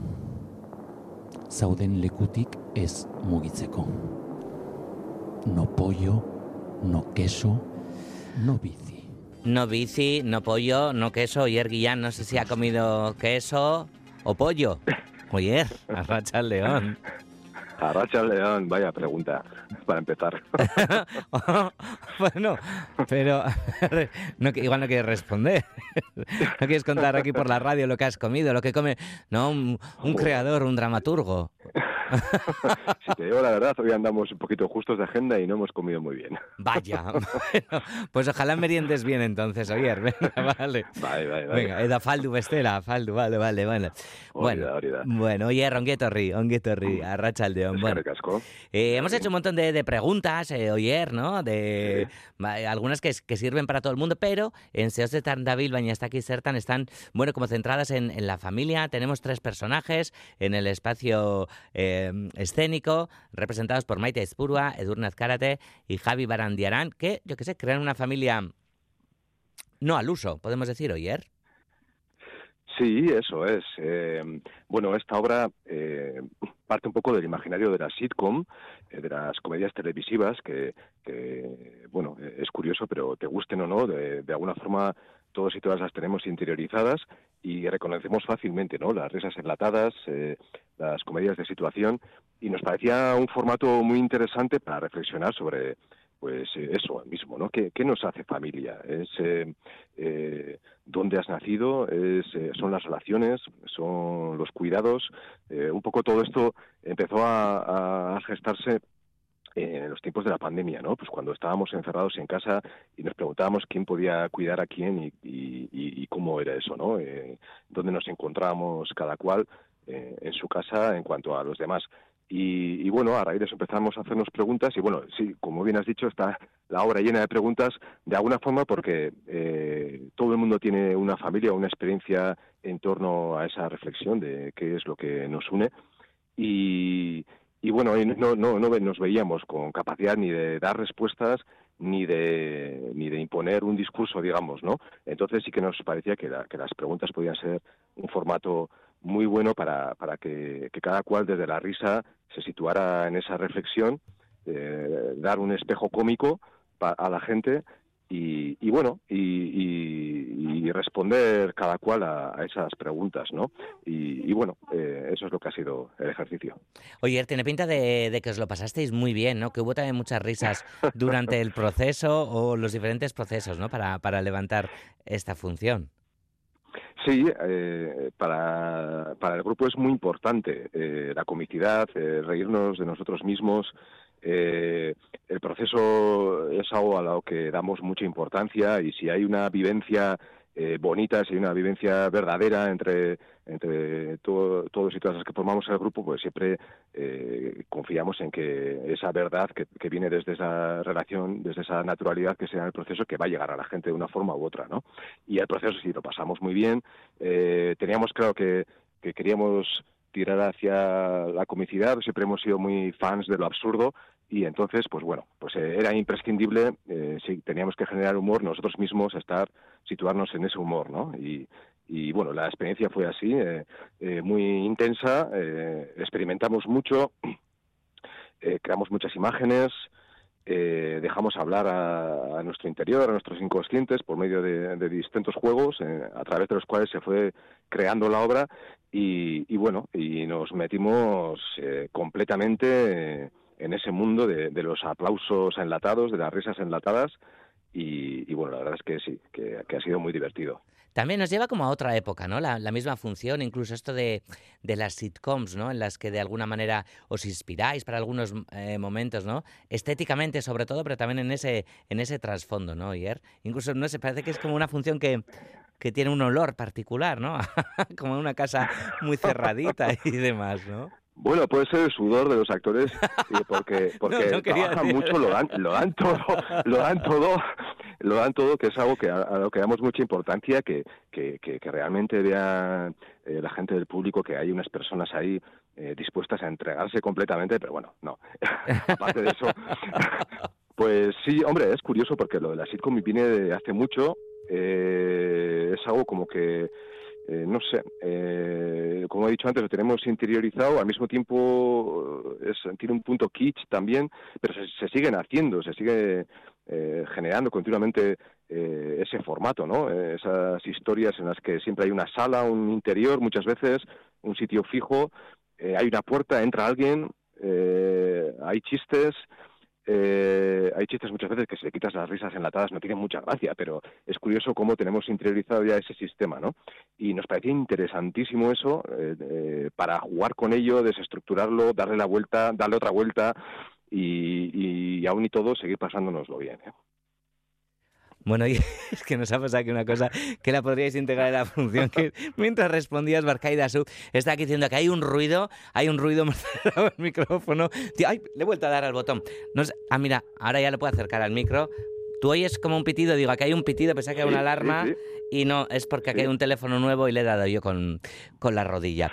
Zauden 1.52 1.98
lekutik 2.00 2.56
ez 2.80 3.04
mugitzeko. 3.28 3.84
No 5.52 5.66
pollo, 5.76 6.16
no 6.84 7.04
queso, 7.14 7.58
no 8.46 8.56
bici. 8.64 9.04
No 9.44 9.68
bici, 9.68 10.24
no 10.24 10.42
pollo, 10.42 10.94
no 10.94 11.12
queso. 11.12 11.42
Oyer 11.42 11.68
Guillán, 11.68 12.00
no 12.00 12.12
sé 12.12 12.24
si 12.24 12.38
ha 12.38 12.46
comido 12.46 13.16
queso 13.20 13.90
o 14.24 14.34
pollo. 14.34 14.80
Oyer, 15.32 15.68
arracha 15.90 16.40
el 16.40 16.50
león. 16.50 16.98
Arracha 17.80 18.24
león, 18.24 18.68
vaya 18.68 18.92
pregunta, 18.92 19.44
para 19.86 20.00
empezar. 20.00 20.42
bueno, 22.20 22.58
pero 23.08 23.44
no, 24.40 24.50
igual 24.56 24.80
no 24.80 24.88
quieres 24.88 25.06
responder. 25.06 25.66
No 26.60 26.68
quieres 26.68 26.84
contar 26.84 27.16
aquí 27.16 27.32
por 27.32 27.48
la 27.48 27.60
radio 27.60 27.88
lo 27.88 27.98
que 27.98 28.06
has 28.06 28.18
comido, 28.18 28.54
lo 28.54 28.62
que 28.62 28.74
come, 28.74 28.98
no, 29.30 29.50
un, 29.50 29.80
un 30.04 30.14
creador, 30.16 30.64
un 30.64 30.76
dramaturgo. 30.76 31.52
Si 33.06 33.14
te 33.16 33.26
digo 33.26 33.42
la 33.42 33.52
verdad, 33.52 33.76
hoy 33.80 33.92
andamos 33.92 34.32
un 34.32 34.38
poquito 34.38 34.68
justos 34.68 34.98
de 34.98 35.04
agenda 35.04 35.40
y 35.40 35.48
no 35.48 35.56
hemos 35.56 35.72
comido 35.72 36.02
muy 36.02 36.16
bien. 36.16 36.38
Vaya, 36.58 37.04
bueno, 37.12 37.84
pues 38.12 38.28
ojalá 38.28 38.56
meriendes 38.56 39.04
bien 39.04 39.22
entonces, 39.22 39.70
Oyer. 39.70 40.02
Venga, 40.02 40.54
vale. 40.58 40.86
Bai, 41.02 41.28
bai, 41.28 41.46
bai. 41.48 41.64
Venga, 41.64 41.82
eda 41.82 42.00
faldu 42.00 42.32
bestela, 42.32 42.82
faldu, 42.82 43.14
vale, 43.14 43.38
vale, 43.38 43.66
vale. 43.66 43.92
Bueno, 44.34 44.66
da, 44.66 44.76
hori 44.76 44.90
da. 44.90 45.04
bueno, 45.06 45.48
Oyer, 45.48 45.74
ongi 45.76 45.92
etorri, 45.92 46.34
ongi 46.34 46.56
etorri, 46.56 47.02
arratsaldeon. 47.02 47.80
Bueno, 47.82 48.02
eh, 48.72 48.98
hemos 48.98 49.14
hecho 49.14 49.30
un 49.30 49.34
montón 49.34 49.56
de, 49.56 49.72
de 49.72 49.84
preguntas, 49.84 50.52
eh, 50.52 50.72
Oyer, 50.72 51.14
¿no? 51.14 51.44
De 51.44 52.08
va, 52.44 52.54
algunas 52.70 53.02
que, 53.02 53.12
que 53.26 53.38
sirven 53.38 53.68
para 53.68 53.82
todo 53.82 53.92
el 53.92 53.98
mundo, 53.98 54.16
pero 54.16 54.54
en 54.74 54.92
Seos 54.92 55.12
de 55.12 55.22
Tardabil, 55.22 55.72
baina 55.72 55.92
está 55.92 56.08
aquí 56.08 56.22
Sertan, 56.22 56.56
están, 56.56 56.88
bueno, 57.14 57.34
como 57.34 57.48
centradas 57.48 57.92
en, 57.92 58.12
en 58.12 58.28
la 58.28 58.38
familia. 58.38 58.88
Tenemos 58.88 59.22
tres 59.22 59.40
personajes 59.40 60.14
en 60.40 60.54
el 60.54 60.68
espacio 60.68 61.48
eh, 61.74 61.97
escénico, 62.36 63.10
representados 63.32 63.86
por 63.86 64.00
Maite 64.00 64.22
Espurua, 64.22 64.74
Edurne 64.78 65.08
Azcárate 65.08 65.60
y 65.88 65.98
Javi 65.98 66.26
Barandiarán, 66.26 66.92
que, 66.92 67.22
yo 67.26 67.36
qué 67.36 67.44
sé, 67.44 67.56
crean 67.56 67.82
una 67.82 67.96
familia 67.96 68.42
no 69.80 69.98
al 69.98 70.10
uso, 70.10 70.40
podemos 70.40 70.68
decir, 70.68 70.92
Oyer. 70.92 71.28
Sí, 72.78 73.08
eso 73.08 73.46
es. 73.46 73.64
Eh, 73.78 74.42
bueno, 74.68 74.96
esta 74.96 75.18
obra 75.18 75.50
eh, 75.66 76.22
parte 76.68 76.88
un 76.88 76.94
poco 76.94 77.12
del 77.14 77.24
imaginario 77.24 77.72
de 77.72 77.80
la 77.80 77.90
sitcom, 77.90 78.44
eh, 78.92 79.02
de 79.02 79.10
las 79.10 79.40
comedias 79.40 79.74
televisivas, 79.74 80.38
que, 80.44 80.76
que, 81.04 81.88
bueno, 81.90 82.18
eh, 82.20 82.38
es 82.40 82.52
curioso, 82.52 82.86
pero 82.86 83.16
te 83.16 83.26
gusten 83.26 83.62
o 83.62 83.68
no, 83.68 83.88
de 83.88 84.24
alguna 84.30 84.54
forma 84.54 84.96
todos 85.32 85.56
y 85.56 85.60
todas 85.60 85.80
las 85.80 85.94
tenemos 85.94 86.26
interiorizadas 86.28 87.02
y 87.44 87.68
reconocemos 87.70 88.24
fácilmente, 88.26 88.78
¿no? 88.78 88.94
Las 88.94 89.12
risas 89.12 89.36
enlatadas, 89.38 89.94
eh, 90.08 90.38
las 90.78 91.04
comedias 91.04 91.38
de 91.38 91.46
situación, 91.46 92.00
y 92.40 92.50
nos 92.50 92.62
parecía 92.62 93.16
un 93.18 93.28
formato 93.28 93.84
muy 93.84 93.98
interesante 93.98 94.60
para 94.60 94.82
reflexionar 94.82 95.34
sobre, 95.34 95.78
pues 96.20 96.50
eh, 96.56 96.72
eso 96.72 97.04
mismo, 97.06 97.38
¿no? 97.38 97.50
¿Qué, 97.50 97.72
qué 97.74 97.84
nos 97.84 98.04
hace 98.04 98.24
familia? 98.24 98.80
Es 98.88 99.10
eh, 99.20 99.54
eh, 99.98 100.60
dónde 100.86 101.18
has 101.18 101.30
nacido, 101.30 101.88
es, 101.88 102.26
son 102.58 102.72
las 102.72 102.84
relaciones, 102.84 103.42
son 103.66 104.38
los 104.38 104.52
cuidados. 104.52 105.10
Un 105.50 105.82
poco 105.82 106.04
todo 106.04 106.22
esto 106.22 106.56
empezó 106.84 107.18
a 107.20 108.20
gestarse 108.26 108.80
en 109.60 109.90
los 109.90 110.02
tiempos 110.02 110.24
de 110.24 110.30
la 110.32 110.38
pandemia, 110.38 110.82
¿no? 110.82 110.96
Pues 110.96 111.10
cuando 111.10 111.32
estábamos 111.32 111.74
encerrados 111.74 112.18
en 112.18 112.28
casa 112.28 112.62
y 112.96 113.04
nos 113.04 113.14
preguntábamos 113.16 113.64
quién 113.68 113.86
podía 113.86 114.30
cuidar 114.30 114.62
a 114.62 114.68
quién 114.68 115.00
y, 115.00 115.08
y- 115.24 115.70
y- 115.72 116.04
y 116.04 116.08
cómo 116.08 116.40
era 116.40 116.54
eso, 116.56 116.76
¿no? 116.78 117.00
Eh, 117.00 117.38
dónde 117.70 117.92
nos 117.92 118.08
encontrábamos 118.08 118.90
cada 118.96 119.18
cual 119.18 119.48
eh, 119.88 120.16
en 120.22 120.34
su 120.34 120.48
casa 120.48 120.96
en 120.96 121.04
cuanto 121.04 121.38
a 121.38 121.44
los 121.44 121.58
demás. 121.58 121.84
Y, 122.30 122.86
y 122.86 122.90
bueno, 122.90 123.16
a 123.16 123.24
raíz 123.24 123.40
de 123.40 123.46
eso 123.46 123.56
empezamos 123.56 123.98
a 123.98 124.02
hacernos 124.02 124.28
preguntas 124.32 124.76
y 124.76 124.82
bueno, 124.82 125.02
sí, 125.18 125.34
como 125.40 125.64
bien 125.64 125.78
has 125.78 125.86
dicho, 125.86 126.08
está 126.08 126.38
la 126.68 126.84
obra 126.84 127.00
llena 127.00 127.22
de 127.22 127.28
preguntas 127.30 127.70
de 128.06 128.16
alguna 128.18 128.38
forma 128.38 128.66
porque 128.66 129.14
eh, 129.28 130.10
todo 130.16 130.34
el 130.34 130.38
mundo 130.38 130.60
tiene 130.60 130.94
una 130.96 131.16
familia, 131.16 131.54
una 131.54 131.68
experiencia 131.68 132.38
en 132.64 132.80
torno 132.80 133.38
a 133.38 133.46
esa 133.46 133.70
reflexión 133.70 134.20
de 134.20 134.52
qué 134.56 134.76
es 134.76 134.86
lo 134.86 134.96
que 134.98 135.28
nos 135.30 135.50
une 135.50 135.70
y, 136.36 137.26
y 137.68 137.72
bueno, 137.72 137.96
no, 137.98 138.36
no, 138.36 138.60
no 138.60 138.70
nos 138.80 138.98
veíamos 138.98 139.44
con 139.46 139.72
capacidad 139.74 140.16
ni 140.16 140.30
de 140.32 140.58
dar 140.60 140.78
respuestas 140.78 141.42
ni 141.80 142.06
de, 142.06 142.92
ni 142.96 143.10
de 143.10 143.20
imponer 143.20 143.64
un 143.66 143.76
discurso, 143.76 144.22
digamos, 144.22 144.64
¿no? 144.64 144.78
Entonces 145.06 145.44
sí 145.44 145.52
que 145.52 145.62
nos 145.62 145.78
parecía 145.84 146.16
que, 146.16 146.30
la- 146.30 146.46
que 146.46 146.58
las 146.58 146.74
preguntas 146.74 147.12
podían 147.12 147.36
ser 147.36 147.62
un 147.98 148.08
formato 148.08 148.70
muy 149.02 149.26
bueno 149.26 149.54
para, 149.54 149.96
para 149.96 150.16
que, 150.18 150.70
cada 150.82 151.04
cual 151.04 151.26
desde 151.26 151.46
la 151.46 151.60
risa 151.60 152.04
se 152.34 152.42
situara 152.42 153.08
en 153.10 153.18
esa 153.18 153.36
reflexión, 153.38 154.00
eh, 154.46 155.14
dar 155.18 155.38
un 155.40 155.52
espejo 155.52 155.90
cómico 155.90 156.40
a 156.80 157.10
la 157.10 157.20
gente 157.20 157.64
y, 158.10 158.58
y 158.60 158.70
bueno, 158.70 159.00
y, 159.10 159.16
y- 159.18 160.38
y 160.68 160.72
responder 160.72 161.54
cada 161.54 161.78
cual 161.78 162.04
a, 162.04 162.34
a 162.38 162.44
esas 162.46 162.70
preguntas, 162.78 163.30
¿no? 163.32 163.52
Y, 163.86 164.30
y 164.30 164.34
bueno, 164.34 164.58
eh, 164.74 165.12
eso 165.14 165.28
es 165.28 165.32
lo 165.32 165.40
que 165.40 165.48
ha 165.48 165.52
sido 165.52 165.92
el 166.00 166.10
ejercicio. 166.10 166.60
Oye, 167.02 167.24
tiene 167.26 167.46
pinta 167.46 167.66
de, 167.66 168.10
de 168.10 168.22
que 168.22 168.30
os 168.32 168.38
lo 168.38 168.48
pasasteis 168.48 168.92
muy 168.92 169.14
bien, 169.14 169.40
¿no? 169.40 169.52
Que 169.52 169.62
hubo 169.62 169.74
también 169.74 169.96
muchas 169.96 170.22
risas 170.22 170.66
durante 170.94 171.40
el 171.40 171.52
proceso 171.52 172.30
o 172.30 172.58
los 172.58 172.74
diferentes 172.74 173.14
procesos, 173.14 173.60
¿no? 173.60 173.70
Para, 173.70 174.00
para 174.00 174.22
levantar 174.22 174.70
esta 175.06 175.36
función. 175.36 175.90
Sí, 177.06 177.26
eh, 177.42 178.12
para, 178.18 179.16
para 179.20 179.36
el 179.36 179.44
grupo 179.44 179.68
es 179.68 179.78
muy 179.78 179.92
importante 179.92 180.70
eh, 180.74 181.14
la 181.16 181.24
comicidad, 181.24 181.88
eh, 181.96 182.22
reírnos 182.22 182.78
de 182.78 182.86
nosotros 182.86 183.24
mismos. 183.24 183.72
Eh, 184.22 184.94
el 185.28 185.40
proceso 185.40 186.50
es 186.52 186.68
algo 186.72 186.98
a 186.98 187.02
lo 187.02 187.22
que 187.22 187.52
damos 187.52 187.82
mucha 187.82 188.06
importancia 188.06 188.82
y 188.82 188.92
si 188.94 189.10
hay 189.10 189.24
una 189.26 189.50
vivencia 189.50 190.18
eh, 190.56 190.78
bonita, 190.80 191.24
si 191.24 191.34
hay 191.34 191.40
una 191.40 191.54
vivencia 191.54 192.10
verdadera 192.10 192.72
entre, 192.72 193.20
entre 193.46 194.18
todo- 194.20 194.64
todos 194.70 194.96
y 194.96 195.00
todas 195.00 195.18
las 195.18 195.24
que 195.24 195.34
formamos 195.34 195.68
el 195.70 195.78
grupo, 195.78 196.04
pues 196.04 196.20
siempre 196.22 196.58
eh, 196.96 197.64
confiamos 197.70 198.20
en 198.22 198.32
que 198.32 198.92
esa 198.92 199.12
verdad 199.12 199.52
que, 199.52 199.68
que 199.80 199.90
viene 199.90 200.10
desde 200.10 200.34
esa 200.34 200.82
relación, 200.82 201.44
desde 201.44 201.62
esa 201.62 201.84
naturalidad 201.84 202.36
que 202.38 202.48
sea 202.48 202.66
el 202.66 202.72
proceso, 202.72 203.06
que 203.06 203.18
va 203.18 203.26
a 203.26 203.30
llegar 203.30 203.52
a 203.52 203.58
la 203.58 203.66
gente 203.66 203.90
de 203.92 203.96
una 203.96 204.08
forma 204.08 204.36
u 204.36 204.44
otra, 204.46 204.68
¿no? 204.68 204.84
Y 205.28 205.38
el 205.38 205.46
proceso 205.48 205.78
sí 205.84 205.94
lo 205.94 206.02
pasamos 206.02 206.42
muy 206.42 206.56
bien. 206.56 206.82
Eh, 207.20 207.76
teníamos 207.78 208.12
claro 208.14 208.34
que, 208.34 208.66
que 209.02 209.14
queríamos 209.14 209.84
tirar 210.18 210.40
hacia 210.40 211.28
la 211.28 211.46
comicidad, 211.46 212.00
siempre 212.00 212.24
hemos 212.24 212.42
sido 212.42 212.58
muy 212.58 212.92
fans 212.94 213.28
de 213.28 213.38
lo 213.38 213.46
absurdo 213.46 213.94
y 214.28 214.46
entonces, 214.46 214.88
pues 214.90 215.04
bueno, 215.04 215.28
pues 215.38 215.56
eh, 215.56 215.76
era 215.78 215.94
imprescindible, 215.94 216.74
eh, 216.90 217.20
sí, 217.24 217.38
teníamos 217.46 217.76
que 217.76 217.86
generar 217.86 218.18
humor 218.18 218.42
nosotros 218.42 218.80
mismos, 218.80 219.14
estar, 219.14 219.48
situarnos 219.84 220.34
en 220.34 220.46
ese 220.46 220.58
humor, 220.58 220.90
¿no? 220.90 221.14
Y, 221.16 221.48
y 221.88 222.12
bueno, 222.14 222.34
la 222.34 222.48
experiencia 222.48 222.90
fue 222.90 223.06
así, 223.06 223.32
eh, 223.32 223.66
eh, 224.00 224.24
muy 224.24 224.42
intensa, 224.42 225.30
experimentamos 225.98 226.66
mucho, 226.66 227.12
creamos 228.64 228.90
muchas 228.90 229.16
imágenes, 229.16 229.72
eh, 230.50 231.00
dejamos 231.02 231.36
hablar 231.36 231.68
a, 231.68 232.42
nuestro 232.42 232.70
interior, 232.70 233.10
a 233.10 233.12
nuestros 233.12 233.42
inconscientes, 233.42 234.02
por 234.02 234.18
medio 234.18 234.42
de, 234.42 234.90
distintos 234.90 235.36
juegos, 235.36 235.76
eh, 235.82 236.04
a 236.16 236.24
través 236.24 236.48
de 236.48 236.56
los 236.56 236.66
cuales 236.66 236.90
se 236.90 237.02
fue 237.02 237.34
creando 237.68 238.08
la 238.08 238.22
obra 238.22 238.48
y, 238.90 239.46
y 239.54 239.58
bueno, 239.58 239.90
y 239.94 240.26
nos 240.26 240.54
metimos 240.54 241.42
eh, 241.58 241.90
completamente 241.92 243.30
en 243.58 243.74
ese 243.74 243.92
mundo 243.92 244.26
de, 244.26 244.64
los 244.64 244.86
aplausos 244.86 245.58
enlatados, 245.58 246.14
de 246.14 246.18
las 246.18 246.34
risas 246.34 246.58
enlatadas 246.60 247.12
y, 247.74 248.34
bueno, 248.34 248.54
la 248.54 248.60
verdad 248.60 248.76
es 248.76 248.84
que 248.84 249.00
sí, 249.00 249.20
que 249.34 249.76
ha 249.76 249.82
sido 249.82 250.00
muy 250.00 250.14
divertido. 250.14 250.62
También 250.98 251.20
nos 251.20 251.30
lleva 251.30 251.48
como 251.48 251.64
a 251.64 251.70
otra 251.70 251.96
época, 251.96 252.28
¿no? 252.28 252.40
La, 252.40 252.58
la 252.58 252.72
misma 252.72 252.98
función, 252.98 253.44
incluso 253.44 253.76
esto 253.76 253.94
de, 253.94 254.24
de 254.64 254.76
las 254.76 254.96
sitcoms, 254.96 255.56
¿no? 255.56 255.70
En 255.70 255.78
las 255.78 256.00
que 256.00 256.10
de 256.10 256.20
alguna 256.20 256.48
manera 256.48 256.88
os 257.08 257.24
inspiráis 257.24 257.86
para 257.86 258.00
algunos 258.00 258.34
eh, 258.52 258.80
momentos, 258.80 259.24
¿no? 259.24 259.44
Estéticamente 259.70 260.42
sobre 260.42 260.66
todo, 260.66 260.84
pero 260.84 260.98
también 260.98 261.20
en 261.20 261.32
ese, 261.32 261.68
en 261.90 262.00
ese 262.00 262.18
trasfondo, 262.18 262.74
¿no, 262.74 262.96
Ier? 262.96 263.22
Incluso, 263.44 263.76
no 263.76 263.88
sé, 263.88 264.00
parece 264.00 264.24
que 264.24 264.32
es 264.32 264.40
como 264.40 264.56
una 264.56 264.68
función 264.68 264.98
que, 264.98 265.24
que 265.78 265.92
tiene 265.92 266.10
un 266.10 266.24
olor 266.24 266.56
particular, 266.56 267.22
¿no? 267.22 267.38
como 267.96 268.18
una 268.18 268.34
casa 268.34 268.68
muy 269.02 269.18
cerradita 269.18 269.90
y 270.04 270.10
demás, 270.10 270.66
¿no? 270.66 270.90
Bueno, 271.20 271.48
puede 271.48 271.66
ser 271.66 271.80
el 271.82 271.92
sudor 271.92 272.30
de 272.30 272.36
los 272.38 272.50
actores, 272.50 272.92
porque, 273.48 273.92
porque 274.00 274.26
No, 274.26 274.38
no 274.38 274.44
quería 274.44 274.70
trabajan 274.70 274.88
decir- 274.88 274.96
mucho, 274.96 275.18
lo 275.18 275.30
dan, 275.30 275.50
lo 275.58 275.72
dan 275.74 275.94
todo, 275.94 276.18
lo 276.66 276.78
dan 276.78 277.02
todo, 277.04 277.38
lo 278.00 278.16
dan 278.16 278.34
todo, 278.34 278.56
que 278.58 278.68
es 278.68 278.78
algo 278.78 278.96
que 278.96 279.10
a, 279.10 279.22
a 279.24 279.38
lo 279.40 279.50
que 279.50 279.60
damos 279.60 279.82
mucha 279.82 280.02
importancia, 280.02 280.62
que, 280.62 280.84
que, 281.12 281.40
que, 281.40 281.60
que 281.60 281.72
realmente 281.72 282.22
vea 282.22 282.92
eh, 283.26 283.40
la 283.42 283.50
gente 283.50 283.74
del 283.74 283.88
público 283.88 284.22
que 284.22 284.38
hay 284.38 284.52
unas 284.52 284.70
personas 284.70 285.10
ahí 285.14 285.42
eh, 285.76 285.96
dispuestas 285.98 286.42
a 286.44 286.48
entregarse 286.48 287.02
completamente, 287.02 287.60
pero 287.60 287.74
bueno, 287.74 287.96
no. 288.04 288.20
Aparte 288.88 289.22
de 289.24 289.30
eso, 289.30 289.48
pues 290.76 291.16
sí, 291.26 291.42
hombre, 291.44 291.74
es 291.74 291.82
curioso 291.82 292.16
porque 292.16 292.40
lo 292.40 292.52
de 292.52 292.58
la 292.58 292.66
sitcom 292.68 293.02
viene 293.04 293.24
de 293.24 293.54
hace 293.54 293.74
mucho, 293.74 294.16
eh, 294.50 295.74
es 295.74 295.88
algo 295.88 296.06
como 296.06 296.28
que 296.28 296.70
eh, 297.28 297.46
no 297.46 297.60
sé, 297.60 297.84
eh, 298.02 299.06
como 299.10 299.28
he 299.28 299.32
dicho 299.32 299.50
antes, 299.50 299.62
lo 299.62 299.68
tenemos 299.68 300.06
interiorizado, 300.08 300.80
al 300.80 300.86
mismo 300.86 301.08
tiempo 301.08 302.38
eh, 302.42 302.52
es, 302.52 302.78
tiene 302.78 302.94
un 302.94 303.04
punto 303.04 303.28
kitsch 303.28 303.68
también, 303.68 304.10
pero 304.40 304.54
se, 304.54 304.88
siguen 304.88 305.16
haciendo, 305.16 305.62
se 305.62 305.74
sigue 305.74 306.26
eh, 306.68 307.06
generando 307.14 307.50
continuamente 307.50 308.18
eh, 308.48 309.04
ese 309.06 309.22
formato, 309.24 309.68
¿no? 309.68 309.90
Eh, 309.90 310.16
esas 310.16 310.66
historias 310.66 311.20
en 311.20 311.26
las 311.26 311.38
que 311.42 311.60
siempre 311.60 311.86
hay 311.86 311.92
una 311.92 312.08
sala, 312.14 312.44
un 312.44 312.70
interior, 312.70 313.20
muchas 313.20 313.44
veces, 313.44 313.80
un 314.22 314.36
sitio 314.36 314.64
fijo, 314.64 315.12
hay 315.60 315.88
una 315.88 316.04
puerta, 316.04 316.44
entra 316.44 316.68
alguien, 316.68 317.10
hay 317.42 318.62
chistes, 318.62 319.16
eh, 319.88 320.72
hay 320.76 320.86
chistes 320.86 321.12
muchas 321.12 321.30
veces 321.30 321.48
que 321.48 321.56
si 321.56 321.66
le 321.66 321.72
quitas 321.72 321.94
las 321.94 322.10
risas 322.10 322.34
enlatadas 322.36 322.72
no 322.74 322.80
tienen 322.80 322.98
mucha 322.98 323.22
gracia, 323.22 323.56
pero 323.56 323.82
es 324.06 324.20
curioso 324.20 324.54
cómo 324.54 324.76
tenemos 324.76 325.08
interiorizado 325.08 325.64
ya 325.64 325.78
ese 325.78 325.94
sistema, 325.94 326.40
¿no? 326.40 326.56
Y 326.98 327.14
nos 327.14 327.26
parecía 327.26 327.52
interesantísimo 327.52 328.52
eso 328.52 328.84
eh, 328.92 329.16
eh, 329.20 329.70
para 329.76 330.00
jugar 330.00 330.36
con 330.36 330.52
ello, 330.52 330.84
desestructurarlo, 330.84 331.72
darle 331.72 331.96
la 331.96 332.06
vuelta, 332.06 332.52
darle 332.54 332.76
otra 332.76 332.92
vuelta 332.92 333.34
y, 333.90 335.00
y 335.00 335.08
aún 335.08 335.24
y 335.26 335.30
todo 335.30 335.56
seguir 335.56 335.78
pasándonoslo 335.78 336.38
bien. 336.38 336.60
¿eh? 336.66 336.72
Bueno, 338.28 338.46
y 338.46 338.60
es 338.92 339.04
que 339.06 339.18
nos 339.18 339.32
ha 339.32 339.40
pasado 339.40 339.62
aquí 339.62 339.72
una 339.72 339.86
cosa 339.86 340.12
que 340.44 340.52
la 340.52 340.62
podríais 340.62 340.96
integrar 340.96 341.28
en 341.28 341.34
la 341.34 341.46
función, 341.46 341.90
mientras 342.36 342.70
respondías 342.70 343.24
Barcaida 343.24 343.70
Su, 343.70 343.86
está 344.12 344.34
aquí 344.34 344.44
diciendo 344.44 344.68
que 344.70 344.76
hay 344.76 344.90
un 344.90 345.02
ruido, 345.02 345.50
hay 345.74 345.88
un 345.88 345.98
ruido 345.98 346.26
cerrado 346.64 346.88
el 346.88 347.04
micrófono. 347.04 347.70
Ay, 348.06 348.22
le 348.36 348.42
he 348.42 348.46
vuelto 348.46 348.68
a 348.68 348.70
dar 348.70 348.84
al 348.84 348.92
botón. 348.92 349.24
Ah, 349.90 349.98
mira, 349.98 350.26
ahora 350.40 350.60
ya 350.60 350.72
lo 350.72 350.78
puedo 350.78 350.94
acercar 350.94 351.22
al 351.22 351.32
micro. 351.32 351.70
Tú 352.22 352.32
oyes 352.32 352.58
como 352.58 352.78
un 352.78 352.84
pitido, 352.84 353.16
digo, 353.16 353.32
aquí 353.32 353.44
hay 353.44 353.54
un 353.54 353.64
pitido, 353.64 353.94
pensaba 353.96 354.16
que 354.16 354.22
era 354.22 354.28
una 354.30 354.38
Sí, 354.38 354.44
sí, 354.44 354.48
alarma. 354.48 354.86
sí. 354.88 354.96
Y 355.30 355.46
no, 355.46 355.68
es 355.70 355.86
porque 355.86 356.12
aquí 356.12 356.22
hay 356.22 356.28
un 356.28 356.38
teléfono 356.38 356.80
nuevo 356.80 357.08
y 357.10 357.12
le 357.12 357.20
he 357.20 357.24
dado 357.24 357.46
yo 357.48 357.60
con, 357.62 358.00
con 358.40 358.56
la 358.56 358.64
rodilla. 358.64 359.12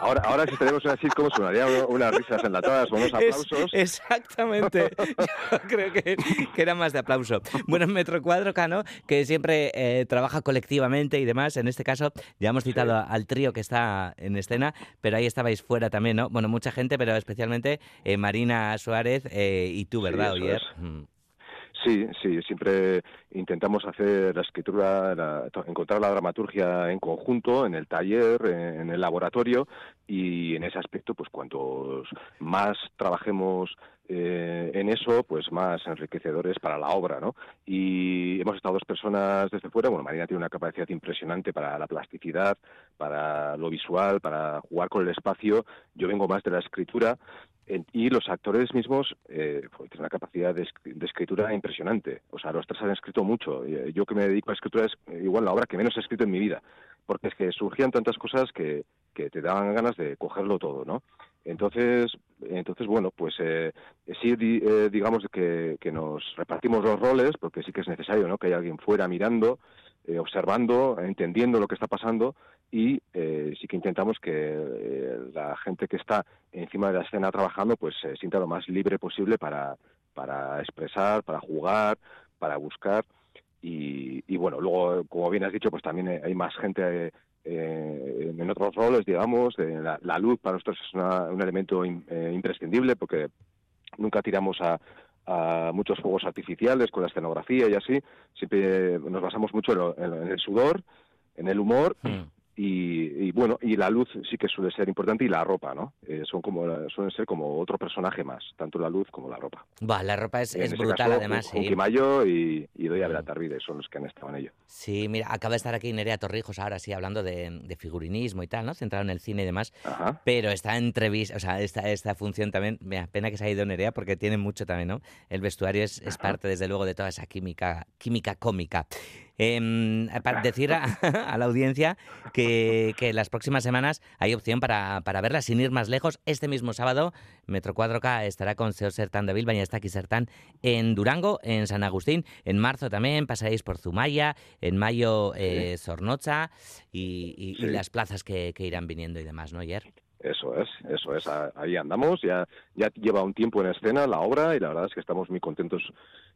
Ahora, 0.00 0.20
ahora 0.24 0.44
si 0.50 0.56
tenemos 0.56 0.84
una 0.84 0.96
sitcom 0.96 1.30
sonaría 1.30 1.66
una- 1.66 1.86
unas 1.86 2.14
risas 2.14 2.42
enlatadas 2.44 2.90
o 2.90 2.96
unos 2.96 3.06
Es- 3.20 3.36
aplausos. 3.36 3.70
exactamente. 3.72 4.90
Yo 5.52 5.58
creo 5.68 5.92
que, 5.92 6.16
que 6.54 6.62
era 6.62 6.74
más 6.74 6.92
de 6.92 6.98
aplauso. 6.98 7.40
Bueno, 7.66 7.84
en 7.84 7.92
Metro 7.92 8.20
Cuadro 8.20 8.52
Cano, 8.52 8.82
que 9.06 9.24
siempre 9.24 9.70
eh, 9.74 10.06
trabaja 10.08 10.42
colectivamente 10.42 11.18
y 11.20 11.24
demás. 11.24 11.56
En 11.56 11.68
este 11.68 11.84
caso, 11.84 12.12
ya 12.40 12.50
hemos 12.50 12.64
citado 12.64 12.96
al 13.08 13.26
trío 13.26 13.52
que 13.52 13.60
está 13.60 14.14
en 14.16 14.36
escena, 14.36 14.74
pero 15.00 15.16
ahí 15.16 15.26
estabais 15.26 15.62
fuera 15.62 15.88
también, 15.88 16.16
¿no? 16.16 16.28
Bueno, 16.30 16.48
mucha 16.48 16.72
gente, 16.72 16.98
pero 16.98 17.14
especialmente 17.16 17.80
eh, 18.04 18.16
Marina 18.16 18.76
Suárez 18.78 19.22
eh, 19.30 19.70
y 19.72 19.84
tú, 19.86 20.02
¿verdad, 20.02 20.34
eso 20.36 20.44
Oyer? 20.44 20.56
es. 20.56 20.62
Sí, 21.84 22.06
sí, 22.22 22.40
siempre 22.42 23.02
intentamos 23.32 23.84
hacer 23.84 24.36
la 24.36 24.42
escritura, 24.42 25.14
la- 25.16 25.48
encontrar 25.66 26.00
la 26.00 26.10
dramaturgia 26.10 26.92
en 26.92 27.00
conjunto, 27.00 27.66
en 27.66 27.74
el 27.74 27.88
taller, 27.88 28.44
en 28.46 28.90
el 28.90 29.00
laboratorio, 29.00 29.66
y 30.06 30.54
en 30.54 30.64
ese 30.64 30.78
aspecto, 30.78 31.14
pues 31.14 31.28
cuantos 31.30 32.08
más 32.38 32.76
trabajemos 32.96 33.74
eh, 34.08 34.70
en 34.74 34.90
eso, 34.90 35.22
pues 35.24 35.50
más 35.50 35.80
enriquecedores 35.86 36.58
para 36.60 36.76
la 36.76 36.88
obra, 36.88 37.18
¿no? 37.20 37.34
Y 37.64 38.40
hemos 38.40 38.56
estado 38.56 38.74
dos 38.74 38.84
personas 38.84 39.50
desde 39.50 39.70
fuera, 39.70 39.88
bueno, 39.88 40.04
Marina 40.04 40.26
tiene 40.26 40.38
una 40.38 40.48
capacidad 40.50 40.88
impresionante 40.88 41.52
para 41.52 41.78
la 41.78 41.86
plasticidad, 41.86 42.58
para 43.02 43.56
lo 43.56 43.68
visual, 43.68 44.20
para 44.20 44.60
jugar 44.60 44.88
con 44.88 45.02
el 45.02 45.08
espacio, 45.08 45.64
yo 45.92 46.06
vengo 46.06 46.28
más 46.28 46.40
de 46.44 46.52
la 46.52 46.60
escritura, 46.60 47.18
en- 47.66 47.84
y 47.92 48.10
los 48.10 48.28
actores 48.28 48.72
mismos 48.74 49.16
eh, 49.28 49.62
pues, 49.76 49.90
tienen 49.90 50.02
una 50.02 50.08
capacidad 50.08 50.54
de, 50.54 50.68
de 50.84 51.06
escritura 51.06 51.52
impresionante. 51.52 52.20
O 52.30 52.38
sea, 52.38 52.52
los 52.52 52.64
tres 52.64 52.80
han 52.80 52.90
escrito 52.92 53.24
mucho. 53.24 53.64
Eh, 53.64 53.90
Yo 53.92 54.06
que 54.06 54.14
me 54.14 54.28
dedico 54.28 54.50
a 54.50 54.54
escritura 54.54 54.84
es 54.84 54.92
eh, 55.08 55.20
igual 55.24 55.44
la 55.44 55.52
obra 55.52 55.66
que 55.66 55.76
menos 55.76 55.96
he 55.96 56.00
escrito 56.00 56.22
en 56.22 56.30
mi 56.30 56.38
vida, 56.38 56.62
porque 57.04 57.26
es 57.26 57.34
que 57.34 57.50
surgían 57.50 57.90
tantas 57.90 58.16
cosas 58.18 58.52
que, 58.52 58.84
te 59.14 59.40
daban 59.42 59.74
ganas 59.74 59.96
de 59.96 60.16
cogerlo 60.16 60.58
todo, 60.58 60.84
¿no? 60.84 61.02
Entonces, 61.44 62.12
entonces 62.48 62.86
bueno, 62.86 63.10
pues 63.10 63.34
eh, 63.40 63.72
sí, 64.22 64.36
di- 64.36 64.62
eh, 64.64 64.88
digamos 64.90 65.24
que, 65.30 65.76
que 65.80 65.90
nos 65.92 66.22
repartimos 66.36 66.84
los 66.84 66.98
roles, 67.00 67.32
porque 67.40 67.62
sí 67.64 67.72
que 67.72 67.80
es 67.82 67.88
necesario, 67.88 68.26
¿no? 68.28 68.38
Que 68.38 68.46
haya 68.46 68.56
alguien 68.58 68.78
fuera 68.78 69.08
mirando, 69.08 69.58
eh, 70.06 70.18
observando, 70.18 70.96
entendiendo 71.00 71.60
lo 71.60 71.66
que 71.68 71.74
está 71.74 71.86
pasando 71.88 72.34
y 72.72 73.00
eh, 73.12 73.54
sí 73.60 73.68
que 73.68 73.76
intentamos 73.76 74.18
que 74.18 74.32
eh, 74.34 75.18
la 75.34 75.54
gente 75.58 75.86
que 75.86 75.96
está 75.96 76.24
encima 76.50 76.88
de 76.90 76.98
la 76.98 77.04
escena 77.04 77.30
trabajando 77.30 77.76
pues 77.76 77.94
se 78.00 78.16
sienta 78.16 78.38
lo 78.40 78.46
más 78.48 78.66
libre 78.68 78.98
posible 78.98 79.36
para, 79.38 79.76
para 80.14 80.58
expresar, 80.60 81.22
para 81.22 81.38
jugar, 81.38 81.98
para 82.38 82.56
buscar. 82.56 83.04
Y, 83.60 84.24
y 84.26 84.36
bueno, 84.38 84.58
luego 84.60 85.04
como 85.04 85.28
bien 85.30 85.44
has 85.44 85.52
dicho 85.52 85.70
pues 85.70 85.82
también 85.82 86.08
eh, 86.08 86.20
hay 86.24 86.34
más 86.34 86.56
gente 86.56 87.12
eh, 87.44 88.34
en 88.36 88.50
otros 88.50 88.74
roles, 88.74 89.04
digamos, 89.04 89.54
la, 89.58 89.98
la 90.02 90.18
luz 90.18 90.38
para 90.40 90.54
nosotros 90.54 90.78
es 90.86 90.94
una- 90.94 91.24
un 91.24 91.42
elemento 91.42 91.84
eh, 91.84 92.32
imprescindible 92.34 92.96
porque 92.96 93.28
nunca 93.98 94.22
tiramos 94.22 94.58
a, 94.62 94.80
a 95.26 95.72
muchos 95.72 96.00
fuegos 96.00 96.24
artificiales 96.24 96.90
con 96.90 97.02
la 97.02 97.08
escenografía 97.08 97.68
y 97.68 97.74
así, 97.74 98.00
siempre 98.34 98.98
nos 98.98 99.20
basamos 99.22 99.52
mucho 99.52 99.72
en, 99.72 99.78
lo- 99.78 99.98
en 99.98 100.14
en 100.22 100.28
el 100.28 100.38
sudor, 100.38 100.82
en 101.36 101.48
el 101.48 101.60
humor 101.60 101.96
y, 102.54 103.28
y, 103.28 103.32
bueno, 103.32 103.58
y 103.62 103.76
la 103.76 103.88
luz 103.88 104.08
sí 104.30 104.36
que 104.36 104.48
suele 104.48 104.70
ser 104.72 104.88
importante 104.88 105.24
y 105.24 105.28
la 105.28 105.42
ropa, 105.42 105.74
¿no? 105.74 105.94
Eh, 106.06 106.22
son 106.30 106.42
como 106.42 106.66
suelen 106.90 107.10
ser 107.10 107.24
como 107.24 107.58
otro 107.58 107.78
personaje 107.78 108.22
más, 108.24 108.44
tanto 108.56 108.78
la 108.78 108.90
luz 108.90 109.08
como 109.10 109.28
la 109.28 109.36
ropa. 109.36 109.64
Buah, 109.80 110.02
la 110.02 110.16
ropa 110.16 110.42
es, 110.42 110.54
En 110.54 110.62
es 110.62 110.72
ese 110.72 110.76
brutal, 110.76 111.08
caso, 111.08 111.12
además. 111.20 111.46
Sí. 111.46 111.74
Mayo 111.74 112.26
y, 112.26 112.68
y 112.74 112.88
Doya 112.88 113.08
Belatarvide 113.08 113.58
son 113.60 113.78
los 113.78 113.88
que 113.88 113.98
han 113.98 114.06
estado 114.06 114.28
en 114.28 114.36
ello. 114.36 114.52
Sí, 114.66 115.08
mira, 115.08 115.28
acaba 115.30 115.52
de 115.52 115.56
estar 115.56 115.74
aquí 115.74 115.92
Nerea 115.92 116.18
Torrijos 116.18 116.58
ahora 116.58 116.78
sí 116.78 116.92
hablando 116.92 117.22
de, 117.22 117.50
de 117.62 117.76
figurinismo 117.76 118.42
y 118.42 118.48
tal, 118.48 118.66
¿no? 118.66 118.74
Centrado 118.74 119.02
en 119.02 119.10
el 119.10 119.20
cine 119.20 119.42
y 119.42 119.46
demás. 119.46 119.72
Pero 120.24 120.50
esta 120.50 120.76
entrevista, 120.76 121.36
o 121.36 121.40
sea, 121.40 121.60
esta, 121.60 121.90
esta 121.90 122.14
función 122.14 122.50
también, 122.50 122.78
mira, 122.82 123.06
pena 123.06 123.30
que 123.30 123.36
se 123.36 123.44
ha 123.44 123.50
ido 123.50 123.64
Nerea 123.64 123.92
porque 123.92 124.16
tiene 124.16 124.36
mucho 124.36 124.66
también, 124.66 124.88
¿no? 124.88 125.00
El 125.30 125.40
vestuario 125.40 125.82
es, 125.82 126.02
es 126.02 126.18
parte, 126.18 126.48
desde 126.48 126.68
luego, 126.68 126.84
de 126.84 126.94
toda 126.94 127.08
esa 127.08 127.26
química, 127.26 127.86
química 127.98 128.34
cómica. 128.34 128.86
Em, 129.42 130.08
para 130.22 130.40
decir 130.42 130.72
a, 130.72 130.84
a 131.32 131.36
la 131.38 131.46
audiencia 131.46 131.96
que, 132.32 132.94
que 132.96 133.12
las 133.12 133.28
próximas 133.28 133.64
semanas 133.64 134.00
hay 134.18 134.34
opción 134.34 134.60
para, 134.60 135.00
para 135.04 135.20
verla 135.20 135.42
sin 135.42 135.60
ir 135.60 135.70
más 135.72 135.88
lejos. 135.88 136.20
Este 136.26 136.46
mismo 136.46 136.72
sábado, 136.72 137.12
Metro 137.46 137.74
4K 137.74 138.24
estará 138.26 138.54
con 138.54 138.72
Seo 138.72 138.90
Sertán 138.92 139.26
de 139.26 139.32
Bilbao 139.32 139.54
y 139.56 139.58
está 139.58 139.78
aquí 139.78 139.88
Sertán 139.88 140.28
en 140.62 140.94
Durango, 140.94 141.40
en 141.42 141.66
San 141.66 141.82
Agustín. 141.82 142.24
En 142.44 142.58
marzo 142.58 142.88
también 142.88 143.26
pasaréis 143.26 143.62
por 143.62 143.78
Zumaya, 143.78 144.36
en 144.60 144.76
mayo 144.76 145.32
eh, 145.34 145.76
Zornoza 145.78 146.50
y, 146.92 147.34
y- 147.36 147.50
y 147.52 147.54
Sí. 147.56 147.66
las 147.66 147.90
plazas 147.90 148.22
que, 148.22 148.52
que 148.54 148.64
irán 148.66 148.86
viniendo 148.86 149.18
y 149.18 149.24
demás, 149.24 149.52
¿no, 149.52 149.58
Ayer? 149.60 149.92
Eso 150.22 150.54
es, 150.56 150.68
eso 150.88 151.16
es, 151.16 151.26
ahí 151.56 151.76
andamos, 151.76 152.20
ya, 152.22 152.46
ya 152.76 152.88
lleva 152.94 153.22
un 153.22 153.34
tiempo 153.34 153.60
en 153.60 153.68
escena 153.68 154.06
la 154.06 154.20
obra 154.20 154.54
y 154.54 154.60
la 154.60 154.68
verdad 154.68 154.86
es 154.86 154.94
que 154.94 155.00
estamos 155.00 155.28
muy 155.30 155.40
contentos 155.40 155.82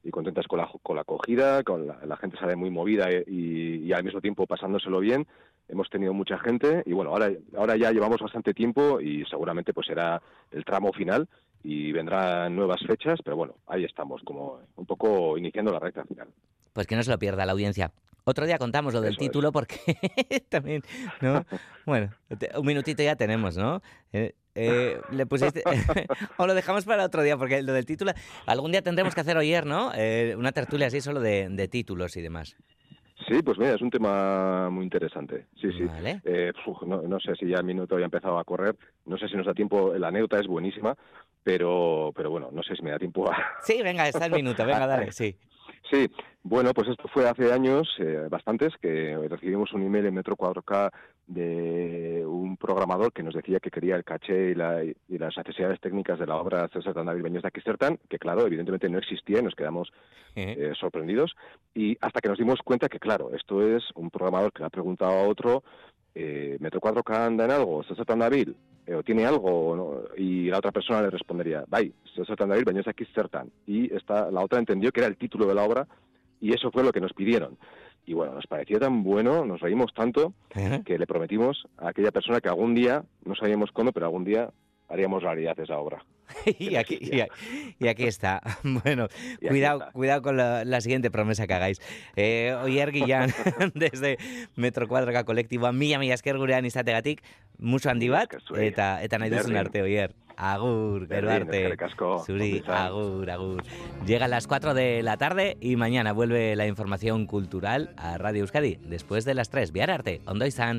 y 0.03 0.11
contentas 0.11 0.47
con 0.49 0.59
la, 0.59 0.69
con 0.83 0.97
la 0.97 1.03
acogida, 1.03 1.63
con 1.63 1.87
la, 1.87 2.17
gente 2.17 2.37
sale 2.37 2.57
muy 2.57 2.71
movida 2.71 3.07
y 3.27 3.93
al 3.93 4.03
mismo 4.03 4.21
tiempo 4.21 4.47
pasándoselo 4.47 4.99
bien. 4.99 5.27
Hemos 5.69 5.91
tenido 5.91 6.13
mucha 6.13 6.39
gente 6.39 6.83
y 6.87 6.93
bueno, 6.93 7.11
ahora, 7.11 7.31
ahora 7.57 7.77
ya 7.77 7.91
llevamos 7.91 8.21
bastante 8.21 8.55
tiempo 8.55 9.01
y 9.01 9.25
seguramente 9.27 9.73
pues 9.73 9.87
será 9.87 10.21
el 10.51 10.65
tramo 10.65 10.93
final 10.93 11.29
y 11.65 11.91
vendrán 11.91 12.55
nuevas 12.55 12.81
fechas, 12.87 13.19
pero 13.25 13.37
bueno, 13.37 13.57
ahí 13.67 13.85
estamos 13.85 14.23
como 14.23 14.61
un 14.77 14.87
poco 14.87 15.37
iniciando 15.37 15.73
la 15.73 15.81
recta 15.81 16.05
final. 16.05 16.29
Pues 16.73 16.87
que 16.87 16.95
no 16.95 17.03
se 17.03 17.11
lo 17.11 17.19
pierda 17.19 17.47
la 17.47 17.53
audiencia. 17.53 17.91
Otro 18.29 18.45
día 18.45 18.59
contamos 18.59 18.93
lo 18.93 19.01
del 19.01 19.13
Eso 19.13 19.21
es. 19.23 19.27
título 19.29 19.53
porque 19.53 19.77
también, 20.49 20.83
¿no? 21.21 21.45
Bueno, 21.85 22.11
te- 22.37 22.51
un 22.59 22.67
minutito 22.67 23.01
ya 23.01 23.15
tenemos, 23.15 23.57
¿no? 23.57 23.81
Eh, 24.13 24.35
eh, 24.57 25.01
le 25.13 25.27
pusiste... 25.27 25.63
o 26.37 26.47
lo 26.49 26.55
dejamos 26.55 26.85
para 26.85 27.05
otro 27.05 27.23
día 27.23 27.37
porque 27.37 27.63
lo 27.63 27.73
del 27.73 27.87
título... 27.87 28.11
Algún 28.47 28.73
día 28.73 28.83
tendremos 28.83 29.15
que 29.15 29.21
hacer 29.21 29.37
ayer, 29.37 29.65
¿no? 29.65 29.93
Eh, 29.95 30.35
una 30.37 30.51
tertulia 30.51 30.89
así 30.89 31.01
solo 31.01 31.21
de, 31.21 31.49
de 31.49 31.69
títulos 31.69 32.17
y 32.17 32.23
demás. 32.23 32.57
Sí, 33.29 33.43
pues 33.45 33.59
mira, 33.59 33.75
es 33.75 33.81
un 33.81 33.91
tema 33.91 34.71
muy 34.71 34.83
interesante. 34.83 35.47
Sí, 35.61 35.71
sí. 35.71 35.85
Vale. 35.85 36.21
Eh, 36.25 36.53
uf, 36.67 36.83
no, 36.83 37.03
no 37.03 37.21
sé 37.21 37.33
si 37.37 37.47
ya 37.49 37.59
el 37.59 37.65
minuto 37.65 37.97
ya 37.97 38.03
ha 38.03 38.07
empezado 38.07 38.41
a 38.41 38.45
correr. 38.45 38.75
No 39.05 39.17
sé 39.19 39.29
si 39.29 39.37
nos 39.37 39.47
da 39.47 39.55
tiempo. 39.55 39.95
La 39.95 40.09
anécdota 40.09 40.41
es 40.41 40.49
buenísima, 40.49 40.97
pero, 41.45 42.11
pero 42.17 42.31
bueno, 42.31 42.49
no 42.53 42.65
sé 42.65 42.75
si 42.75 42.83
me 42.83 42.91
da 42.91 42.99
tiempo 42.99 43.31
a. 43.31 43.37
Sí, 43.63 43.81
venga, 43.85 44.09
está 44.09 44.27
el 44.27 44.33
minuto, 44.33 44.67
venga, 44.67 44.87
dale, 44.89 45.13
sí. 45.13 45.37
Sí, 45.91 46.11
bueno, 46.43 46.73
pues 46.75 46.89
esto 46.89 47.07
fue 47.09 47.29
hace 47.29 47.53
años, 47.53 47.89
eh, 47.99 48.27
bastantes, 48.29 48.75
que 48.81 49.17
recibimos 49.29 49.73
un 49.73 49.83
email 49.83 50.07
en 50.07 50.15
Metro 50.15 50.35
4K 50.37 50.91
de 51.29 52.25
un 52.27 52.57
programador 52.57 53.13
que 53.13 53.23
nos 53.23 53.35
decía 53.35 53.61
que 53.61 53.71
quería 53.71 53.95
el 53.97 54.03
caché 54.05 54.51
y, 54.51 54.55
la- 54.55 54.83
y 54.85 54.95
las 55.19 55.37
necesidades 55.37 55.81
técnicas 55.81 56.19
de 56.19 56.27
la 56.27 56.37
obra 56.37 56.69
César 56.73 56.95
Tandavil 56.95 57.23
Beñez 57.23 57.43
de 57.43 57.49
Aquistertan, 57.49 57.99
que 58.09 58.19
claro, 58.19 58.47
evidentemente 58.47 58.89
no 58.89 58.99
existía 58.99 59.39
y 59.39 59.43
nos 59.43 59.55
quedamos 59.55 59.93
eh, 60.59 60.73
sorprendidos. 60.79 61.35
Y 61.75 61.97
hasta 62.01 62.21
que 62.21 62.29
nos 62.29 62.39
dimos 62.39 62.61
cuenta 62.65 62.89
que, 62.89 62.99
claro, 62.99 63.31
esto 63.35 63.63
es 63.63 63.85
un 63.95 64.11
programador 64.11 64.53
que 64.53 64.61
le 64.61 64.67
ha 64.67 64.71
preguntado 64.71 65.13
a 65.13 65.23
otro, 65.29 65.63
eh, 66.15 66.57
¿Metro 66.61 66.81
4K 66.81 67.27
anda 67.27 67.45
en 67.45 67.51
algo? 67.53 67.83
¿César 67.85 68.07
Tandavil? 68.07 68.57
Eh, 68.87 68.95
¿O 68.95 69.03
tiene 69.03 69.27
algo? 69.27 69.75
no? 69.77 70.17
Y 70.17 70.49
la 70.49 70.59
otra 70.59 70.73
persona 70.73 71.03
le 71.03 71.11
respondería, 71.11 71.65
bai, 71.69 71.93
César 72.15 72.37
Tandavil 72.37 72.65
Beñez 72.65 72.85
de 72.85 72.93
Aquistertan. 72.93 73.51
Y 73.67 73.93
esta, 73.93 74.31
la 74.31 74.43
otra 74.43 74.59
entendió 74.59 74.93
que 74.93 75.01
era 75.01 75.09
el 75.09 75.17
título 75.17 75.47
de 75.47 75.55
la 75.55 75.65
obra 75.65 75.87
y 76.41 76.55
eso 76.55 76.71
fue 76.71 76.85
lo 76.85 76.93
que 76.93 77.01
nos 77.01 77.13
pidieron. 77.13 77.59
Y 78.07 78.15
bueno, 78.15 78.35
nos 78.35 78.47
pareció 78.47 78.79
tan 78.79 79.03
bueno, 79.03 79.45
nos 79.45 79.61
reímos 79.61 79.93
tanto, 79.93 80.33
que 80.85 80.99
le 80.99 81.07
prometimos 81.09 81.67
a 81.77 81.89
aquella 81.89 82.13
persona 82.13 82.41
que 82.41 82.49
algún 82.49 82.75
día, 82.75 83.03
no 83.25 83.35
sabíamos 83.35 83.73
cuándo, 83.73 83.93
pero 83.93 84.07
algún 84.07 84.25
día 84.25 84.49
haríamos 84.89 85.23
realidad 85.23 85.59
esa 85.59 85.79
obra. 85.79 86.05
y, 86.59 86.75
aquí, 86.77 86.99
y, 87.01 87.23
y 87.85 87.89
aquí 87.89 88.05
está. 88.05 88.41
Bueno, 88.63 89.07
Y 89.41 89.47
cuidado, 89.49 89.81
está. 89.81 89.93
cuidado 89.93 90.23
con 90.23 90.37
la, 90.37 90.65
la 90.65 90.81
siguiente 90.81 91.11
promesa 91.11 91.47
que 91.47 91.55
hagáis. 91.55 91.81
Eh, 92.17 92.55
Oier 92.63 92.91
Guillán, 92.93 93.33
desde 93.75 94.19
Metro 94.57 94.89
Cuadroka 94.89 95.25
kolektiboa, 95.25 95.73
mila 95.73 95.99
mila 95.99 96.15
esker 96.15 96.37
gurean 96.37 96.67
izategatik, 96.67 97.23
musu 97.59 97.89
handi 97.89 98.09
bat, 98.09 98.35
eta, 98.59 99.03
eta 99.03 99.19
nahi 99.19 99.31
duzun 99.31 99.57
arte, 99.57 99.83
Oier. 99.83 100.15
Agur, 100.37 101.09
gero 101.09 101.31
arte. 101.31 101.63
izan. 102.45 102.75
agur, 102.75 103.31
agur. 103.31 103.63
Llega 104.05 104.27
a 104.27 104.29
las 104.29 104.47
4 104.47 104.75
de 104.75 105.03
la 105.03 105.17
tarde 105.17 105.57
y 105.63 105.77
mañana 105.77 106.13
vuelve 106.13 106.55
la 106.57 106.67
información 106.67 107.25
cultural 107.27 107.95
a 107.97 108.19
Radio 108.19 108.43
Euskadi, 108.43 108.77
después 108.83 109.25
de 109.25 109.33
las 109.33 109.49
3. 109.49 109.73
Bihar 109.73 109.91
arte, 109.91 110.21
ondo 110.27 110.45
izan. 110.45 110.79